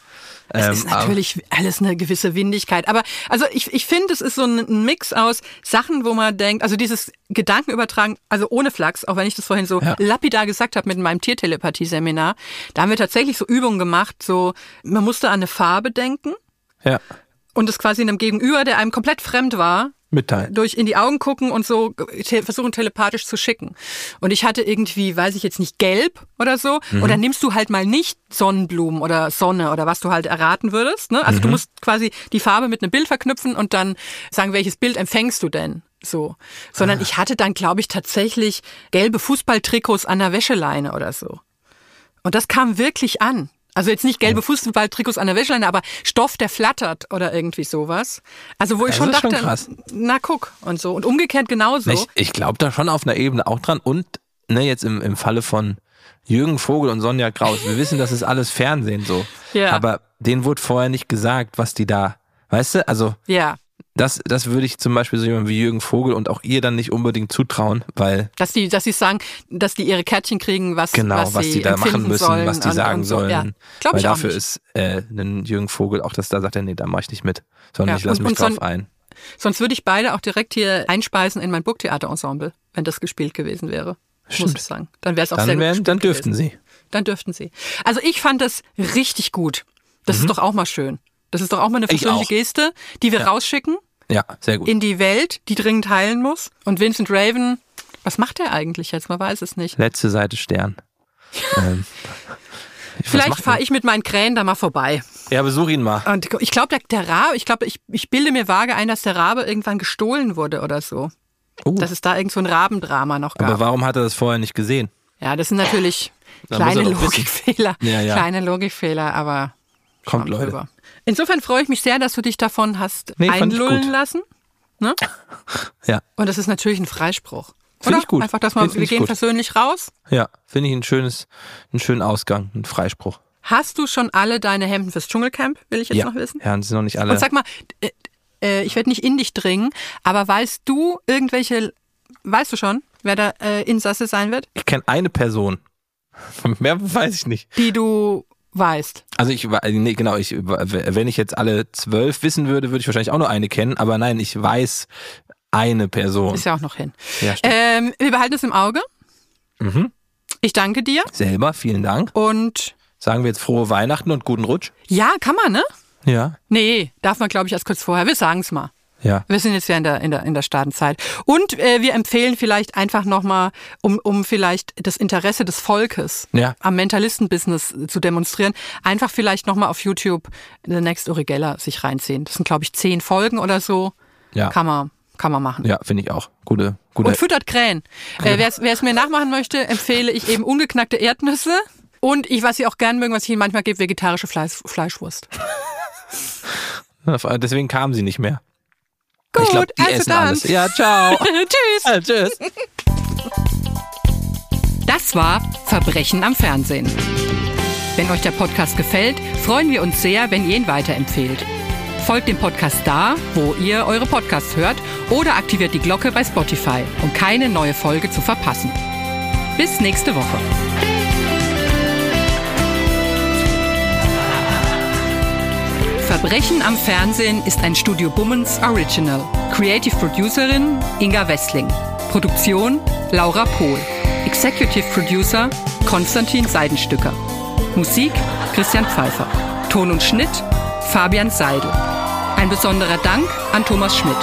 [0.49, 2.87] Es Ähm, ist natürlich alles eine gewisse Windigkeit.
[2.87, 6.61] Aber also ich, ich finde, es ist so ein Mix aus Sachen, wo man denkt,
[6.61, 9.95] also dieses Gedankenübertragen, also ohne Flachs, auch wenn ich das vorhin so Ja.
[9.97, 12.35] lapidar gesagt habe mit meinem Tiertelepathie-Seminar,
[12.73, 14.53] da haben wir tatsächlich so Übungen gemacht, so
[14.83, 16.33] man musste an eine Farbe denken
[16.83, 16.99] ja,
[17.55, 20.53] und es quasi einem Gegenüber, der einem komplett fremd war, mitteilen.
[20.53, 21.89] durch in die Augen gucken und so
[22.23, 23.75] te versuchen telepathisch zu schicken.
[24.19, 26.79] Und ich hatte irgendwie, weiß ich jetzt nicht, gelb oder so.
[26.91, 30.71] Und dann nimmst du halt mal nicht Sonnenblumen oder Sonne oder was du halt erraten
[30.71, 31.11] würdest.
[31.11, 31.23] Ne?
[31.25, 33.95] Also du musst quasi die Farbe mit einem Bild verknüpfen und dann
[34.31, 35.83] sagen, welches Bild empfängst du denn?
[36.03, 36.35] So.
[36.71, 38.61] Sondern ich hatte dann, glaube ich, tatsächlich
[38.91, 41.39] gelbe Fußballtrikots an der Wäscheleine oder so.
[42.23, 43.49] Und das kam wirklich an.
[43.75, 48.21] Also jetzt nicht gelbe Fußballtrikots an der Wäscheleine, aber Stoff, der flattert oder irgendwie sowas.
[48.57, 49.69] Also wo ich Das schon schon dachte, krass.
[49.91, 50.93] na guck und so.
[50.93, 51.91] Und umgekehrt genauso.
[51.91, 53.79] Ich, ich glaube da schon auf einer Ebene auch dran.
[53.83, 54.05] Und
[54.47, 55.77] ne, jetzt im, im Falle von
[56.25, 59.25] Jürgen Vogel und Sonja Kraus, wir wissen, das ist alles Fernsehen so.
[59.53, 59.71] Ja.
[59.71, 62.15] Aber denen wurde vorher nicht gesagt, was die da,
[62.49, 63.55] weißt du, also Ja,
[63.95, 66.75] das, das würde ich zum Beispiel so jemandem wie Jürgen Vogel und auch ihr dann
[66.75, 69.19] nicht unbedingt zutrauen, weil dass die, dass sie sagen,
[69.49, 72.45] dass die ihre Kärtchen kriegen, was, genau, was, was, sie die da machen müssen, sollen
[72.45, 73.19] was die sagen und so.
[73.19, 73.55] sollen.
[73.83, 74.37] Ja, weil dafür nicht.
[74.37, 77.23] ist äh, ein Jürgen Vogel auch, dass da sagt er, nee, da mache ich nicht
[77.23, 77.43] mit,
[77.75, 78.87] sondern Ja, ich lasse mich und so drauf ein-.
[79.37, 83.69] Sonst würde ich beide auch direkt hier einspeisen in mein Burgtheaterensemble, wenn das gespielt gewesen
[83.69, 83.95] wäre.
[84.27, 84.57] Muss Stimmt.
[84.57, 84.87] ich sagen.
[84.99, 86.51] Dann wäre es auch Dann, sehr wären, dann dürften gewesen.
[86.51, 86.57] sie.
[86.91, 87.51] Dann dürften sie.
[87.85, 89.65] Also ich fand das richtig gut.
[90.05, 90.99] Das ist doch auch mal schön.
[91.35, 91.85] Das ist doch auch mal eine.
[91.89, 92.33] Ich persönliche.
[92.33, 92.73] Geste,
[93.03, 93.77] die wir rausschicken
[94.09, 94.67] Ja, sehr gut.
[94.67, 96.49] in die Welt, die dringend heilen muss.
[96.63, 97.59] Und Vincent Raven,
[98.03, 99.09] was macht er eigentlich jetzt?
[99.09, 99.77] Man weiß es nicht.
[99.77, 100.75] Letzte Seite Stern.
[101.57, 101.85] ähm,
[103.03, 105.03] Vielleicht fahre ich mit meinen Krähen da mal vorbei.
[105.29, 106.01] Ja, besuch ihn mal.
[106.11, 109.01] Und ich glaube, der, der Rabe, ich glaube, ich, ich bilde mir vage ein, dass
[109.01, 111.09] der Rabe irgendwann gestohlen wurde oder so.
[111.65, 111.71] Oh.
[111.71, 113.49] Dass es da irgend so ein Rabendrama noch gab.
[113.49, 114.89] Aber warum hat er das vorher nicht gesehen?
[115.19, 116.11] ja, das sind natürlich
[116.49, 116.81] kleine.
[116.83, 117.75] Logikfehler.
[117.81, 118.13] Ja, ja.
[118.15, 119.53] Kleine Logikfehler, aber
[120.05, 120.45] Kommt, Leute.
[120.45, 120.67] drüber.
[121.05, 124.21] Insofern freue ich mich sehr, dass du dich davon hast Nee, einlullen lassen.
[124.79, 124.95] Ne?
[125.87, 127.53] Ja, Und das ist natürlich ein Freispruch.
[127.79, 127.97] Find Oder?
[127.99, 128.23] ich gut.
[128.23, 129.07] Einfach, dass man, wir gehen gut.
[129.07, 129.91] persönlich raus.
[130.09, 131.27] ja, finde ich ein schönes,
[131.71, 133.19] einen schönen Ausgang, einen Freispruch.
[133.43, 135.59] Hast du schon alle deine Hemden fürs Dschungelcamp?
[135.69, 136.41] Will ich jetzt ja, noch wissen?
[136.43, 137.11] ja, sind noch nicht alle.
[137.11, 137.43] Und sag mal,
[138.41, 139.69] äh, ich werde nicht in dich dringen,
[140.03, 141.73] aber weißt du irgendwelche,
[142.23, 145.59] weißt du schon, wer da äh, Insasse sein wird, ich kenne eine Person.
[146.59, 147.55] Mehr weiß ich nicht.
[147.57, 148.25] die du
[148.55, 149.05] weißt?
[149.17, 153.11] Also ich, nee, genau, ich, wenn ich jetzt alle zwölf wissen würde, würde ich wahrscheinlich
[153.11, 154.87] auch nur eine kennen, aber nein, ich weiß
[155.51, 156.35] eine Person.
[156.35, 156.91] Ist ja auch noch hin.
[157.21, 157.35] Ja.
[157.43, 158.81] Ähm, wir behalten es im Auge.
[160.41, 162.11] Ich danke dir Selber, vielen Dank.
[162.13, 164.71] und Sagen wir jetzt frohe Weihnachten und guten Rutsch.
[164.87, 165.63] ja, kann man, ne?
[166.05, 166.37] Ja.
[166.49, 168.05] Nee, darf man, glaube ich, erst kurz vorher.
[168.07, 168.71] Wir sagen es mal.
[169.05, 169.23] Ja.
[169.27, 170.97] Wir sind jetzt ja in der, in der, in der Startenzeit.
[171.25, 173.51] Und äh, wir empfehlen vielleicht einfach nochmal,
[173.81, 176.55] um, um vielleicht das Interesse des Volkes Ja.
[176.59, 178.53] am Mentalistenbusiness zu demonstrieren,
[178.83, 180.27] einfach vielleicht nochmal auf YouTube
[180.65, 182.25] The Next Uri Geller sich reinziehen.
[182.25, 183.93] Das sind, glaube ich, zehn Folgen oder so.
[184.33, 184.49] Ja.
[184.49, 185.65] Kann man, kann man machen.
[185.65, 186.29] Ja, finde ich auch.
[186.43, 187.09] Gute, gute.
[187.09, 187.83] Und füttert Krähen.
[188.23, 191.53] Äh, Wer es mir nachmachen möchte, empfehle ich eben ungeknackte Erdnüsse.
[191.99, 195.29] Und ich, was Sie auch gern mögen, was ich Ihnen manchmal gebe, vegetarische Fleisch, Fleischwurst.
[197.37, 198.41] Deswegen kamen sie nicht mehr.
[199.35, 200.27] Gut, ich glaube, die also essen dann.
[200.27, 200.43] alles.
[200.43, 201.17] Ja, ciao.
[201.17, 201.83] Tschüss.
[201.85, 202.39] Ja, tschüss.
[204.85, 206.89] Das war Verbrechen am Fernsehen.
[207.95, 211.45] Wenn euch der Podcast gefällt, freuen wir uns sehr, wenn ihr ihn weiterempfehlt.
[212.05, 214.77] Folgt dem Podcast da, wo ihr eure Podcasts hört
[215.09, 218.71] oder aktiviert die Glocke bei Spotify, um keine neue Folge zu verpassen.
[219.57, 220.94] Bis nächste Woche.
[226.19, 229.21] Verbrechen am Fernsehen ist ein Studio Bummens Original.
[229.53, 231.67] Creative Producerin Inga Wessling.
[232.09, 232.79] Produktion
[233.11, 233.77] Laura Pohl.
[234.25, 235.49] Executive Producer
[235.85, 237.11] Konstantin Seidenstücker.
[237.75, 238.13] Musik
[238.53, 239.27] Christian Pfeiffer.
[239.69, 240.29] Ton und Schnitt
[240.89, 241.69] Fabian Seidel.
[242.37, 244.15] Ein besonderer Dank an Thomas Schmidt.